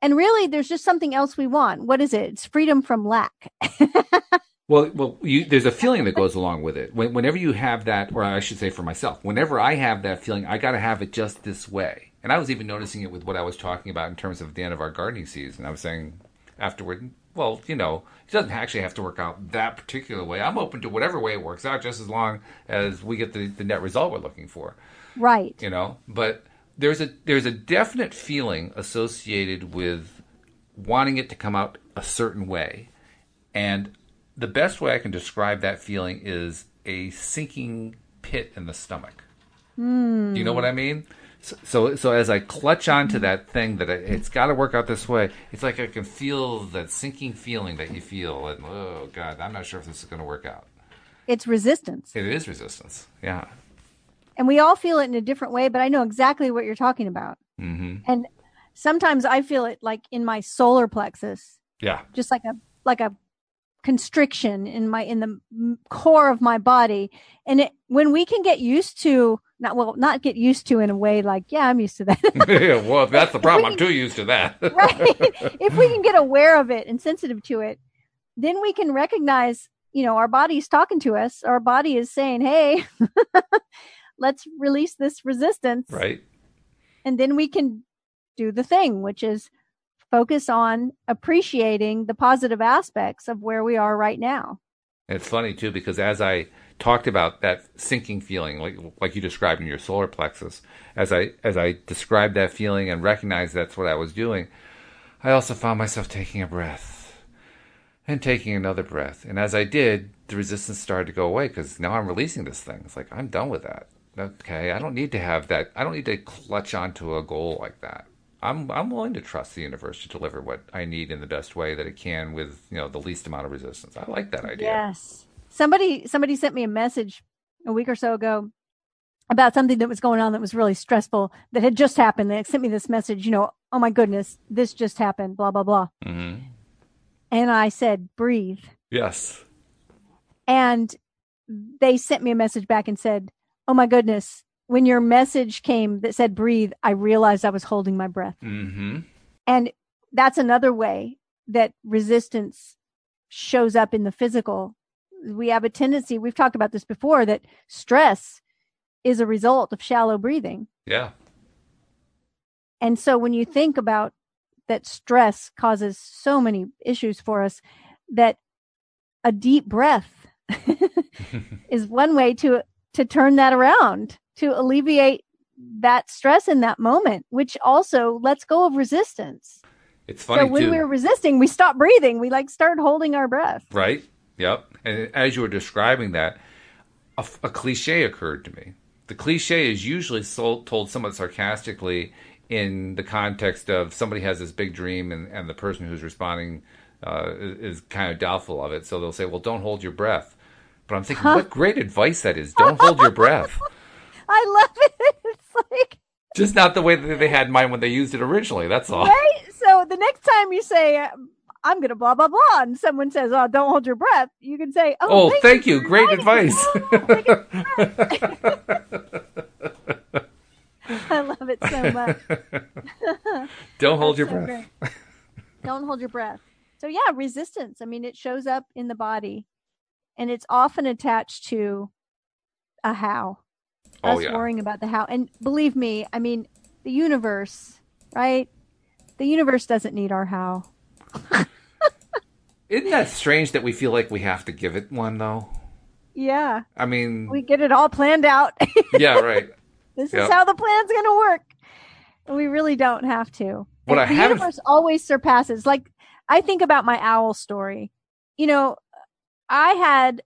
And 0.00 0.16
really, 0.16 0.46
there's 0.46 0.68
just 0.68 0.84
something 0.84 1.14
else 1.14 1.36
we 1.36 1.46
want. 1.46 1.84
What 1.84 2.00
is 2.00 2.14
it? 2.14 2.32
It's 2.32 2.46
freedom 2.46 2.80
from 2.80 3.06
lack. 3.06 3.52
well, 4.68 4.90
well, 4.94 5.18
you, 5.22 5.44
there's 5.44 5.66
a 5.66 5.70
feeling 5.70 6.04
that 6.04 6.14
goes 6.14 6.34
along 6.34 6.62
with 6.62 6.76
it. 6.76 6.94
When, 6.94 7.12
whenever 7.12 7.36
you 7.36 7.52
have 7.52 7.84
that, 7.86 8.14
or 8.14 8.22
I 8.22 8.40
should 8.40 8.58
say 8.58 8.70
for 8.70 8.82
myself, 8.82 9.22
whenever 9.24 9.58
I 9.58 9.74
have 9.74 10.02
that 10.02 10.22
feeling, 10.22 10.46
I 10.46 10.58
got 10.58 10.72
to 10.72 10.78
have 10.78 11.02
it 11.02 11.12
just 11.12 11.42
this 11.42 11.68
way. 11.68 12.12
And 12.22 12.32
I 12.32 12.38
was 12.38 12.50
even 12.50 12.66
noticing 12.66 13.02
it 13.02 13.10
with 13.10 13.24
what 13.24 13.36
I 13.36 13.42
was 13.42 13.56
talking 13.56 13.90
about 13.90 14.08
in 14.08 14.16
terms 14.16 14.40
of 14.40 14.54
the 14.54 14.62
end 14.62 14.72
of 14.72 14.80
our 14.80 14.90
gardening 14.90 15.26
season. 15.26 15.66
I 15.66 15.70
was 15.70 15.80
saying 15.80 16.20
afterward, 16.58 17.10
well, 17.34 17.60
you 17.66 17.74
know, 17.74 18.04
it 18.28 18.32
doesn't 18.32 18.52
actually 18.52 18.82
have 18.82 18.94
to 18.94 19.02
work 19.02 19.18
out 19.18 19.50
that 19.52 19.76
particular 19.76 20.22
way. 20.22 20.40
I'm 20.40 20.58
open 20.58 20.80
to 20.82 20.88
whatever 20.88 21.18
way 21.18 21.32
it 21.32 21.42
works 21.42 21.64
out, 21.64 21.82
just 21.82 22.00
as 22.00 22.08
long 22.08 22.40
as 22.68 23.02
we 23.02 23.16
get 23.16 23.32
the, 23.32 23.48
the 23.48 23.64
net 23.64 23.82
result 23.82 24.12
we're 24.12 24.18
looking 24.18 24.46
for. 24.46 24.76
Right. 25.16 25.54
You 25.60 25.70
know, 25.70 25.98
but 26.06 26.44
there's 26.78 27.00
a 27.00 27.10
there's 27.24 27.46
a 27.46 27.50
definite 27.50 28.14
feeling 28.14 28.72
associated 28.76 29.74
with 29.74 30.22
wanting 30.76 31.18
it 31.18 31.28
to 31.30 31.34
come 31.34 31.54
out 31.54 31.78
a 31.96 32.02
certain 32.02 32.46
way, 32.46 32.88
and 33.52 33.92
the 34.36 34.46
best 34.46 34.80
way 34.80 34.94
I 34.94 34.98
can 34.98 35.10
describe 35.10 35.60
that 35.60 35.82
feeling 35.82 36.20
is 36.24 36.64
a 36.84 37.10
sinking 37.10 37.96
pit 38.22 38.52
in 38.56 38.66
the 38.66 38.74
stomach. 38.74 39.24
Mm. 39.78 40.34
Do 40.34 40.38
you 40.38 40.44
know 40.44 40.52
what 40.52 40.64
I 40.64 40.72
mean? 40.72 41.04
So, 41.40 41.56
so, 41.64 41.96
so 41.96 42.12
as 42.12 42.30
I 42.30 42.38
clutch 42.38 42.88
onto 42.88 43.18
that 43.18 43.48
thing 43.48 43.76
that 43.78 43.90
it's 43.90 44.28
got 44.28 44.46
to 44.46 44.54
work 44.54 44.74
out 44.74 44.86
this 44.86 45.08
way, 45.08 45.30
it's 45.50 45.62
like 45.62 45.80
I 45.80 45.88
can 45.88 46.04
feel 46.04 46.60
that 46.66 46.90
sinking 46.90 47.32
feeling 47.32 47.76
that 47.78 47.92
you 47.92 48.00
feel, 48.00 48.46
and 48.46 48.64
oh 48.64 49.08
god, 49.12 49.40
I'm 49.40 49.52
not 49.52 49.66
sure 49.66 49.80
if 49.80 49.86
this 49.86 50.02
is 50.02 50.04
going 50.04 50.20
to 50.20 50.26
work 50.26 50.46
out. 50.46 50.66
It's 51.26 51.46
resistance. 51.46 52.12
It 52.14 52.26
is 52.26 52.46
resistance. 52.46 53.08
Yeah 53.22 53.46
and 54.36 54.46
we 54.46 54.58
all 54.58 54.76
feel 54.76 54.98
it 54.98 55.04
in 55.04 55.14
a 55.14 55.20
different 55.20 55.52
way 55.52 55.68
but 55.68 55.80
i 55.80 55.88
know 55.88 56.02
exactly 56.02 56.50
what 56.50 56.64
you're 56.64 56.74
talking 56.74 57.06
about 57.06 57.38
mm-hmm. 57.60 57.96
and 58.06 58.26
sometimes 58.74 59.24
i 59.24 59.42
feel 59.42 59.64
it 59.64 59.78
like 59.82 60.02
in 60.10 60.24
my 60.24 60.40
solar 60.40 60.88
plexus 60.88 61.58
yeah 61.80 62.00
just 62.12 62.30
like 62.30 62.42
a 62.44 62.54
like 62.84 63.00
a 63.00 63.14
constriction 63.82 64.66
in 64.66 64.88
my 64.88 65.02
in 65.02 65.20
the 65.20 65.78
core 65.90 66.30
of 66.30 66.40
my 66.40 66.58
body. 66.58 67.10
And 67.46 67.60
it 67.60 67.72
when 67.88 68.12
we 68.12 68.24
can 68.24 68.42
get 68.42 68.60
used 68.60 69.00
to 69.02 69.40
not 69.58 69.76
well 69.76 69.94
not 69.96 70.22
get 70.22 70.36
used 70.36 70.66
to 70.68 70.78
in 70.80 70.90
a 70.90 70.96
way 70.96 71.22
like 71.22 71.44
yeah 71.48 71.68
i'm 71.68 71.80
used 71.80 71.96
to 71.98 72.04
that. 72.04 72.20
Yeah, 72.48 72.80
well 72.80 73.06
that's 73.06 73.32
the 73.32 73.38
problem 73.38 73.72
i'm 73.72 73.78
too 73.78 73.92
used 73.92 74.16
to 74.16 74.24
that. 74.26 74.56
Right. 74.62 75.16
If 75.60 75.76
we 75.76 75.88
can 75.88 76.02
get 76.02 76.16
aware 76.16 76.60
of 76.60 76.70
it 76.70 76.86
and 76.86 77.00
sensitive 77.00 77.42
to 77.44 77.60
it 77.60 77.78
then 78.36 78.60
we 78.60 78.72
can 78.72 78.92
recognize 78.92 79.68
you 79.92 80.04
know 80.04 80.16
our 80.16 80.28
body's 80.28 80.68
talking 80.68 81.00
to 81.00 81.16
us. 81.16 81.42
Our 81.42 81.60
body 81.60 81.96
is 81.96 82.10
saying 82.10 82.40
hey 82.42 82.84
let's 84.18 84.44
release 84.58 84.94
this 84.94 85.24
resistance. 85.24 85.88
Right. 85.90 86.22
And 87.04 87.18
then 87.18 87.34
we 87.34 87.48
can 87.48 87.82
do 88.36 88.52
the 88.52 88.62
thing, 88.62 89.02
which 89.02 89.22
is 89.22 89.50
focus 90.12 90.48
on 90.48 90.92
appreciating 91.08 92.04
the 92.06 92.14
positive 92.14 92.60
aspects 92.60 93.26
of 93.26 93.42
where 93.42 93.64
we 93.64 93.76
are 93.76 93.96
right 93.96 94.20
now. 94.20 94.60
It's 95.08 95.26
funny 95.26 95.54
too 95.54 95.72
because 95.72 95.98
as 95.98 96.20
I 96.20 96.46
talked 96.78 97.06
about 97.08 97.40
that 97.40 97.64
sinking 97.76 98.20
feeling, 98.20 98.60
like 98.60 98.76
like 99.00 99.16
you 99.16 99.20
described 99.20 99.60
in 99.60 99.66
your 99.66 99.78
solar 99.78 100.06
plexus, 100.06 100.62
as 100.94 101.12
I 101.12 101.32
as 101.42 101.56
I 101.56 101.78
described 101.86 102.34
that 102.36 102.52
feeling 102.52 102.88
and 102.88 103.02
recognized 103.02 103.54
that's 103.54 103.76
what 103.76 103.88
I 103.88 103.94
was 103.94 104.12
doing, 104.12 104.46
I 105.24 105.32
also 105.32 105.54
found 105.54 105.78
myself 105.78 106.08
taking 106.08 106.42
a 106.42 106.46
breath 106.46 107.24
and 108.06 108.22
taking 108.22 108.54
another 108.54 108.82
breath, 108.82 109.24
and 109.24 109.38
as 109.38 109.54
I 109.54 109.64
did, 109.64 110.10
the 110.26 110.36
resistance 110.36 110.78
started 110.78 111.06
to 111.06 111.12
go 111.12 111.26
away 111.26 111.48
because 111.48 111.80
now 111.80 111.92
I'm 111.92 112.06
releasing 112.06 112.44
this 112.44 112.60
thing. 112.60 112.82
It's 112.84 112.96
like 112.96 113.08
I'm 113.10 113.28
done 113.28 113.48
with 113.48 113.62
that 113.62 113.88
okay, 114.18 114.72
I 114.72 114.78
don't 114.78 114.94
need 114.94 115.12
to 115.12 115.18
have 115.18 115.48
that. 115.48 115.70
I 115.74 115.84
don't 115.84 115.94
need 115.94 116.06
to 116.06 116.16
clutch 116.18 116.74
onto 116.74 117.16
a 117.16 117.22
goal 117.22 117.58
like 117.60 117.80
that. 117.80 118.06
I'm 118.42 118.70
I'm 118.70 118.90
willing 118.90 119.14
to 119.14 119.20
trust 119.20 119.54
the 119.54 119.62
universe 119.62 120.02
to 120.02 120.08
deliver 120.08 120.40
what 120.40 120.62
I 120.72 120.84
need 120.84 121.12
in 121.12 121.20
the 121.20 121.26
best 121.26 121.54
way 121.54 121.74
that 121.74 121.86
it 121.86 121.96
can 121.96 122.32
with 122.32 122.66
you 122.70 122.76
know 122.76 122.88
the 122.88 122.98
least 122.98 123.26
amount 123.26 123.46
of 123.46 123.52
resistance. 123.52 123.96
I 123.96 124.04
like 124.10 124.30
that 124.32 124.44
idea. 124.44 124.68
Yes. 124.68 125.26
Somebody 125.48 126.06
somebody 126.06 126.36
sent 126.36 126.54
me 126.54 126.64
a 126.64 126.68
message 126.68 127.22
a 127.66 127.72
week 127.72 127.88
or 127.88 127.94
so 127.94 128.14
ago 128.14 128.50
about 129.30 129.54
something 129.54 129.78
that 129.78 129.88
was 129.88 130.00
going 130.00 130.20
on 130.20 130.32
that 130.32 130.40
was 130.40 130.54
really 130.54 130.74
stressful 130.74 131.32
that 131.52 131.62
had 131.62 131.76
just 131.76 131.96
happened. 131.96 132.30
They 132.30 132.42
sent 132.42 132.62
me 132.62 132.68
this 132.68 132.88
message, 132.88 133.24
you 133.24 133.30
know, 133.30 133.50
oh 133.72 133.78
my 133.78 133.90
goodness, 133.90 134.38
this 134.50 134.74
just 134.74 134.98
happened, 134.98 135.36
blah 135.36 135.50
blah 135.50 135.62
blah. 135.62 135.88
Mm-hmm. 136.04 136.44
And 137.30 137.50
I 137.50 137.70
said, 137.70 138.08
breathe. 138.16 138.60
Yes. 138.90 139.44
And 140.46 140.94
they 141.80 141.96
sent 141.96 142.22
me 142.22 142.30
a 142.30 142.34
message 142.36 142.66
back 142.66 142.88
and 142.88 142.98
said, 142.98 143.30
oh 143.66 143.74
my 143.74 143.86
goodness, 143.86 144.44
when 144.66 144.86
your 144.86 145.00
message 145.00 145.62
came 145.62 146.00
that 146.00 146.14
said 146.14 146.34
breathe, 146.34 146.72
I 146.82 146.90
realized 146.90 147.44
I 147.44 147.50
was 147.50 147.64
holding 147.64 147.96
my 147.96 148.08
breath. 148.08 148.36
Mm-hmm. 148.42 149.00
And 149.46 149.72
that's 150.12 150.38
another 150.38 150.72
way 150.72 151.18
that 151.48 151.72
resistance 151.84 152.76
shows 153.28 153.76
up 153.76 153.94
in 153.94 154.04
the 154.04 154.12
physical. 154.12 154.74
We 155.26 155.48
have 155.48 155.64
a 155.64 155.70
tendency, 155.70 156.18
we've 156.18 156.34
talked 156.34 156.56
about 156.56 156.72
this 156.72 156.84
before, 156.84 157.26
that 157.26 157.42
stress 157.68 158.40
is 159.04 159.20
a 159.20 159.26
result 159.26 159.72
of 159.72 159.82
shallow 159.82 160.18
breathing. 160.18 160.68
Yeah. 160.86 161.10
And 162.80 162.98
so 162.98 163.16
when 163.16 163.32
you 163.32 163.44
think 163.44 163.76
about 163.76 164.12
that 164.68 164.86
stress 164.86 165.50
causes 165.58 165.98
so 165.98 166.40
many 166.40 166.66
issues 166.84 167.20
for 167.20 167.42
us, 167.42 167.60
that 168.12 168.38
a 169.24 169.32
deep 169.32 169.66
breath 169.66 170.26
is 171.70 171.86
one 171.86 172.14
way 172.14 172.34
to 172.34 172.62
to 172.94 173.04
turn 173.04 173.36
that 173.36 173.52
around 173.54 174.18
to 174.36 174.58
alleviate 174.58 175.24
that 175.80 176.10
stress 176.10 176.48
in 176.48 176.60
that 176.60 176.78
moment, 176.78 177.26
which 177.30 177.56
also 177.62 178.18
lets 178.22 178.44
go 178.44 178.66
of 178.66 178.74
resistance. 178.74 179.62
It's 180.08 180.24
funny. 180.24 180.42
So 180.42 180.46
when 180.46 180.62
too. 180.64 180.70
we're 180.70 180.86
resisting, 180.86 181.38
we 181.38 181.46
stop 181.46 181.78
breathing. 181.78 182.18
We 182.18 182.30
like 182.30 182.50
start 182.50 182.78
holding 182.78 183.14
our 183.14 183.28
breath. 183.28 183.64
Right. 183.72 184.04
Yep. 184.38 184.74
And 184.84 185.14
as 185.14 185.36
you 185.36 185.42
were 185.42 185.48
describing 185.48 186.12
that, 186.12 186.38
a, 187.16 187.26
a 187.42 187.50
cliche 187.50 188.02
occurred 188.04 188.44
to 188.46 188.56
me. 188.56 188.74
The 189.06 189.14
cliche 189.14 189.70
is 189.70 189.86
usually 189.86 190.22
sold, 190.22 190.66
told 190.66 190.90
somewhat 190.90 191.14
sarcastically 191.14 192.12
in 192.48 192.94
the 192.96 193.02
context 193.02 193.70
of 193.70 193.92
somebody 193.92 194.22
has 194.22 194.38
this 194.38 194.52
big 194.52 194.74
dream 194.74 195.12
and, 195.12 195.28
and 195.28 195.48
the 195.48 195.54
person 195.54 195.86
who's 195.86 196.02
responding 196.02 196.62
uh, 197.04 197.34
is, 197.38 197.58
is 197.58 197.80
kind 197.82 198.12
of 198.12 198.18
doubtful 198.18 198.64
of 198.64 198.72
it. 198.72 198.86
So 198.86 199.00
they'll 199.00 199.12
say, 199.12 199.24
well, 199.24 199.40
don't 199.40 199.62
hold 199.62 199.82
your 199.82 199.92
breath. 199.92 200.36
But 200.86 200.96
I'm 200.96 201.04
thinking, 201.04 201.22
huh? 201.22 201.34
what 201.34 201.50
great 201.50 201.78
advice 201.78 202.22
that 202.22 202.36
is. 202.36 202.52
Don't 202.54 202.80
hold 202.80 203.00
your 203.00 203.10
breath. 203.10 203.60
I 204.32 204.60
love 204.60 204.76
it. 204.76 204.92
It's 205.24 205.70
like 205.70 205.98
just 206.36 206.54
not 206.54 206.74
the 206.74 206.82
way 206.82 206.96
that 206.96 207.18
they 207.18 207.28
had 207.28 207.48
in 207.48 207.52
mind 207.52 207.70
when 207.70 207.80
they 207.80 207.88
used 207.88 208.14
it 208.14 208.22
originally. 208.22 208.66
That's 208.66 208.88
all. 208.90 209.04
Right. 209.06 209.42
So 209.54 209.84
the 209.88 209.96
next 209.96 210.20
time 210.20 210.52
you 210.52 210.62
say, 210.62 211.06
"I'm 211.62 211.78
going 211.78 211.90
to 211.90 211.94
blah 211.94 212.14
blah 212.14 212.28
blah," 212.28 212.62
and 212.62 212.78
someone 212.78 213.10
says, 213.10 213.32
"Oh, 213.34 213.46
don't 213.48 213.68
hold 213.68 213.86
your 213.86 213.96
breath," 213.96 214.30
you 214.40 214.56
can 214.56 214.72
say, 214.72 214.96
"Oh, 215.00 215.08
oh 215.10 215.30
thank, 215.30 215.42
thank 215.42 215.66
you, 215.66 215.76
you. 215.76 215.82
great 215.82 216.10
advice." 216.10 216.66
I 221.10 221.20
love 221.20 221.48
it 221.48 221.58
so 221.68 221.92
much. 221.92 222.18
don't 223.78 223.98
hold 223.98 224.18
your 224.18 224.28
so 224.28 224.32
breath. 224.32 224.70
don't 225.62 225.84
hold 225.84 226.00
your 226.00 226.08
breath. 226.08 226.40
So 226.78 226.86
yeah, 226.88 227.00
resistance. 227.14 227.80
I 227.80 227.84
mean, 227.84 228.04
it 228.04 228.16
shows 228.16 228.46
up 228.46 228.64
in 228.74 228.88
the 228.88 228.94
body 228.94 229.46
and 230.16 230.30
it's 230.30 230.46
often 230.48 230.86
attached 230.86 231.44
to 231.48 231.90
a 232.82 232.94
how. 232.94 233.38
Oh, 234.04 234.16
us 234.16 234.24
yeah. 234.24 234.34
worrying 234.34 234.58
about 234.58 234.80
the 234.80 234.86
how. 234.86 235.04
And 235.04 235.28
believe 235.42 235.76
me, 235.76 236.06
I 236.12 236.18
mean, 236.18 236.46
the 236.84 236.90
universe, 236.90 237.78
right? 238.14 238.48
The 239.18 239.26
universe 239.26 239.66
doesn't 239.66 239.94
need 239.94 240.12
our 240.12 240.24
how. 240.24 240.64
Isn't 242.68 242.90
that 242.90 243.08
strange 243.08 243.52
that 243.52 243.62
we 243.62 243.72
feel 243.72 243.92
like 243.92 244.10
we 244.10 244.20
have 244.20 244.44
to 244.46 244.52
give 244.52 244.76
it 244.76 244.90
one 244.90 245.18
though? 245.18 245.48
Yeah. 246.14 246.62
I 246.76 246.86
mean, 246.86 247.28
we 247.30 247.42
get 247.42 247.60
it 247.60 247.72
all 247.72 247.88
planned 247.88 248.24
out. 248.24 248.54
yeah, 248.98 249.18
right. 249.18 249.50
This 249.96 250.12
is 250.12 250.28
how 250.28 250.44
the 250.44 250.54
plan's 250.54 250.90
going 250.90 251.04
to 251.04 251.16
work. 251.16 251.42
And 252.26 252.36
We 252.36 252.46
really 252.46 252.76
don't 252.76 253.04
have 253.04 253.30
to. 253.32 253.66
What 253.84 253.98
I 253.98 254.06
the 254.06 254.14
haven't... 254.14 254.38
universe 254.38 254.58
always 254.64 255.04
surpasses. 255.04 255.66
Like 255.66 255.90
I 256.28 256.40
think 256.40 256.62
about 256.62 256.84
my 256.84 256.98
owl 257.00 257.34
story. 257.34 257.92
You 258.36 258.46
know, 258.46 258.76
I 259.48 259.74
had 259.74 260.22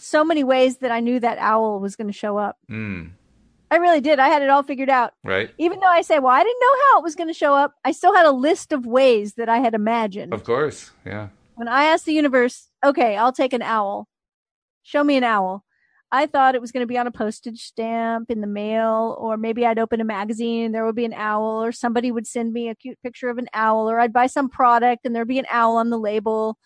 so 0.00 0.24
many 0.24 0.44
ways 0.44 0.78
that 0.78 0.90
I 0.90 1.00
knew 1.00 1.20
that 1.20 1.38
owl 1.38 1.80
was 1.80 1.96
going 1.96 2.06
to 2.08 2.12
show 2.12 2.36
up. 2.38 2.56
Mm. 2.70 3.12
I 3.70 3.76
really 3.76 4.00
did. 4.00 4.18
I 4.18 4.28
had 4.28 4.42
it 4.42 4.50
all 4.50 4.64
figured 4.64 4.90
out. 4.90 5.14
Right. 5.22 5.50
Even 5.58 5.78
though 5.78 5.86
I 5.86 6.02
say, 6.02 6.18
well, 6.18 6.32
I 6.32 6.42
didn't 6.42 6.60
know 6.60 6.76
how 6.88 6.98
it 6.98 7.04
was 7.04 7.14
going 7.14 7.28
to 7.28 7.34
show 7.34 7.54
up, 7.54 7.74
I 7.84 7.92
still 7.92 8.14
had 8.14 8.26
a 8.26 8.32
list 8.32 8.72
of 8.72 8.84
ways 8.84 9.34
that 9.34 9.48
I 9.48 9.58
had 9.58 9.74
imagined. 9.74 10.34
Of 10.34 10.42
course. 10.42 10.90
Yeah. 11.06 11.28
When 11.54 11.68
I 11.68 11.84
asked 11.84 12.04
the 12.04 12.12
universe, 12.12 12.68
okay, 12.84 13.16
I'll 13.16 13.32
take 13.32 13.52
an 13.52 13.62
owl, 13.62 14.08
show 14.82 15.04
me 15.04 15.16
an 15.16 15.24
owl, 15.24 15.64
I 16.12 16.26
thought 16.26 16.56
it 16.56 16.60
was 16.60 16.72
going 16.72 16.82
to 16.82 16.88
be 16.88 16.98
on 16.98 17.06
a 17.06 17.12
postage 17.12 17.62
stamp 17.62 18.30
in 18.30 18.40
the 18.40 18.46
mail, 18.48 19.16
or 19.20 19.36
maybe 19.36 19.64
I'd 19.64 19.78
open 19.78 20.00
a 20.00 20.04
magazine 20.04 20.64
and 20.64 20.74
there 20.74 20.84
would 20.84 20.96
be 20.96 21.04
an 21.04 21.14
owl, 21.14 21.62
or 21.62 21.70
somebody 21.70 22.10
would 22.10 22.26
send 22.26 22.52
me 22.52 22.68
a 22.68 22.74
cute 22.74 22.98
picture 23.02 23.28
of 23.28 23.38
an 23.38 23.46
owl, 23.54 23.88
or 23.88 24.00
I'd 24.00 24.12
buy 24.12 24.26
some 24.26 24.48
product 24.48 25.06
and 25.06 25.14
there'd 25.14 25.28
be 25.28 25.38
an 25.38 25.46
owl 25.50 25.76
on 25.76 25.90
the 25.90 25.98
label. 25.98 26.58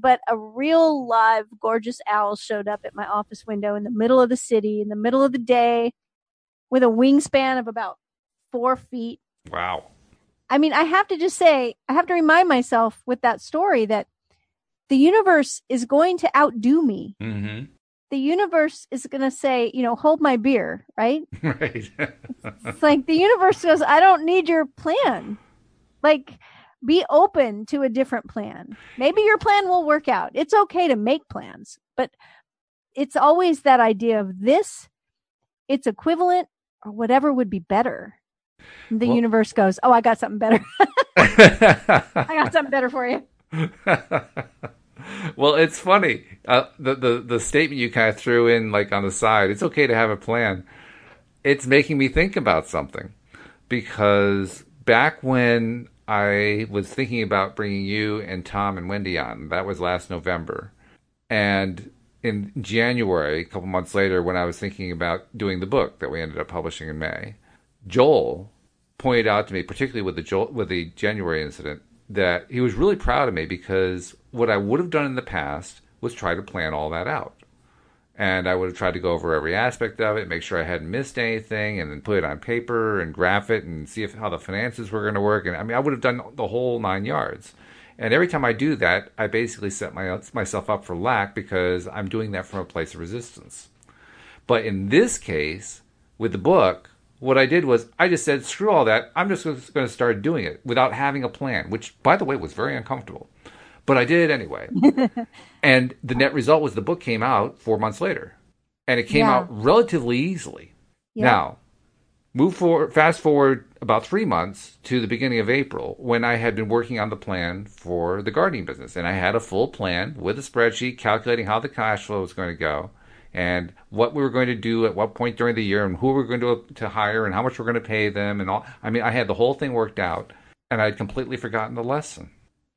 But 0.00 0.20
a 0.28 0.36
real 0.36 1.06
live 1.06 1.46
gorgeous 1.60 2.00
owl 2.08 2.36
showed 2.36 2.68
up 2.68 2.80
at 2.84 2.94
my 2.94 3.06
office 3.06 3.46
window 3.46 3.74
in 3.74 3.84
the 3.84 3.90
middle 3.90 4.20
of 4.20 4.28
the 4.28 4.36
city, 4.36 4.80
in 4.80 4.88
the 4.88 4.96
middle 4.96 5.22
of 5.22 5.32
the 5.32 5.38
day, 5.38 5.92
with 6.70 6.82
a 6.82 6.86
wingspan 6.86 7.58
of 7.58 7.68
about 7.68 7.98
four 8.52 8.76
feet. 8.76 9.20
Wow. 9.50 9.84
I 10.50 10.58
mean, 10.58 10.72
I 10.72 10.84
have 10.84 11.08
to 11.08 11.18
just 11.18 11.36
say, 11.36 11.74
I 11.88 11.92
have 11.92 12.06
to 12.06 12.14
remind 12.14 12.48
myself 12.48 13.02
with 13.06 13.20
that 13.20 13.40
story 13.40 13.86
that 13.86 14.06
the 14.88 14.96
universe 14.96 15.62
is 15.68 15.84
going 15.84 16.18
to 16.18 16.36
outdo 16.36 16.82
me. 16.82 17.16
Mm-hmm. 17.22 17.64
The 18.10 18.16
universe 18.16 18.86
is 18.90 19.06
going 19.06 19.20
to 19.20 19.30
say, 19.30 19.70
you 19.74 19.82
know, 19.82 19.94
hold 19.94 20.20
my 20.20 20.36
beer, 20.36 20.86
right? 20.96 21.22
Right. 21.42 21.90
It's 22.64 22.82
like 22.82 23.06
the 23.06 23.14
universe 23.14 23.62
goes, 23.62 23.82
I 23.82 24.00
don't 24.00 24.24
need 24.24 24.48
your 24.48 24.64
plan. 24.64 25.36
Like, 26.02 26.32
be 26.84 27.04
open 27.10 27.66
to 27.66 27.82
a 27.82 27.88
different 27.88 28.28
plan. 28.28 28.76
Maybe 28.96 29.22
your 29.22 29.38
plan 29.38 29.68
will 29.68 29.84
work 29.84 30.08
out. 30.08 30.30
It's 30.34 30.54
okay 30.54 30.88
to 30.88 30.96
make 30.96 31.28
plans, 31.28 31.78
but 31.96 32.10
it's 32.94 33.16
always 33.16 33.62
that 33.62 33.80
idea 33.80 34.20
of 34.20 34.40
this, 34.40 34.88
it's 35.68 35.86
equivalent, 35.86 36.48
or 36.84 36.92
whatever 36.92 37.32
would 37.32 37.50
be 37.50 37.58
better. 37.58 38.14
The 38.90 39.06
Well- 39.06 39.16
universe 39.16 39.52
goes, 39.52 39.78
Oh, 39.82 39.92
I 39.92 40.00
got 40.00 40.18
something 40.18 40.38
better. 40.38 40.64
I 41.16 42.04
got 42.14 42.52
something 42.52 42.70
better 42.70 42.90
for 42.90 43.06
you. 43.08 43.22
well, 45.36 45.54
it's 45.54 45.78
funny. 45.78 46.24
Uh, 46.46 46.64
the, 46.78 46.94
the 46.94 47.18
the 47.20 47.40
statement 47.40 47.80
you 47.80 47.90
kind 47.90 48.08
of 48.10 48.16
threw 48.16 48.46
in, 48.48 48.70
like 48.70 48.92
on 48.92 49.02
the 49.04 49.10
side, 49.10 49.50
it's 49.50 49.62
okay 49.62 49.86
to 49.86 49.94
have 49.94 50.10
a 50.10 50.16
plan. 50.16 50.64
It's 51.44 51.66
making 51.66 51.98
me 51.98 52.08
think 52.08 52.36
about 52.36 52.66
something 52.68 53.12
because 53.68 54.64
back 54.84 55.22
when 55.22 55.88
I 56.08 56.66
was 56.70 56.88
thinking 56.88 57.22
about 57.22 57.54
bringing 57.54 57.84
you 57.84 58.20
and 58.22 58.44
Tom 58.44 58.78
and 58.78 58.88
Wendy 58.88 59.18
on, 59.18 59.50
that 59.50 59.66
was 59.66 59.78
last 59.78 60.08
November, 60.08 60.72
and 61.28 61.90
in 62.22 62.52
January, 62.60 63.42
a 63.42 63.44
couple 63.44 63.68
months 63.68 63.94
later, 63.94 64.22
when 64.22 64.36
I 64.36 64.44
was 64.44 64.58
thinking 64.58 64.90
about 64.90 65.36
doing 65.36 65.60
the 65.60 65.66
book 65.66 65.98
that 66.00 66.10
we 66.10 66.20
ended 66.20 66.38
up 66.38 66.48
publishing 66.48 66.88
in 66.88 66.98
May, 66.98 67.34
Joel 67.86 68.50
pointed 68.96 69.26
out 69.26 69.46
to 69.48 69.54
me, 69.54 69.62
particularly 69.62 70.02
with 70.02 70.16
the 70.16 70.22
Joel, 70.22 70.48
with 70.48 70.68
the 70.68 70.86
January 70.96 71.42
incident, 71.42 71.82
that 72.08 72.46
he 72.50 72.60
was 72.60 72.74
really 72.74 72.96
proud 72.96 73.28
of 73.28 73.34
me 73.34 73.46
because 73.46 74.16
what 74.30 74.50
I 74.50 74.56
would 74.56 74.80
have 74.80 74.90
done 74.90 75.06
in 75.06 75.14
the 75.14 75.22
past 75.22 75.80
was 76.00 76.14
try 76.14 76.34
to 76.34 76.42
plan 76.42 76.74
all 76.74 76.90
that 76.90 77.06
out. 77.06 77.37
And 78.18 78.48
I 78.48 78.56
would 78.56 78.68
have 78.68 78.76
tried 78.76 78.94
to 78.94 79.00
go 79.00 79.12
over 79.12 79.32
every 79.32 79.54
aspect 79.54 80.00
of 80.00 80.16
it, 80.16 80.26
make 80.26 80.42
sure 80.42 80.60
I 80.60 80.64
hadn't 80.64 80.90
missed 80.90 81.18
anything, 81.18 81.80
and 81.80 81.88
then 81.88 82.00
put 82.00 82.18
it 82.18 82.24
on 82.24 82.40
paper 82.40 83.00
and 83.00 83.14
graph 83.14 83.48
it 83.48 83.62
and 83.62 83.88
see 83.88 84.02
if 84.02 84.14
how 84.14 84.28
the 84.28 84.40
finances 84.40 84.90
were 84.90 85.02
going 85.02 85.14
to 85.14 85.20
work. 85.20 85.46
And 85.46 85.56
I 85.56 85.62
mean, 85.62 85.76
I 85.76 85.80
would 85.80 85.92
have 85.92 86.00
done 86.00 86.20
the 86.34 86.48
whole 86.48 86.80
nine 86.80 87.04
yards. 87.04 87.54
And 87.96 88.12
every 88.12 88.26
time 88.26 88.44
I 88.44 88.52
do 88.52 88.74
that, 88.76 89.12
I 89.16 89.28
basically 89.28 89.70
set 89.70 89.94
my, 89.94 90.18
myself 90.32 90.68
up 90.68 90.84
for 90.84 90.96
lack 90.96 91.34
because 91.34 91.86
I'm 91.86 92.08
doing 92.08 92.32
that 92.32 92.46
from 92.46 92.60
a 92.60 92.64
place 92.64 92.92
of 92.94 93.00
resistance. 93.00 93.68
But 94.48 94.64
in 94.64 94.88
this 94.88 95.16
case, 95.18 95.82
with 96.16 96.32
the 96.32 96.38
book, 96.38 96.90
what 97.20 97.38
I 97.38 97.46
did 97.46 97.64
was 97.64 97.86
I 97.98 98.08
just 98.08 98.24
said, 98.24 98.44
screw 98.44 98.70
all 98.70 98.84
that. 98.84 99.10
I'm 99.14 99.28
just 99.28 99.44
going 99.44 99.86
to 99.86 99.88
start 99.88 100.22
doing 100.22 100.44
it 100.44 100.60
without 100.64 100.92
having 100.92 101.24
a 101.24 101.28
plan, 101.28 101.70
which, 101.70 102.00
by 102.02 102.16
the 102.16 102.24
way, 102.24 102.36
was 102.36 102.52
very 102.52 102.76
uncomfortable. 102.76 103.28
But 103.88 103.98
I 103.98 104.04
did 104.04 104.30
it 104.30 104.32
anyway. 104.32 104.68
and 105.62 105.94
the 106.04 106.14
net 106.14 106.32
result 106.32 106.62
was 106.62 106.74
the 106.74 106.80
book 106.80 107.00
came 107.00 107.22
out 107.22 107.58
four 107.58 107.78
months 107.78 108.00
later. 108.00 108.36
And 108.86 109.00
it 109.00 109.08
came 109.08 109.26
Yeah. 109.26 109.38
out 109.38 109.46
relatively 109.50 110.18
easily. 110.18 110.72
Now, 111.16 111.56
move 112.32 112.54
forward, 112.54 112.92
fast 112.94 113.20
forward 113.20 113.64
about 113.80 114.06
three 114.06 114.24
months 114.24 114.78
to 114.84 115.00
the 115.00 115.06
beginning 115.06 115.40
of 115.40 115.50
April 115.50 115.96
when 115.98 116.22
I 116.24 116.36
had 116.36 116.54
been 116.54 116.68
working 116.68 117.00
on 117.00 117.10
the 117.10 117.16
plan 117.16 117.64
for 117.66 118.22
the 118.22 118.30
gardening 118.30 118.64
business. 118.64 118.94
And 118.94 119.06
I 119.06 119.12
had 119.12 119.34
a 119.34 119.40
full 119.40 119.68
plan 119.68 120.14
with 120.18 120.38
a 120.38 120.42
spreadsheet 120.42 120.98
calculating 120.98 121.46
how 121.46 121.58
the 121.58 121.68
cash 121.68 122.06
flow 122.06 122.20
was 122.20 122.32
going 122.32 122.48
to 122.48 122.54
go 122.54 122.90
and 123.34 123.72
what 123.90 124.14
we 124.14 124.22
were 124.22 124.30
going 124.30 124.46
to 124.46 124.54
do 124.54 124.86
at 124.86 124.94
what 124.94 125.14
point 125.14 125.36
during 125.36 125.54
the 125.54 125.64
year 125.64 125.84
and 125.84 125.96
who 125.96 126.08
we 126.08 126.12
were 126.14 126.24
going 126.24 126.40
to, 126.40 126.64
to 126.74 126.88
hire 126.88 127.24
and 127.26 127.34
how 127.34 127.42
much 127.42 127.58
we're 127.58 127.64
going 127.64 127.74
to 127.74 127.80
pay 127.80 128.08
them 128.10 128.40
and 128.40 128.48
all. 128.48 128.64
I 128.82 128.90
mean, 128.90 129.02
I 129.02 129.10
had 129.10 129.26
the 129.28 129.34
whole 129.34 129.54
thing 129.54 129.72
worked 129.72 129.98
out 129.98 130.32
and 130.70 130.80
I'd 130.80 130.96
completely 130.96 131.36
forgotten 131.36 131.74
the 131.74 131.84
lesson. 131.84 132.30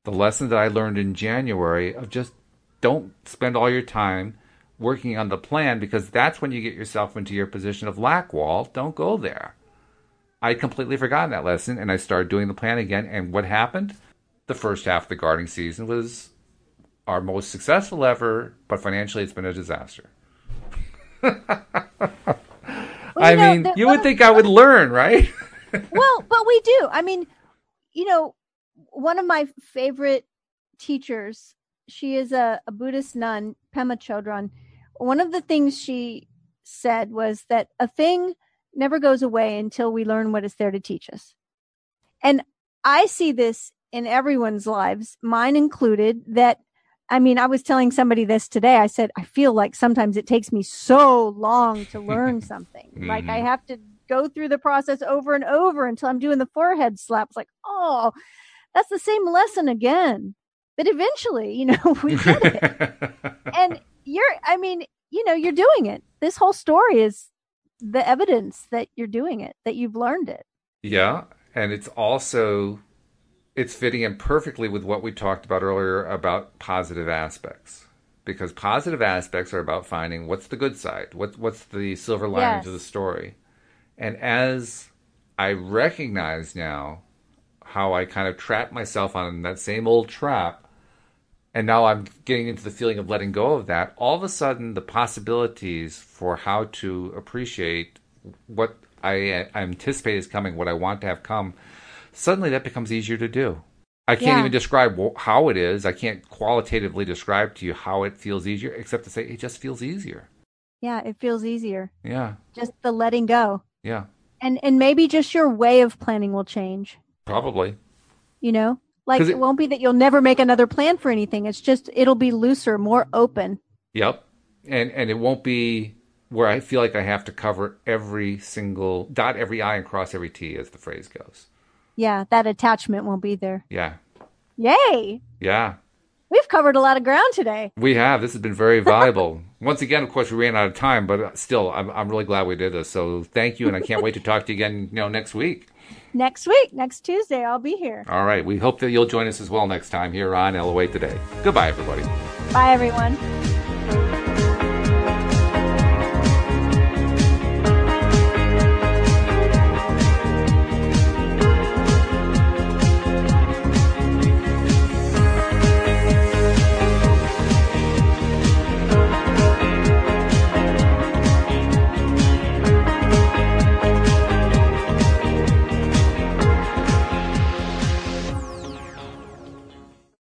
The 0.04 0.10
lesson 0.10 0.48
that 0.48 0.58
I 0.58 0.68
learned 0.68 0.98
in 0.98 1.14
January 1.14 1.94
of 1.94 2.10
just 2.10 2.32
don't 2.80 3.12
spend 3.26 3.56
all 3.56 3.70
your 3.70 3.82
time 3.82 4.36
working 4.78 5.16
on 5.16 5.28
the 5.28 5.38
plan 5.38 5.78
because 5.78 6.10
that's 6.10 6.42
when 6.42 6.50
you 6.50 6.60
get 6.60 6.74
yourself 6.74 7.16
into 7.16 7.34
your 7.34 7.46
position 7.46 7.86
of 7.86 7.98
lack 7.98 8.32
wall. 8.32 8.68
Don't 8.72 8.96
go 8.96 9.16
there. 9.16 9.54
I'd 10.40 10.58
completely 10.58 10.96
forgotten 10.96 11.30
that 11.30 11.44
lesson 11.44 11.78
and 11.78 11.90
I 11.92 11.96
started 11.96 12.28
doing 12.28 12.48
the 12.48 12.54
plan 12.54 12.78
again. 12.78 13.06
And 13.06 13.32
what 13.32 13.44
happened? 13.44 13.94
The 14.48 14.54
first 14.54 14.86
half 14.86 15.04
of 15.04 15.08
the 15.08 15.16
gardening 15.16 15.46
season 15.46 15.86
was 15.86 16.30
our 17.06 17.20
most 17.20 17.50
successful 17.50 18.04
ever, 18.04 18.54
but 18.66 18.80
financially 18.80 19.22
it's 19.22 19.32
been 19.32 19.44
a 19.44 19.52
disaster. 19.52 20.10
Well, 23.14 23.24
I 23.24 23.34
know, 23.34 23.54
mean, 23.54 23.72
you 23.76 23.88
would 23.88 24.02
think 24.02 24.20
I 24.20 24.30
would 24.30 24.46
learn, 24.46 24.90
right? 24.90 25.30
well, 25.72 26.24
but 26.28 26.46
we 26.46 26.60
do. 26.60 26.88
I 26.90 27.02
mean, 27.02 27.26
you 27.92 28.06
know, 28.06 28.34
one 28.92 29.18
of 29.18 29.26
my 29.26 29.46
favorite 29.60 30.26
teachers, 30.78 31.54
she 31.88 32.16
is 32.16 32.32
a, 32.32 32.60
a 32.66 32.72
Buddhist 32.72 33.16
nun, 33.16 33.56
Pema 33.74 33.96
Chodron. 33.98 34.50
One 34.96 35.20
of 35.20 35.32
the 35.32 35.40
things 35.40 35.78
she 35.80 36.28
said 36.62 37.10
was 37.10 37.44
that 37.48 37.68
a 37.80 37.88
thing 37.88 38.34
never 38.74 38.98
goes 38.98 39.22
away 39.22 39.58
until 39.58 39.92
we 39.92 40.04
learn 40.04 40.32
what 40.32 40.44
it's 40.44 40.54
there 40.54 40.70
to 40.70 40.80
teach 40.80 41.10
us. 41.12 41.34
And 42.22 42.42
I 42.84 43.06
see 43.06 43.32
this 43.32 43.72
in 43.92 44.06
everyone's 44.06 44.66
lives, 44.66 45.18
mine 45.22 45.56
included, 45.56 46.22
that 46.26 46.58
I 47.10 47.18
mean, 47.18 47.36
I 47.36 47.44
was 47.44 47.62
telling 47.62 47.90
somebody 47.90 48.24
this 48.24 48.48
today. 48.48 48.76
I 48.76 48.86
said, 48.86 49.10
I 49.18 49.24
feel 49.24 49.52
like 49.52 49.74
sometimes 49.74 50.16
it 50.16 50.26
takes 50.26 50.50
me 50.50 50.62
so 50.62 51.28
long 51.28 51.84
to 51.86 52.00
learn 52.12 52.40
something. 52.40 52.90
Like 53.06 53.28
I 53.28 53.40
Mhm. 53.40 53.44
have 53.44 53.66
to 53.66 53.78
go 54.08 54.28
through 54.28 54.48
the 54.48 54.58
process 54.58 55.02
over 55.02 55.34
and 55.34 55.44
over 55.44 55.86
until 55.86 56.08
I'm 56.08 56.18
doing 56.18 56.38
the 56.38 56.46
forehead 56.54 56.98
slaps. 56.98 57.36
Like, 57.36 57.48
oh, 57.66 58.12
that's 58.74 58.88
the 58.88 58.98
same 58.98 59.26
lesson 59.28 59.68
again. 59.68 60.34
But 60.76 60.86
eventually, 60.88 61.52
you 61.54 61.66
know, 61.66 61.96
we 62.02 62.16
get 62.16 62.40
it. 62.44 63.12
and 63.54 63.80
you're, 64.04 64.24
I 64.44 64.56
mean, 64.56 64.84
you 65.10 65.24
know, 65.24 65.34
you're 65.34 65.52
doing 65.52 65.86
it. 65.86 66.02
This 66.20 66.36
whole 66.36 66.52
story 66.54 67.02
is 67.02 67.28
the 67.80 68.06
evidence 68.08 68.66
that 68.70 68.88
you're 68.96 69.06
doing 69.06 69.40
it, 69.40 69.54
that 69.64 69.74
you've 69.74 69.96
learned 69.96 70.28
it. 70.28 70.44
Yeah, 70.82 71.24
and 71.54 71.72
it's 71.72 71.88
also 71.88 72.80
it's 73.54 73.74
fitting 73.74 74.00
in 74.02 74.16
perfectly 74.16 74.68
with 74.68 74.82
what 74.84 75.02
we 75.02 75.12
talked 75.12 75.44
about 75.44 75.62
earlier 75.62 76.04
about 76.06 76.58
positive 76.58 77.08
aspects. 77.08 77.86
Because 78.24 78.52
positive 78.52 79.02
aspects 79.02 79.52
are 79.52 79.58
about 79.58 79.84
finding 79.84 80.28
what's 80.28 80.46
the 80.46 80.56
good 80.56 80.76
side, 80.76 81.12
what 81.12 81.36
what's 81.38 81.64
the 81.64 81.96
silver 81.96 82.28
lining 82.28 82.58
Yes. 82.58 82.64
to 82.64 82.70
the 82.70 82.78
story. 82.80 83.34
And 83.98 84.16
as 84.16 84.88
I 85.38 85.52
recognize 85.52 86.54
now 86.54 87.02
how 87.72 87.94
I 87.94 88.04
kind 88.04 88.28
of 88.28 88.36
trapped 88.36 88.72
myself 88.72 89.16
on 89.16 89.42
that 89.42 89.58
same 89.58 89.88
old 89.88 90.08
trap, 90.08 90.66
and 91.54 91.66
now 91.66 91.86
I'm 91.86 92.06
getting 92.26 92.48
into 92.48 92.62
the 92.62 92.70
feeling 92.70 92.98
of 92.98 93.08
letting 93.08 93.32
go 93.32 93.54
of 93.54 93.66
that, 93.66 93.94
all 93.96 94.14
of 94.14 94.22
a 94.22 94.28
sudden 94.28 94.74
the 94.74 94.80
possibilities 94.82 95.98
for 95.98 96.36
how 96.36 96.64
to 96.80 97.12
appreciate 97.16 97.98
what 98.46 98.76
I, 99.02 99.48
I 99.54 99.62
anticipate 99.62 100.16
is 100.16 100.26
coming, 100.26 100.56
what 100.56 100.68
I 100.68 100.74
want 100.74 101.00
to 101.00 101.06
have 101.06 101.22
come, 101.22 101.54
suddenly 102.12 102.50
that 102.50 102.62
becomes 102.64 102.92
easier 102.92 103.16
to 103.16 103.28
do. 103.28 103.62
I 104.06 104.16
can't 104.16 104.26
Yeah. 104.26 104.38
even 104.40 104.52
describe 104.52 104.98
how 105.16 105.48
it 105.48 105.56
is. 105.56 105.86
I 105.86 105.92
can't 105.92 106.28
qualitatively 106.28 107.04
describe 107.04 107.54
to 107.56 107.66
you 107.66 107.72
how 107.72 108.02
it 108.02 108.16
feels 108.16 108.46
easier, 108.46 108.72
except 108.74 109.04
to 109.04 109.10
say 109.10 109.24
it 109.24 109.38
just 109.38 109.58
feels 109.58 109.82
easier. 109.82 110.28
Yeah, 110.80 111.00
it 111.00 111.16
feels 111.20 111.44
easier. 111.44 111.90
Yeah, 112.04 112.34
Just 112.54 112.72
the 112.82 112.92
letting 112.92 113.26
go. 113.26 113.62
yeah, 113.82 114.04
And 114.42 114.58
and 114.62 114.78
maybe 114.78 115.06
just 115.08 115.32
your 115.34 115.48
way 115.48 115.80
of 115.80 115.98
planning 115.98 116.32
will 116.32 116.44
change. 116.44 116.98
Probably. 117.24 117.76
you 118.40 118.52
know 118.52 118.78
like 119.06 119.20
it, 119.20 119.30
it- 119.30 119.38
won't 119.38 119.58
be 119.58 119.66
that 119.66 119.80
you'll 119.80 119.92
never 119.92 120.20
make 120.20 120.38
another 120.38 120.66
plan 120.66 120.96
for 120.98 121.10
anything 121.10 121.46
it's 121.46 121.60
just 121.60 121.88
it'll 121.94 122.14
be 122.14 122.30
looser 122.30 122.78
more 122.78 123.06
open 123.12 123.58
Yep. 123.94 124.24
And 124.68 124.90
and 124.92 125.10
it 125.10 125.18
won't 125.18 125.44
be 125.44 125.96
where 126.30 126.46
I 126.48 126.60
feel 126.60 126.80
like 126.80 126.94
I 126.96 127.02
have 127.02 127.24
to 127.26 127.32
cover 127.32 127.76
every 127.86 128.38
single 128.38 129.04
dot 129.12 129.36
every 129.36 129.60
I 129.60 129.76
and 129.76 129.84
cross 129.84 130.14
every 130.14 130.30
T 130.30 130.56
as 130.56 130.70
the 130.70 130.78
phrase 130.78 131.08
goes. 131.08 131.46
yeah 131.96 132.24
that 132.30 132.46
attachment 132.46 133.04
won't 133.04 133.22
be 133.22 133.34
there 133.34 133.64
Yeah. 133.68 133.94
yay 134.56 135.20
Yeah. 135.40 135.74
we've 136.30 136.48
covered 136.48 136.76
a 136.76 136.80
lot 136.80 136.96
of 136.96 137.04
ground 137.04 137.32
today 137.34 137.72
We 137.76 137.94
have. 137.96 138.20
This 138.20 138.32
has 138.32 138.40
been 138.40 138.54
very 138.54 138.80
valuable. 138.80 139.42
Once 139.60 139.80
again, 139.82 140.02
of 140.02 140.08
course, 140.10 140.30
we 140.30 140.38
ran 140.38 140.56
out 140.56 140.66
of 140.66 140.74
time, 140.74 141.06
but 141.06 141.38
still, 141.38 141.70
I'm, 141.70 141.88
I'm 141.90 142.08
really 142.08 142.24
glad 142.24 142.48
we 142.48 142.56
did 142.56 142.72
this. 142.72 142.90
So 142.90 143.22
thank 143.22 143.60
you, 143.60 143.68
and 143.68 143.76
I 143.76 143.80
can't 143.80 144.02
wait 144.02 144.14
to 144.14 144.20
talk 144.20 144.46
to 144.46 144.52
you 144.52 144.56
again, 144.56 144.88
you 144.90 144.96
know, 144.96 145.08
next 145.08 145.34
week. 145.36 145.68
Next 146.14 146.46
week 146.46 146.72
next 146.72 147.00
tuesday 147.00 147.44
i'll 147.44 147.58
be 147.58 147.76
here 147.76 148.04
All 148.08 148.24
right. 148.24 148.44
We 148.44 148.58
hope 148.58 148.80
that 148.80 148.90
you'll 148.90 149.06
join 149.06 149.26
us 149.26 149.40
as 149.40 149.48
well 149.50 149.66
next 149.66 149.90
time 149.90 150.12
here 150.12 150.34
on 150.34 150.54
LOA 150.54 150.86
Today. 150.88 151.18
Goodbye, 151.42 151.68
everybody. 151.68 152.02
bye 152.52 152.72
everyone 152.72 153.16